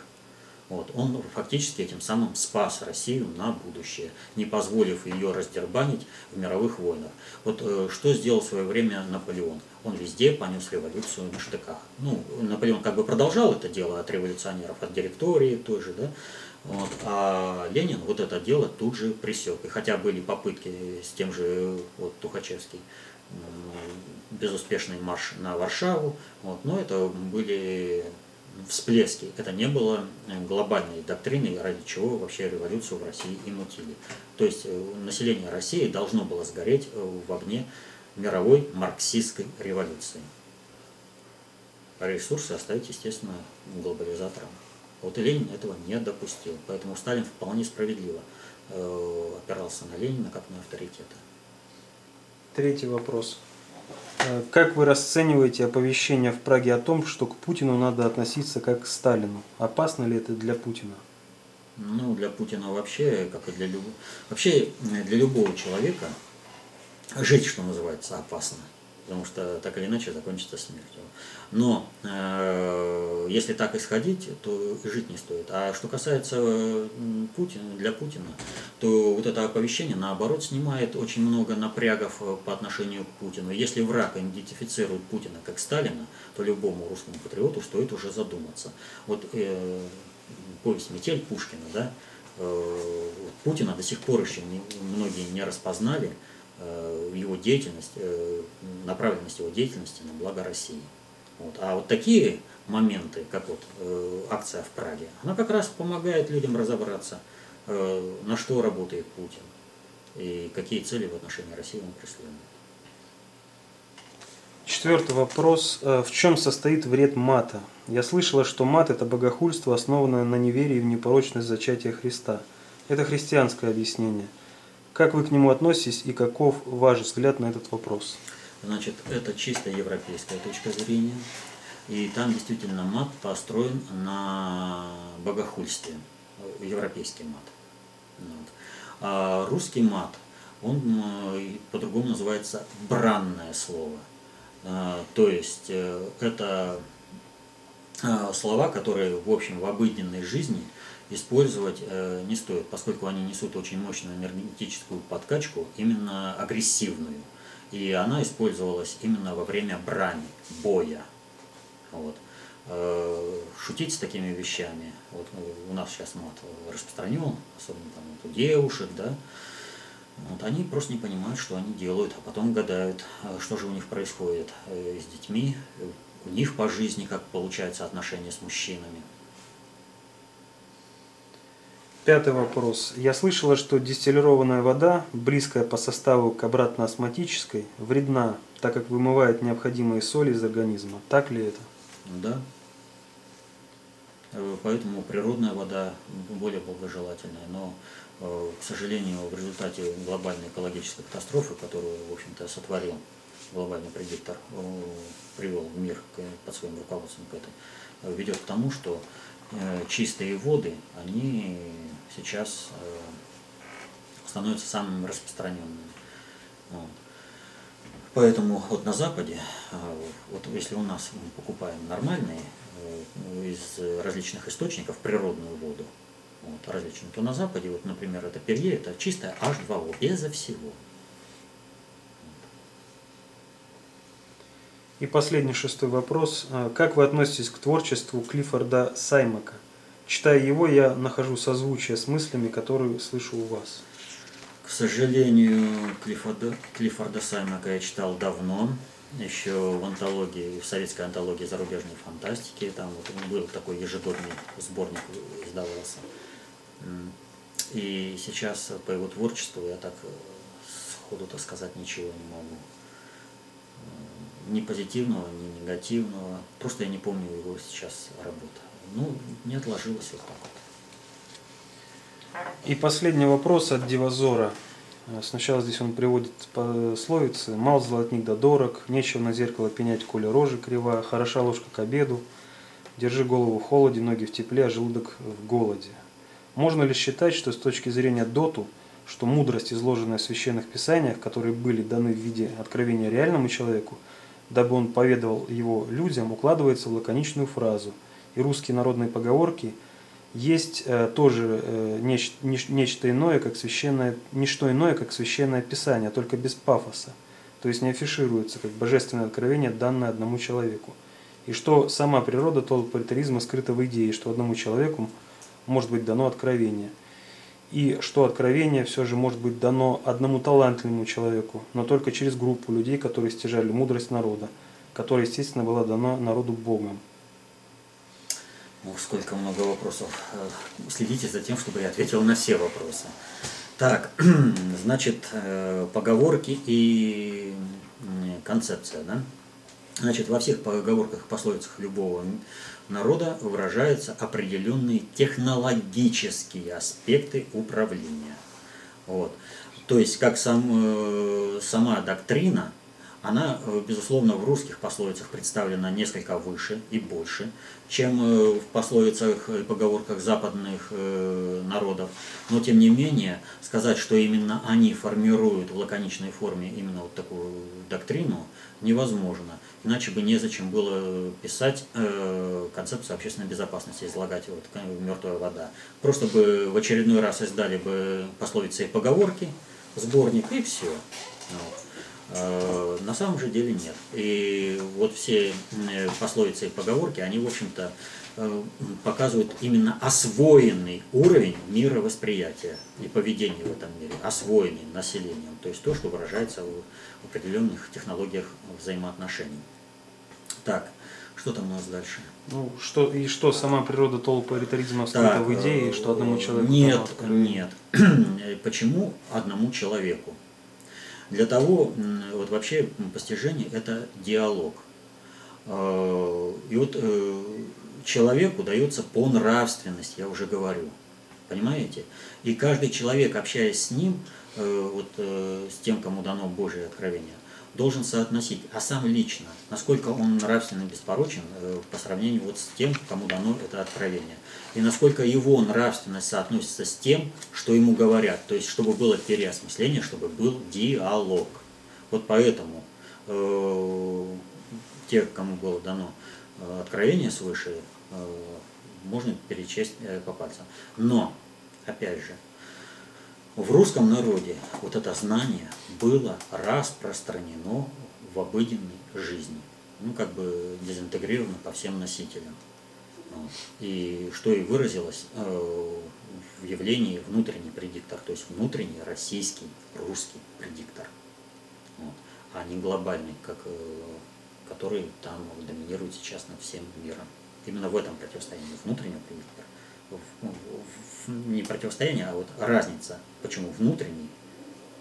Вот. 0.71 0.89
Он 0.95 1.21
фактически 1.35 1.81
этим 1.81 1.99
самым 1.99 2.33
спас 2.33 2.81
Россию 2.81 3.27
на 3.35 3.51
будущее, 3.51 4.09
не 4.37 4.45
позволив 4.45 5.05
ее 5.05 5.33
раздербанить 5.33 6.07
в 6.31 6.39
мировых 6.39 6.79
войнах. 6.79 7.11
Вот 7.43 7.61
э, 7.61 7.89
что 7.91 8.13
сделал 8.13 8.39
в 8.39 8.45
свое 8.45 8.63
время 8.63 9.03
Наполеон? 9.11 9.59
Он 9.83 9.95
везде 9.97 10.31
понес 10.31 10.71
революцию 10.71 11.29
на 11.33 11.39
штыках. 11.39 11.75
Ну, 11.99 12.23
Наполеон 12.41 12.81
как 12.81 12.95
бы 12.95 13.03
продолжал 13.03 13.51
это 13.51 13.67
дело 13.67 13.99
от 13.99 14.09
революционеров, 14.11 14.77
от 14.81 14.93
директории 14.93 15.57
той 15.57 15.81
же, 15.81 15.91
да, 15.91 16.09
вот. 16.63 16.89
А 17.03 17.67
Ленин 17.73 17.99
вот 18.05 18.19
это 18.19 18.39
дело 18.39 18.67
тут 18.67 18.95
же 18.95 19.11
присек. 19.11 19.57
И 19.63 19.67
хотя 19.67 19.97
были 19.97 20.21
попытки 20.21 21.01
с 21.03 21.09
тем 21.09 21.33
же 21.33 21.77
вот, 21.97 22.13
Тухачевский, 22.21 22.79
безуспешный 24.31 24.99
марш 24.99 25.33
на 25.39 25.57
Варшаву, 25.57 26.15
вот, 26.43 26.63
но 26.63 26.79
это 26.79 27.07
были 27.07 28.05
всплески. 28.67 29.31
Это 29.37 29.51
не 29.51 29.67
было 29.67 30.05
э, 30.27 30.45
глобальной 30.45 31.01
доктриной, 31.01 31.61
ради 31.61 31.79
чего 31.85 32.17
вообще 32.17 32.49
революцию 32.49 32.99
в 32.99 33.05
России 33.05 33.37
и 33.45 33.51
мутили. 33.51 33.95
То 34.37 34.45
есть 34.45 34.61
э, 34.65 34.93
население 35.03 35.49
России 35.49 35.87
должно 35.87 36.23
было 36.23 36.43
сгореть 36.43 36.87
э, 36.93 37.19
в 37.27 37.31
огне 37.33 37.65
мировой 38.15 38.69
марксистской 38.73 39.45
революции. 39.59 40.21
Ресурсы 41.99 42.53
оставить, 42.53 42.89
естественно, 42.89 43.33
глобализаторам. 43.75 44.49
Вот 45.01 45.17
и 45.17 45.21
Ленин 45.21 45.47
этого 45.53 45.75
не 45.87 45.97
допустил. 45.97 46.57
Поэтому 46.67 46.95
Сталин 46.95 47.23
вполне 47.23 47.63
справедливо 47.63 48.19
опирался 48.69 49.85
на 49.85 49.97
Ленина 49.97 50.29
как 50.31 50.43
на 50.49 50.59
авторитета. 50.59 51.15
Третий 52.53 52.87
вопрос. 52.87 53.37
Э, 54.19 54.41
как 54.51 54.75
вы 54.75 54.83
расцениваете 54.83 55.65
оповещение 55.65 56.31
в 56.31 56.41
Праге 56.41 56.73
о 56.73 56.79
том, 56.79 57.05
что 57.05 57.25
к 57.25 57.37
Путину 57.37 57.77
надо 57.77 58.05
относиться 58.05 58.59
как 58.59 58.83
к 58.83 58.87
Сталину? 58.87 59.41
Опасно 59.57 60.03
ли 60.03 60.17
это 60.17 60.33
для 60.33 60.53
Путина? 60.53 60.95
Ну, 61.77 62.13
для 62.13 62.29
Путина 62.29 62.73
вообще, 62.73 63.29
как 63.31 63.47
и 63.47 63.51
для 63.53 63.67
любого... 63.67 63.93
Вообще, 64.29 64.67
для 64.81 65.17
любого 65.17 65.55
человека 65.55 66.07
жить, 67.15 67.45
что 67.45 67.63
называется, 67.63 68.17
опасно 68.17 68.57
потому 69.11 69.25
что 69.25 69.59
так 69.59 69.77
или 69.77 69.87
иначе 69.87 70.13
закончится 70.13 70.57
смертью. 70.57 71.01
Но 71.51 71.89
э, 72.03 73.27
если 73.29 73.53
так 73.53 73.75
исходить, 73.75 74.29
то 74.41 74.77
жить 74.83 75.09
не 75.09 75.17
стоит. 75.17 75.47
А 75.49 75.73
что 75.73 75.87
касается 75.87 76.87
Путина, 77.35 77.75
для 77.77 77.91
Путина, 77.91 78.27
то 78.79 79.13
вот 79.13 79.25
это 79.25 79.43
оповещение, 79.43 79.95
наоборот, 79.95 80.43
снимает 80.43 80.95
очень 80.95 81.23
много 81.23 81.55
напрягов 81.55 82.21
э, 82.21 82.37
по 82.45 82.53
отношению 82.53 83.03
к 83.03 83.09
Путину. 83.19 83.51
Если 83.51 83.81
враг 83.81 84.15
идентифицирует 84.15 85.03
Путина 85.03 85.39
как 85.43 85.59
Сталина, 85.59 86.05
то 86.35 86.43
любому 86.43 86.87
русскому 86.87 87.17
патриоту 87.21 87.61
стоит 87.61 87.91
уже 87.91 88.11
задуматься. 88.11 88.71
Вот 89.07 89.25
э, 89.33 89.81
повесть 90.63 90.91
«Метель» 90.91 91.19
Пушкина, 91.19 91.65
да, 91.73 91.91
э, 92.37 93.09
Путина 93.43 93.73
до 93.75 93.83
сих 93.83 93.99
пор 93.99 94.21
еще 94.21 94.41
многие 94.95 95.29
не 95.31 95.43
распознали, 95.43 96.11
Э, 96.63 97.11
его 97.15 97.35
деятельность, 97.37 97.91
э, 97.95 98.41
направленность 98.85 99.39
его 99.39 99.49
деятельности 99.49 100.03
на 100.03 100.13
благо 100.13 100.43
России. 100.43 100.81
Вот. 101.43 101.55
А 101.59 101.75
вот 101.75 101.87
такие 101.87 102.39
моменты, 102.67 103.25
как 103.31 103.47
вот 103.49 103.59
э, 103.79 104.21
акция 104.29 104.63
в 104.63 104.69
Праге, 104.69 105.07
она 105.23 105.35
как 105.35 105.49
раз 105.49 105.67
помогает 105.67 106.29
людям 106.29 106.55
разобраться, 106.57 107.19
на 107.67 108.37
что 108.37 108.61
работает 108.63 109.05
Путин 109.05 109.43
и 110.15 110.51
какие 110.55 110.81
цели 110.81 111.05
в 111.05 111.15
отношении 111.15 111.53
России 111.53 111.77
он 111.77 111.93
преследует. 111.93 112.33
Четвертый 114.65 115.15
вопрос. 115.15 115.79
В 115.81 116.09
чем 116.11 116.37
состоит 116.37 116.85
вред 116.85 117.15
мата? 117.15 117.61
Я 117.87 118.01
слышала, 118.01 118.43
что 118.43 118.65
мат– 118.65 118.89
это 118.89 119.05
богохульство, 119.05 119.75
основанное 119.75 120.23
на 120.23 120.35
неверии 120.35 120.79
в 120.79 120.85
непорочность 120.85 121.47
зачатия 121.47 121.91
Христа. 121.91 122.41
Это 122.87 123.05
христианское 123.05 123.69
объяснение– 123.69 124.27
как 124.93 125.13
вы 125.13 125.23
к 125.23 125.31
нему 125.31 125.49
относитесь 125.49 126.01
и 126.05 126.11
каков 126.11 126.55
ваш 126.65 126.99
взгляд 126.99 127.39
на 127.39 127.45
этот 127.45 127.71
вопрос? 127.71 128.17
Значит, 128.63 128.95
это 129.09 129.33
чисто 129.33 129.69
европейская 129.69 130.37
точка 130.37 130.71
зрения. 130.71 131.15
И 131.87 132.11
там 132.13 132.31
действительно 132.31 132.83
мат 132.83 133.09
построен 133.21 133.81
на 134.03 134.85
богохульстве, 135.25 135.95
европейский 136.61 137.23
мат. 137.23 137.43
Вот. 138.19 138.47
А 139.01 139.45
русский 139.47 139.81
мат, 139.81 140.15
он 140.61 140.81
э, 141.33 141.57
по-другому 141.71 142.09
называется 142.09 142.65
бранное 142.87 143.53
слово. 143.53 143.97
А, 144.63 145.03
то 145.15 145.27
есть 145.27 145.69
э, 145.69 146.07
это 146.19 146.79
а, 148.03 148.31
слова, 148.31 148.69
которые 148.69 149.19
в 149.19 149.29
общем 149.29 149.59
в 149.59 149.65
обыденной 149.65 150.21
жизни– 150.21 150.63
использовать 151.11 151.79
э, 151.81 152.23
не 152.27 152.35
стоит, 152.35 152.67
поскольку 152.67 153.07
они 153.07 153.23
несут 153.23 153.55
очень 153.55 153.77
мощную 153.77 154.17
энергетическую 154.17 155.01
подкачку, 155.01 155.67
именно 155.77 156.33
агрессивную. 156.35 157.21
И 157.71 157.91
она 157.93 158.21
использовалась 158.21 158.97
именно 159.01 159.33
во 159.33 159.45
время 159.45 159.79
брани, 159.85 160.27
боя. 160.63 161.03
Вот. 161.91 162.15
Э, 162.67 163.41
шутить 163.59 163.93
с 163.93 163.97
такими 163.97 164.27
вещами, 164.27 164.93
вот 165.11 165.25
ну, 165.33 165.71
у 165.71 165.73
нас 165.73 165.89
сейчас 165.89 166.13
мат 166.13 166.33
распространен, 166.71 167.35
особенно 167.57 167.89
там 167.95 168.03
вот 168.23 168.31
у 168.31 168.33
девушек, 168.33 168.89
да, 168.95 169.15
вот, 170.29 170.43
они 170.43 170.63
просто 170.63 170.93
не 170.93 170.99
понимают, 170.99 171.39
что 171.39 171.55
они 171.55 171.73
делают, 171.73 172.13
а 172.17 172.21
потом 172.21 172.53
гадают, 172.53 173.03
э, 173.23 173.39
что 173.39 173.57
же 173.57 173.65
у 173.65 173.71
них 173.71 173.87
происходит 173.87 174.49
э, 174.67 174.99
с 175.01 175.11
детьми, 175.11 175.57
у 176.25 176.29
них 176.29 176.55
по 176.55 176.69
жизни, 176.69 177.05
как 177.05 177.23
получается 177.23 177.83
отношения 177.83 178.31
с 178.31 178.41
мужчинами. 178.41 179.01
Пятый 182.03 182.33
вопрос. 182.33 182.93
Я 182.97 183.13
слышала, 183.13 183.55
что 183.55 183.79
дистиллированная 183.79 184.63
вода, 184.63 185.05
близкая 185.13 185.63
по 185.63 185.77
составу 185.77 186.31
к 186.31 186.43
обратно-осматической, 186.43 187.67
вредна, 187.77 188.37
так 188.59 188.73
как 188.73 188.89
вымывает 188.89 189.43
необходимые 189.43 190.01
соли 190.01 190.31
из 190.31 190.43
организма. 190.43 190.99
Так 191.09 191.29
ли 191.29 191.45
это? 191.45 191.59
Да. 192.23 192.41
Э, 194.31 194.57
поэтому 194.63 195.03
природная 195.03 195.53
вода 195.53 195.93
более 196.29 196.59
благожелательная. 196.61 197.45
Но, 197.51 197.71
э, 198.19 198.49
к 198.59 198.63
сожалению, 198.63 199.19
в 199.29 199.35
результате 199.35 199.93
глобальной 200.03 200.47
экологической 200.47 201.03
катастрофы, 201.03 201.53
которую, 201.53 201.97
в 202.09 202.13
общем-то, 202.13 202.47
сотворил 202.47 202.95
глобальный 203.53 203.91
предиктор, 203.91 204.37
э, 204.53 204.83
привел 205.37 205.69
мир 205.75 206.01
под 206.45 206.55
своим 206.55 206.79
руководством 206.79 207.25
к 207.29 207.35
этой, 207.35 208.17
ведет 208.17 208.37
к 208.37 208.45
тому, 208.45 208.71
что 208.71 208.99
чистые 209.89 210.37
воды, 210.37 210.75
они 211.03 211.57
сейчас 212.15 212.69
э, 212.79 212.97
становятся 214.27 214.67
самыми 214.67 215.05
распространенными. 215.05 215.77
Вот. 216.69 216.89
Поэтому 218.13 218.63
вот 218.69 218.85
на 218.85 218.93
Западе, 218.93 219.39
э, 219.71 219.75
вот 220.31 220.45
если 220.53 220.75
у 220.75 220.83
нас 220.83 221.11
мы 221.13 221.29
покупаем 221.31 221.87
нормальные 221.87 222.41
э, 222.81 223.45
из 223.45 223.79
различных 224.03 224.47
источников 224.47 224.97
природную 224.97 225.55
воду, 225.57 225.85
вот, 226.43 226.67
различную, 226.67 227.11
то 227.13 227.21
на 227.21 227.33
Западе, 227.33 227.69
вот, 227.69 227.85
например, 227.85 228.25
это 228.25 228.39
перье, 228.39 228.73
это 228.73 228.93
чистая 228.97 229.35
H2O, 229.41 229.95
безо 229.99 230.29
всего. 230.29 230.71
И 235.01 235.07
последний 235.07 235.53
шестой 235.53 235.89
вопрос. 235.89 236.45
Как 236.75 236.95
вы 236.95 237.03
относитесь 237.03 237.49
к 237.49 237.57
творчеству 237.57 238.21
Клиффорда 238.21 238.93
Саймака? 238.95 239.53
Читая 240.05 240.37
его, 240.37 240.67
я 240.67 240.93
нахожу 240.93 241.37
созвучие 241.37 241.97
с 241.97 242.07
мыслями, 242.07 242.49
которые 242.49 242.99
слышу 242.99 243.37
у 243.37 243.45
вас. 243.45 243.81
К 244.63 244.69
сожалению, 244.69 245.95
Клиффорда, 246.03 246.55
Клиффорда 246.73 247.19
Саймака 247.19 247.73
я 247.73 247.79
читал 247.79 248.13
давно, 248.13 248.69
еще 249.17 249.71
в 249.71 249.83
антологии, 249.83 250.59
в 250.59 250.65
советской 250.65 251.01
антологии 251.01 251.45
зарубежной 251.45 251.95
фантастики, 252.05 252.71
там 252.75 252.91
вот 252.91 253.27
был 253.27 253.47
такой 253.47 253.79
ежегодный 253.79 254.31
сборник 254.59 255.01
издавался. 255.47 255.97
И 257.73 258.19
сейчас 258.23 258.71
по 258.85 258.91
его 258.91 259.07
творчеству 259.07 259.67
я 259.67 259.77
так 259.77 259.93
сходу 260.67 261.25
так 261.25 261.39
сказать 261.39 261.75
ничего 261.75 262.05
не 262.05 262.35
могу. 262.35 262.55
Ни 264.51 264.61
позитивного, 264.61 265.27
ни 265.29 265.61
негативного. 265.61 266.39
Просто 266.59 266.83
я 266.83 266.89
не 266.89 266.97
помню 266.97 267.31
его 267.31 267.57
сейчас 267.69 268.09
работы 268.23 268.61
ну, 268.95 269.11
не 269.45 269.55
отложилось 269.55 270.09
вот 270.11 270.21
так 270.21 270.37
вот. 270.41 270.49
И 272.65 272.75
последний 272.75 273.25
вопрос 273.25 273.71
от 273.71 273.87
Дивазора. 273.87 274.51
Сначала 275.21 275.61
здесь 275.61 275.81
он 275.81 275.93
приводит 275.93 276.31
пословицы 276.53 277.55
«Мал 277.55 277.81
золотник 277.81 278.23
да 278.23 278.35
дорог», 278.35 278.83
«Нечего 278.87 279.21
на 279.21 279.33
зеркало 279.33 279.69
пенять, 279.69 280.05
коли 280.05 280.27
рожи 280.27 280.57
крива», 280.57 281.01
«Хороша 281.01 281.41
ложка 281.41 281.65
к 281.71 281.79
обеду», 281.79 282.21
«Держи 282.97 283.23
голову 283.23 283.57
в 283.59 283.63
холоде, 283.63 283.99
ноги 283.99 284.25
в 284.25 284.31
тепле, 284.31 284.65
а 284.65 284.69
желудок 284.69 285.17
в 285.19 285.45
голоде». 285.47 285.89
Можно 286.55 286.83
ли 286.83 286.93
считать, 286.93 287.33
что 287.33 287.51
с 287.51 287.57
точки 287.57 287.89
зрения 287.89 288.25
доту, 288.25 288.67
что 289.07 289.25
мудрость, 289.25 289.73
изложенная 289.73 290.17
в 290.17 290.21
священных 290.21 290.69
писаниях, 290.69 291.19
которые 291.19 291.53
были 291.53 291.81
даны 291.81 292.13
в 292.13 292.17
виде 292.17 292.51
откровения 292.59 293.09
реальному 293.09 293.49
человеку, 293.49 293.97
дабы 294.51 294.75
он 294.75 294.89
поведал 294.89 295.45
его 295.49 295.87
людям, 295.89 296.31
укладывается 296.31 296.89
в 296.89 296.93
лаконичную 296.93 297.47
фразу– 297.47 297.91
и 298.35 298.41
русские 298.41 298.75
народные 298.75 299.09
поговорки 299.09 299.73
есть 300.33 300.83
э, 300.85 301.11
тоже 301.13 301.61
э, 301.61 301.99
неч, 302.01 302.33
неч, 302.41 302.69
нечто 302.69 303.09
иное, 303.09 303.39
как 303.39 303.57
священное, 303.57 304.15
ничто 304.31 304.71
иное, 304.71 304.93
как 304.93 305.11
священное 305.11 305.61
писание, 305.61 306.09
только 306.09 306.37
без 306.37 306.53
пафоса. 306.53 307.11
То 307.61 307.67
есть 307.67 307.81
не 307.81 307.89
афишируется 307.89 308.59
как 308.59 308.71
божественное 308.71 309.25
откровение, 309.25 309.69
данное 309.69 310.09
одному 310.09 310.37
человеку. 310.37 310.93
И 311.47 311.51
что 311.51 311.89
сама 311.89 312.21
природа 312.21 312.61
толпаритаризма 312.61 313.41
скрыта 313.41 313.73
в 313.73 313.83
идее, 313.85 314.13
что 314.13 314.31
одному 314.31 314.55
человеку 314.55 315.09
может 315.67 315.91
быть 315.91 316.05
дано 316.05 316.27
откровение. 316.27 316.89
И 317.71 317.99
что 318.01 318.25
откровение 318.25 318.83
все 318.83 319.05
же 319.05 319.15
может 319.15 319.39
быть 319.39 319.59
дано 319.59 320.01
одному 320.03 320.39
талантливому 320.39 321.05
человеку, 321.05 321.63
но 321.73 321.85
только 321.85 322.11
через 322.11 322.35
группу 322.35 322.71
людей, 322.73 322.97
которые 322.97 323.31
стяжали 323.31 323.71
мудрость 323.71 324.11
народа, 324.11 324.49
которая, 324.93 325.25
естественно, 325.25 325.63
была 325.63 325.85
дана 325.85 326.17
народу 326.17 326.51
Богом. 326.51 326.99
Ох, 328.83 328.99
сколько 328.99 329.35
много 329.35 329.61
вопросов. 329.61 330.09
Э, 330.33 330.89
следите 330.89 331.27
за 331.27 331.39
тем, 331.39 331.55
чтобы 331.57 331.81
я 331.81 331.89
ответил 331.89 332.23
на 332.23 332.35
все 332.35 332.57
вопросы. 332.57 333.05
Так, 333.77 334.11
значит, 334.83 335.27
э, 335.31 335.87
поговорки 335.93 336.59
и 336.65 337.53
концепция, 338.43 339.03
да? 339.03 339.21
Значит, 339.99 340.29
во 340.29 340.39
всех 340.39 340.61
поговорках, 340.61 341.25
пословицах 341.25 341.73
любого 341.79 342.23
народа 342.89 343.37
выражаются 343.41 344.15
определенные 344.19 345.03
технологические 345.15 346.75
аспекты 346.75 347.45
управления. 347.53 348.35
Вот. 349.07 349.31
То 349.87 349.99
есть, 349.99 350.17
как 350.17 350.37
сам, 350.37 350.63
э, 350.73 351.59
сама 351.61 351.99
доктрина, 352.01 352.71
она, 353.21 353.59
э, 353.65 353.81
безусловно, 353.87 354.35
в 354.35 354.45
русских 354.45 354.79
пословицах 354.79 355.27
представлена 355.27 355.91
несколько 355.91 356.37
выше 356.37 356.81
и 356.91 356.97
больше, 356.97 357.51
чем 357.89 358.21
э, 358.23 358.59
в 358.59 358.63
пословицах 358.71 359.49
и 359.49 359.63
поговорках 359.63 360.21
западных 360.21 360.91
народов. 361.67 362.09
Но, 362.49 362.61
тем 362.61 362.79
не 362.79 362.89
менее, 362.89 363.41
сказать, 363.61 363.97
что 363.97 364.15
именно 364.15 364.61
они 364.65 364.93
формируют 364.93 365.71
в 365.71 365.77
лаконичной 365.77 366.31
форме 366.31 366.69
именно 366.69 367.01
вот 367.01 367.13
такую 367.13 367.51
доктрину, 367.89 368.47
невозможно. 368.81 369.59
Иначе 369.83 370.11
бы 370.11 370.21
незачем 370.21 370.69
было 370.69 371.31
писать 371.41 371.85
концепцию 372.75 373.15
общественной 373.15 373.47
безопасности, 373.47 374.05
излагать 374.05 374.43
вот 374.47 374.63
«Мертвая 374.99 375.37
вода». 375.37 375.71
Просто 376.01 376.27
бы 376.27 376.69
в 376.69 376.77
очередной 376.77 377.19
раз 377.19 377.41
издали 377.41 377.77
бы 377.77 378.25
пословицы 378.37 378.83
и 378.83 378.87
поговорки, 378.87 379.47
сборник, 379.95 380.51
и 380.51 380.61
все. 380.61 380.85
Вот. 380.85 381.81
Э, 382.33 382.97
на 383.01 383.13
самом 383.13 383.39
же 383.39 383.49
деле 383.49 383.73
нет. 383.73 383.95
И 384.13 384.81
вот 384.95 385.13
все 385.13 385.53
пословицы 386.19 386.67
и 386.67 386.69
поговорки, 386.69 387.19
они, 387.19 387.39
в 387.39 387.47
общем-то, 387.47 387.91
э, 388.37 388.63
показывают 389.03 389.51
именно 389.59 389.97
освоенный 390.01 391.03
уровень 391.11 391.57
мировосприятия 391.67 392.77
и 393.03 393.07
поведения 393.07 393.63
в 393.63 393.71
этом 393.71 393.89
мире, 393.99 394.13
освоенный 394.23 394.85
населением, 394.93 395.57
то 395.61 395.69
есть 395.69 395.81
то, 395.81 395.93
что 395.93 396.07
выражается 396.07 396.63
в 396.63 397.25
определенных 397.25 397.89
технологиях 397.93 398.45
взаимоотношений. 398.79 399.59
Так, 400.63 400.89
что 401.35 401.53
там 401.53 401.71
у 401.71 401.73
нас 401.73 401.85
дальше? 401.85 402.19
Ну, 402.51 402.71
что, 402.81 403.11
и 403.13 403.27
что 403.27 403.51
сама 403.51 403.81
природа 403.81 404.19
толпаритаризма 404.19 405.07
скрыта 405.07 405.41
в 405.41 405.53
идее, 405.53 405.93
что 405.93 406.11
одному 406.11 406.35
э, 406.35 406.39
человеку 406.39 406.71
Нет, 406.71 407.01
нет. 407.21 407.69
Почему 408.63 409.13
одному 409.31 409.71
человеку? 409.71 410.33
Для 411.29 411.45
того, 411.45 411.93
вот 412.33 412.49
вообще 412.49 412.89
постижение– 413.13 413.67
это 413.71 414.07
диалог. 414.23 414.75
А, 415.65 416.53
и 416.69 416.75
вот 416.75 416.95
э, 416.95 417.43
человеку 418.03 418.63
дается 418.63 419.03
по 419.03 419.27
нравственности, 419.27 420.15
я 420.19 420.27
уже 420.27 420.45
говорю. 420.45 420.89
Понимаете? 421.47 422.03
И 422.43 422.55
каждый 422.55 422.89
человек, 422.89 423.35
общаясь 423.35 423.81
с 423.81 423.91
ним, 423.91 424.19
э, 424.55 424.89
вот 424.93 425.07
э, 425.17 425.67
с 425.71 425.83
тем, 425.83 426.01
кому 426.01 426.21
дано 426.21 426.47
Божие 426.47 426.85
откровение, 426.85 427.33
должен 427.81 428.03
соотносить, 428.03 428.61
а 428.73 428.79
сам 428.79 429.07
лично, 429.07 429.47
насколько 429.71 430.09
он 430.09 430.37
нравственно 430.37 430.83
беспорочен 430.83 431.41
э, 431.61 431.81
по 431.89 431.97
сравнению 431.97 432.43
вот 432.43 432.59
с 432.59 432.69
тем, 432.77 432.93
кому 433.09 433.25
дано 433.25 433.57
это 433.65 433.81
откровение. 433.81 434.37
И 434.75 434.81
насколько 434.81 435.23
его 435.23 435.59
нравственность 435.61 436.27
соотносится 436.27 436.85
с 436.85 436.95
тем, 436.95 437.31
что 437.51 437.73
ему 437.73 437.93
говорят. 437.95 438.45
То 438.45 438.53
есть, 438.53 438.69
чтобы 438.69 438.93
было 438.93 439.17
переосмысление, 439.17 440.03
чтобы 440.03 440.27
был 440.27 440.61
диалог. 440.71 441.47
Вот 442.11 442.27
поэтому 442.27 442.83
э, 443.25 444.35
те, 445.07 445.23
кому 445.23 445.55
было 445.55 445.81
дано 445.81 446.13
э, 446.59 446.81
откровение 446.81 447.31
свыше, 447.31 447.77
э, 448.11 448.35
можно 449.05 449.35
перечесть 449.49 449.95
э, 450.01 450.21
по 450.23 450.33
пальцам. 450.33 450.67
Но, 450.97 451.33
опять 451.87 452.19
же, 452.19 452.35
в 453.55 453.71
русском 453.71 454.09
народе 454.09 454.55
вот 454.81 454.95
это 454.95 455.13
знание 455.13 455.69
было 455.99 456.37
распространено 456.51 457.87
в 458.33 458.39
обыденной 458.39 458.99
жизни, 459.13 459.59
ну 459.99 460.13
как 460.13 460.31
бы 460.33 460.77
дезинтегрировано 460.81 461.57
по 461.63 461.71
всем 461.71 461.99
носителям. 461.99 462.55
И 463.79 464.29
что 464.33 464.51
и 464.51 464.61
выразилось 464.61 465.25
э, 465.35 466.01
в 466.61 466.65
явлении 466.65 467.19
внутренний 467.27 467.71
предиктор, 467.71 468.19
то 468.19 468.31
есть 468.31 468.45
внутренний 468.49 469.01
российский, 469.05 469.67
русский 469.95 470.39
предиктор, 470.57 471.07
а 472.53 472.63
не 472.65 472.77
глобальный, 472.77 473.35
как, 473.41 473.57
э, 473.65 474.01
который 474.67 475.09
там 475.21 475.37
доминирует 475.65 476.13
сейчас 476.13 476.47
над 476.49 476.61
всем 476.61 476.83
миром. 477.03 477.25
Именно 477.65 477.89
в 477.89 477.95
этом 477.95 478.15
противостоянии 478.17 478.75
внутреннего 478.83 479.19
предиктора 479.27 479.67
не 481.27 481.63
противостояние, 481.63 482.25
а 482.25 482.33
вот 482.33 482.47
разница, 482.59 483.19
почему 483.41 483.71
внутренний, 483.71 484.29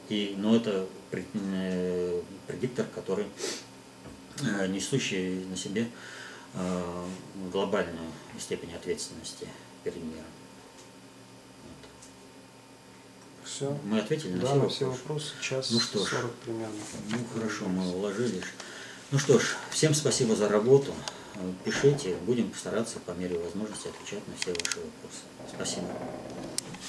и, 0.08 0.34
но 0.36 0.56
это 0.56 0.86
э, 1.12 2.22
предиктор, 2.46 2.86
который 2.94 3.26
э, 4.42 4.66
несущий 4.66 5.44
на 5.44 5.56
себе 5.56 5.88
э, 6.54 7.04
глобальную 7.52 8.10
степень 8.38 8.74
ответственности 8.74 9.46
перед 9.84 9.98
миром. 9.98 10.24
Все. 13.44 13.78
Мы 13.84 13.98
ответили 13.98 14.32
на 14.32 14.42
да, 14.42 14.46
все 14.46 14.54
на 14.54 14.60
вопросы. 14.60 14.76
все 14.76 14.86
вопросы. 14.86 15.32
Час 15.40 15.70
ну 15.70 15.80
что 15.80 16.04
ж, 16.04 16.10
40 16.10 16.34
примерно. 16.36 16.80
Ну 17.10 17.18
хорошо, 17.34 17.68
мы 17.68 17.88
уложились. 17.92 18.44
Ну 19.10 19.18
что 19.18 19.38
ж, 19.38 19.56
всем 19.70 19.94
спасибо 19.94 20.34
за 20.34 20.48
работу. 20.48 20.94
Пишите, 21.64 22.16
будем 22.26 22.52
стараться 22.54 22.98
по 23.00 23.12
мере 23.12 23.38
возможности 23.38 23.88
отвечать 23.88 24.26
на 24.28 24.34
все 24.36 24.50
ваши 24.52 24.78
вопросы. 24.78 25.22
Спасибо. 25.62 25.88